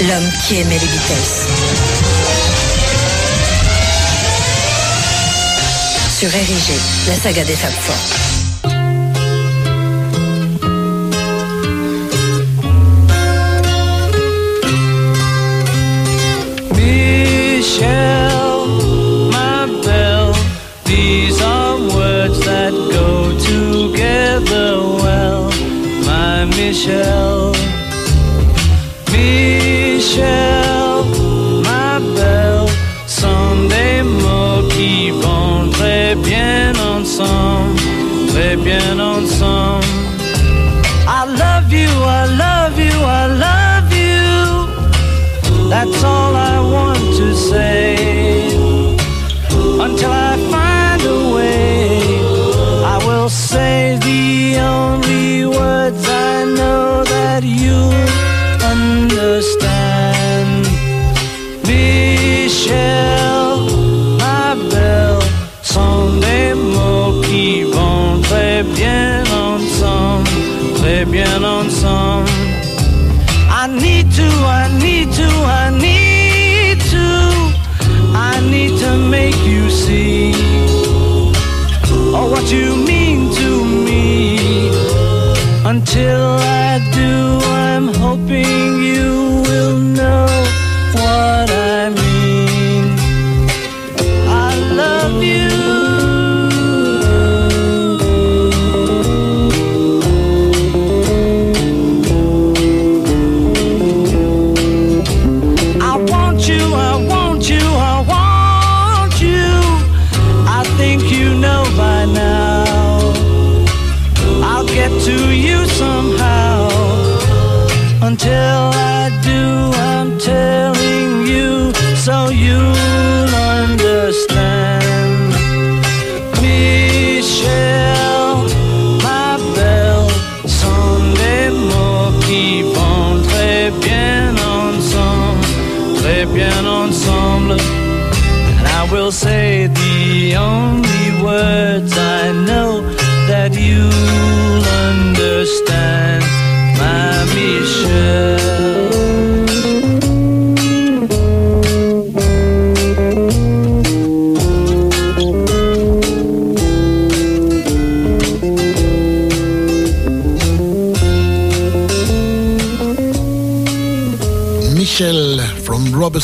L'homme 0.00 0.30
qui 0.46 0.56
aimait 0.56 0.78
les 0.78 0.86
Beatles. 0.86 1.14
Sur 6.18 6.34
Érigé, 6.34 6.78
la 7.08 7.14
saga 7.14 7.44
des 7.44 7.54
Fab 7.54 7.70
Four. 7.70 7.94
Michelle, 26.56 27.53
Michelle, 30.14 31.02
my 31.64 31.98
belle, 32.14 32.68
des 33.68 34.02
mots 34.04 34.62
qui 34.68 35.10
vont 35.10 35.68
très 35.72 36.14
bien 36.14 36.72
ensemble, 36.96 37.80
très 38.28 38.54
bien 38.54 39.00
ensemble. 39.00 39.33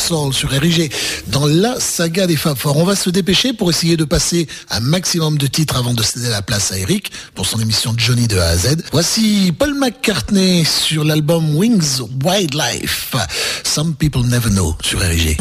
Sur 0.01 0.49
RIG 0.49 0.91
dans 1.27 1.45
la 1.45 1.79
saga 1.79 2.25
des 2.25 2.35
Fab. 2.35 2.57
On 2.65 2.83
va 2.83 2.95
se 2.95 3.11
dépêcher 3.11 3.53
pour 3.53 3.69
essayer 3.69 3.97
de 3.97 4.03
passer 4.03 4.47
un 4.71 4.79
maximum 4.79 5.37
de 5.37 5.45
titres 5.45 5.77
avant 5.77 5.93
de 5.93 6.01
céder 6.01 6.29
la 6.29 6.41
place 6.41 6.71
à 6.71 6.79
Eric 6.79 7.11
pour 7.35 7.45
son 7.45 7.59
émission 7.59 7.93
Johnny 7.95 8.27
de 8.27 8.39
A 8.39 8.47
à 8.47 8.57
Z. 8.57 8.77
Voici 8.91 9.53
Paul 9.57 9.75
McCartney 9.75 10.65
sur 10.65 11.03
l'album 11.03 11.55
Wings 11.55 12.01
Wildlife. 12.25 13.15
Some 13.63 13.93
People 13.93 14.23
Never 14.23 14.49
Know 14.49 14.75
sur 14.81 14.99
RIG. 14.99 15.37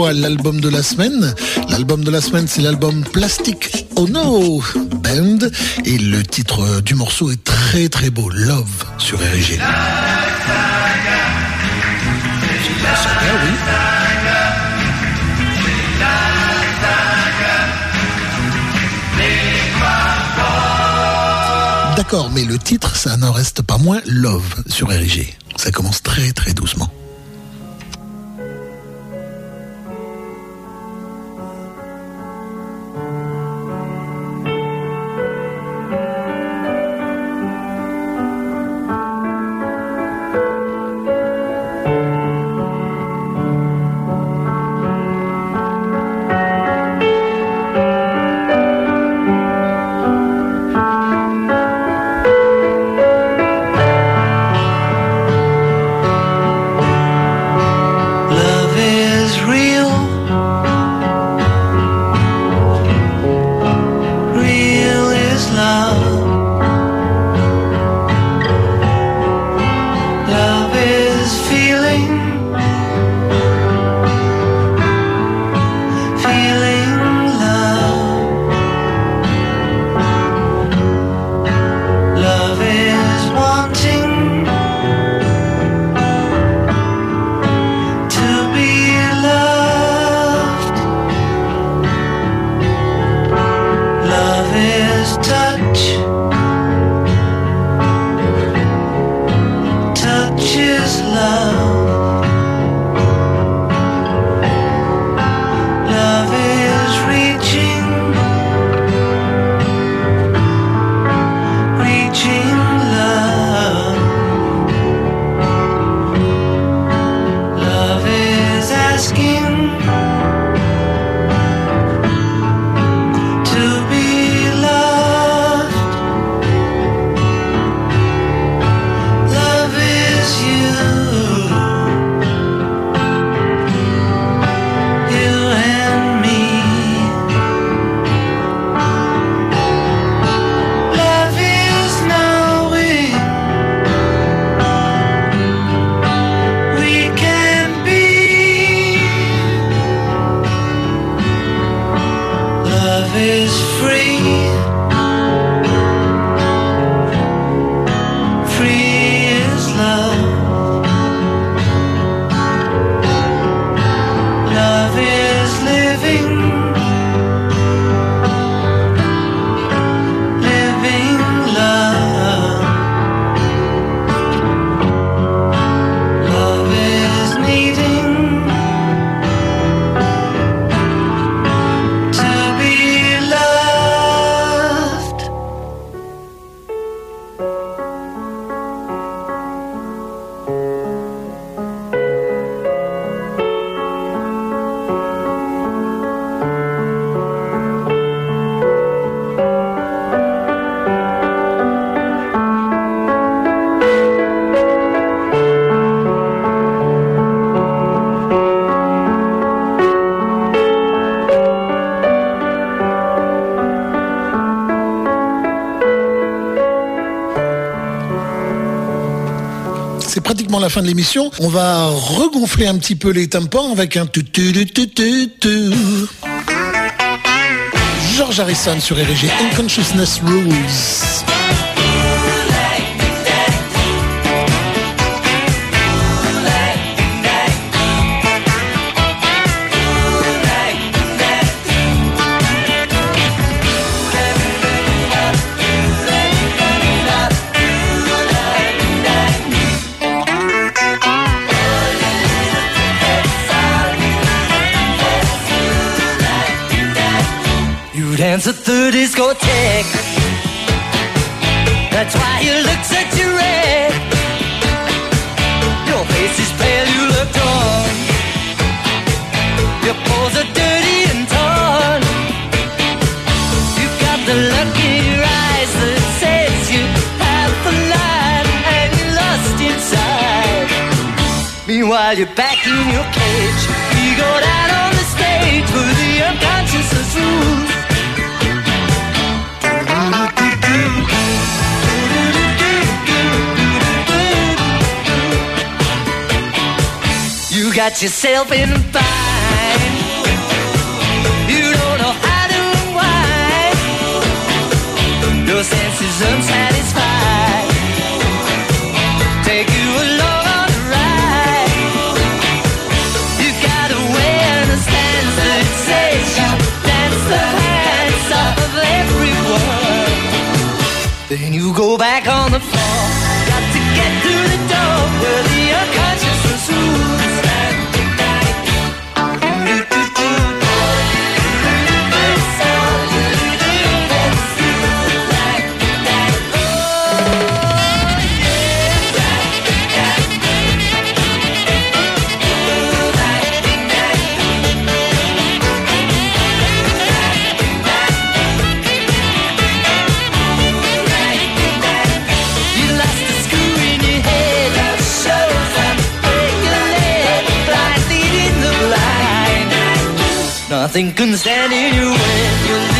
L'album 0.00 0.60
de 0.60 0.68
la 0.68 0.82
semaine. 0.82 1.34
L'album 1.68 2.02
de 2.02 2.10
la 2.10 2.20
semaine, 2.20 2.48
c'est 2.48 2.62
l'album 2.62 3.04
Plastic 3.12 3.86
Oh 3.96 4.08
No 4.08 4.62
Band. 5.02 5.38
Et 5.84 5.98
le 5.98 6.22
titre 6.22 6.80
du 6.80 6.94
morceau 6.94 7.30
est 7.30 7.44
très 7.44 7.88
très 7.88 8.08
beau. 8.08 8.30
Love 8.30 8.84
sur 8.98 9.18
RG. 9.18 9.58
D'accord, 21.96 22.30
mais 22.30 22.44
le 22.44 22.58
titre, 22.58 22.96
ça 22.96 23.16
n'en 23.18 23.32
reste 23.32 23.62
pas 23.62 23.76
moins 23.76 24.00
Love 24.06 24.64
sur 24.68 24.88
RG. 24.88 25.36
Ça 25.56 25.70
commence 25.70 26.02
très 26.02 26.32
très 26.32 26.54
doucement. 26.54 26.90
Fin 220.72 220.80
de 220.80 220.86
l'émission. 220.86 221.30
On 221.40 221.48
va 221.48 221.88
regonfler 221.88 222.66
un 222.66 222.78
petit 222.78 222.96
peu 222.96 223.10
les 223.10 223.28
tympans 223.28 223.72
avec 223.72 223.98
un 223.98 224.06
tu 224.06 224.24
tu 224.24 224.52
tu 224.64 224.88
tu 224.88 225.28
tu 225.38 225.70
George 228.16 228.40
Harrison 228.40 228.80
sur 228.80 228.96
RG 228.96 229.28
Unconsciousness 229.50 230.20
Rules. 230.24 231.31
Dance 258.32 258.46
at 258.46 258.64
the 258.64 258.90
discotheque. 258.96 259.92
That's 261.94 262.14
why 262.20 262.34
you 262.46 262.54
look 262.68 262.82
such 262.94 263.14
a 263.24 263.28
wreck. 263.36 263.92
Your 265.90 266.02
face 266.12 266.38
is 266.44 266.52
pale, 266.60 266.88
you 266.96 267.04
look 267.14 267.28
torn. 267.36 267.92
Your 269.86 269.98
pores 270.06 270.34
are 270.40 270.50
dirty 270.60 270.98
and 271.12 271.22
torn. 271.34 272.00
You've 273.78 273.98
got 274.06 274.18
the 274.28 274.36
lucky 274.54 274.96
eyes 275.44 275.72
that 275.80 276.00
says 276.20 276.56
you 276.74 276.84
have 277.26 277.52
the 277.66 277.74
light 277.92 278.48
and 278.76 278.90
you're 278.96 279.14
lost 279.22 279.58
inside. 279.70 280.70
Meanwhile, 281.68 282.14
you're 282.16 282.34
back 282.44 282.58
in 282.64 282.80
your 282.96 283.08
cage. 283.20 283.62
You 284.00 284.10
go 284.24 284.30
down 284.48 284.68
on 284.80 284.90
the 285.00 285.06
stage 285.16 285.66
for 285.74 285.88
the 286.00 286.12
unconscious 286.30 286.88
rules. 287.20 287.71
You 297.72 297.76
got 297.76 298.02
yourself 298.02 298.52
in 298.52 298.70
a 298.70 298.78
bind. 298.92 299.94
You 301.48 301.72
don't 301.72 301.98
know 302.02 302.12
how 302.12 302.46
to 302.48 302.60
why. 302.92 303.72
Your 305.46 305.64
senses 305.64 306.20
unsatisfied. 306.20 307.11
Nothing 360.92 361.12
can 361.14 361.34
stand 361.38 361.72
in 361.72 361.94
your 361.94 362.12
way. 362.12 362.91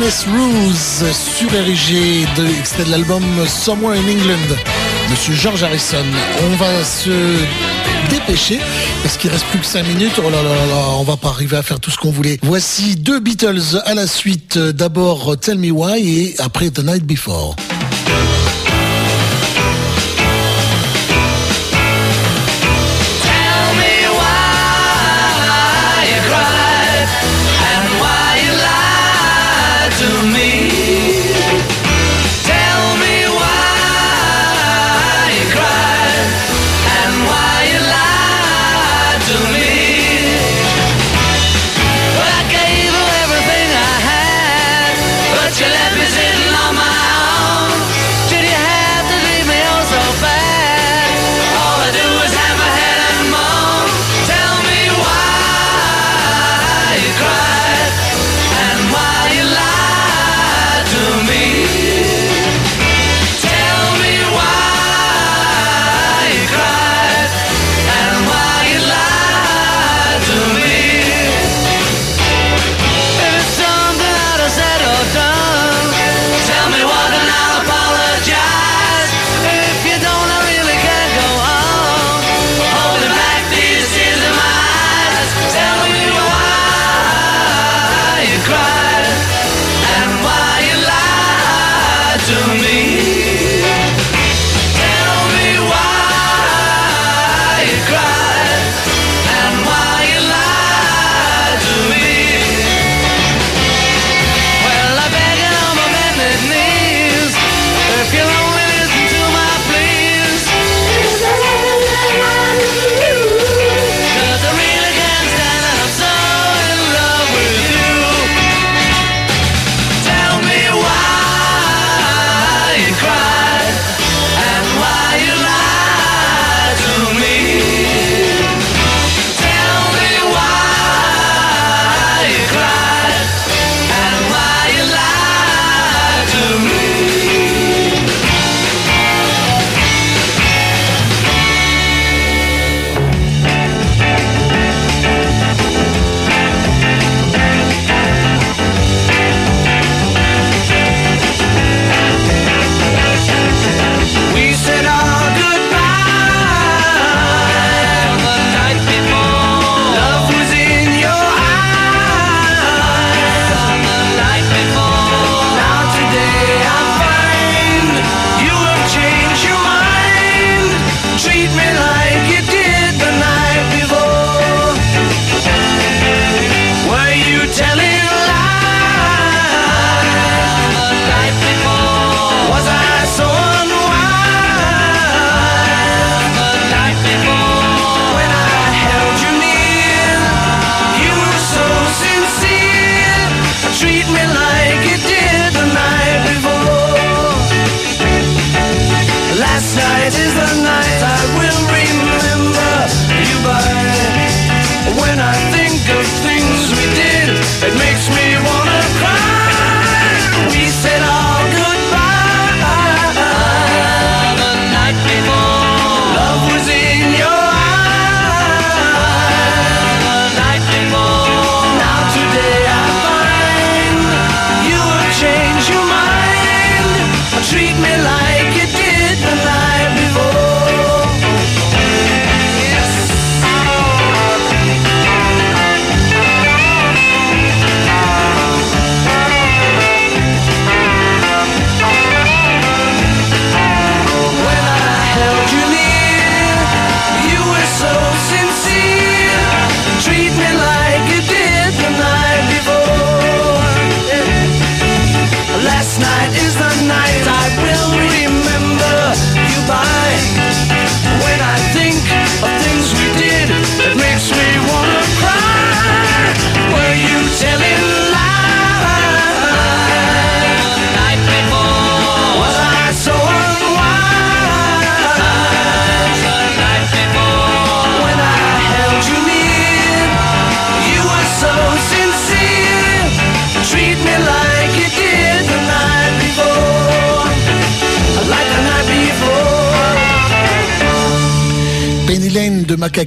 Unconsciousness 0.00 0.26
Rules 0.32 1.12
sur 1.12 1.48
RG, 1.48 2.26
de, 2.36 2.90
l'album 2.90 3.22
Somewhere 3.46 3.98
in 3.98 4.08
England, 4.08 4.56
Monsieur 5.10 5.34
George 5.34 5.62
Harrison. 5.62 6.04
On 6.42 6.56
va 6.56 6.84
se 6.84 7.10
dépêcher 8.08 8.60
parce 9.02 9.18
qu'il 9.18 9.30
reste 9.30 9.44
plus 9.46 9.58
que 9.58 9.66
5 9.66 9.86
minutes. 9.86 10.14
Oh 10.18 10.30
là 10.30 10.42
là 10.42 10.54
là, 10.54 10.88
on 10.98 11.02
va 11.02 11.16
pas 11.16 11.28
arriver 11.28 11.58
à 11.58 11.62
faire 11.62 11.80
tout 11.80 11.90
ce 11.90 11.98
qu'on 11.98 12.10
voulait. 12.10 12.38
Voici 12.42 12.96
deux 12.96 13.20
Beatles 13.20 13.82
à 13.84 13.94
la 13.94 14.06
suite. 14.06 14.56
D'abord 14.58 15.38
Tell 15.38 15.58
Me 15.58 15.70
Why 15.70 16.00
et 16.00 16.34
après 16.38 16.70
The 16.70 16.82
Night 16.82 17.04
Before. 17.04 17.56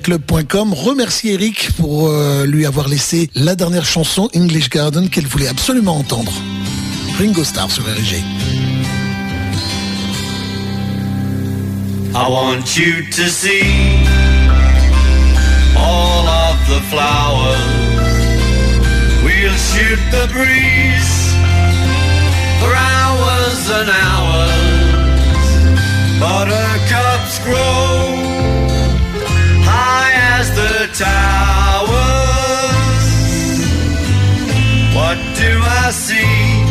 Macaclub.com 0.03 0.73
remercie 0.73 1.29
Eric 1.29 1.71
pour 1.77 2.09
euh, 2.09 2.45
lui 2.45 2.65
avoir 2.65 2.89
laissé 2.89 3.29
la 3.35 3.55
dernière 3.55 3.85
chanson 3.85 4.29
English 4.35 4.69
Garden 4.69 5.07
qu'elle 5.09 5.25
voulait 5.25 5.47
absolument 5.47 5.95
entendre. 5.95 6.33
Ringo 7.17 7.43
Starr 7.43 7.71
sur 7.71 7.83
RG. 7.83 8.17
I 12.15 12.29
want 12.29 12.75
you 12.75 13.05
to 13.11 13.29
see 13.29 14.05
all 15.77 16.27
of 16.27 16.57
the 16.67 16.81
flowers. 16.89 17.57
We'll 19.23 19.55
shoot 19.55 19.99
the 20.11 20.27
breeze 20.33 21.33
for 22.59 22.75
hours 22.75 23.69
and 23.71 23.89
hours. 23.89 24.51
Buttercups 26.19 27.39
grow 27.45 28.32
towers. 30.93 31.93
What 34.95 35.17
do 35.35 35.51
I 35.61 35.91
see? 35.91 36.63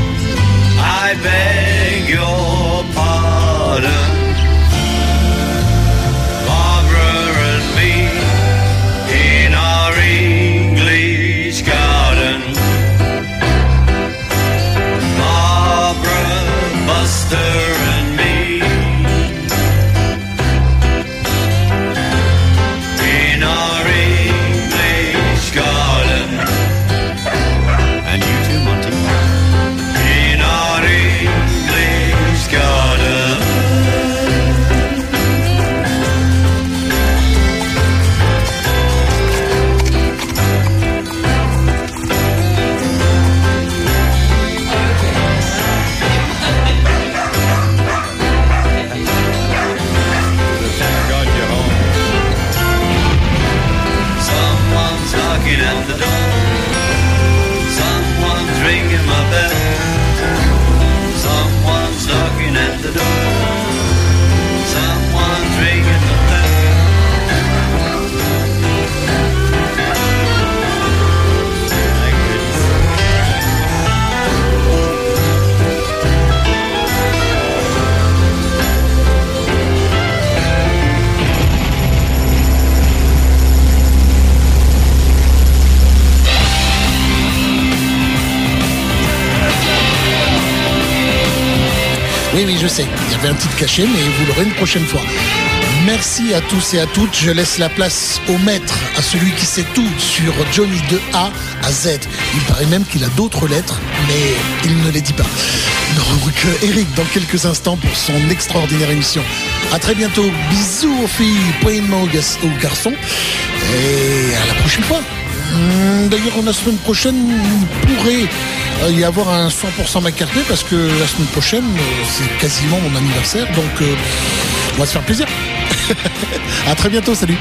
I 0.79 1.15
beg 1.23 2.09
your 2.09 2.85
pardon. 2.95 4.22
Un 93.29 93.35
titre 93.35 93.57
caché, 93.57 93.83
mais 93.83 94.03
vous 94.19 94.27
l'aurez 94.27 94.45
une 94.45 94.55
prochaine 94.55 94.85
fois. 94.85 95.01
Merci 95.87 96.35
à 96.35 96.41
tous 96.41 96.75
et 96.75 96.81
à 96.81 96.87
toutes. 96.87 97.17
Je 97.17 97.31
laisse 97.31 97.59
la 97.59 97.69
place 97.69 98.21
au 98.29 98.39
maître, 98.39 98.75
à 98.97 99.03
celui 99.03 99.33
qui 99.33 99.45
sait 99.45 99.65
tout 99.75 99.89
sur 99.99 100.33
Johnny 100.53 100.81
de 100.91 101.01
A 101.13 101.31
à 101.63 101.73
Z. 101.73 102.01
Il 102.35 102.41
paraît 102.43 102.67
même 102.67 102.85
qu'il 102.85 103.05
a 103.05 103.09
d'autres 103.09 103.49
lettres, 103.49 103.81
mais 104.09 104.35
il 104.65 104.83
ne 104.83 104.91
les 104.91 105.01
dit 105.01 105.13
pas. 105.13 105.27
Donc, 105.97 106.33
euh, 106.47 106.67
Eric, 106.67 106.93
dans 106.95 107.05
quelques 107.05 107.45
instants 107.47 107.77
pour 107.77 107.97
son 107.97 108.31
extraordinaire 108.31 108.91
émission. 108.91 109.23
À 109.73 109.79
très 109.79 109.95
bientôt. 109.95 110.25
Bisous 110.51 111.05
aux 111.05 111.09
filles, 111.09 111.83
mot 111.83 112.07
aux 112.07 112.61
garçons. 112.63 112.95
Et 113.75 114.35
à 114.37 114.47
la 114.47 114.55
prochaine 114.55 114.85
fois. 114.85 115.01
Hum, 115.53 116.09
D'ailleurs, 116.09 116.43
la 116.45 116.53
semaine 116.53 116.77
prochaine, 116.79 117.17
il 117.29 117.97
pourrait 117.97 118.29
euh, 118.85 118.91
y 118.91 119.05
avoir 119.05 119.29
un 119.29 119.49
100% 119.49 120.03
McCartney 120.03 120.43
parce 120.49 120.63
que 120.63 120.75
la 120.77 121.07
semaine 121.07 121.29
prochaine, 121.29 121.65
euh, 121.65 122.05
c'est 122.09 122.39
quasiment 122.39 122.79
mon 122.81 122.97
anniversaire. 122.97 123.47
Donc, 123.55 123.83
euh, 123.83 123.95
on 124.75 124.81
va 124.81 124.87
se 124.87 124.93
faire 124.93 125.03
plaisir. 125.03 125.27
à 126.67 126.75
très 126.75 126.89
bientôt. 126.89 127.15
Salut. 127.15 127.37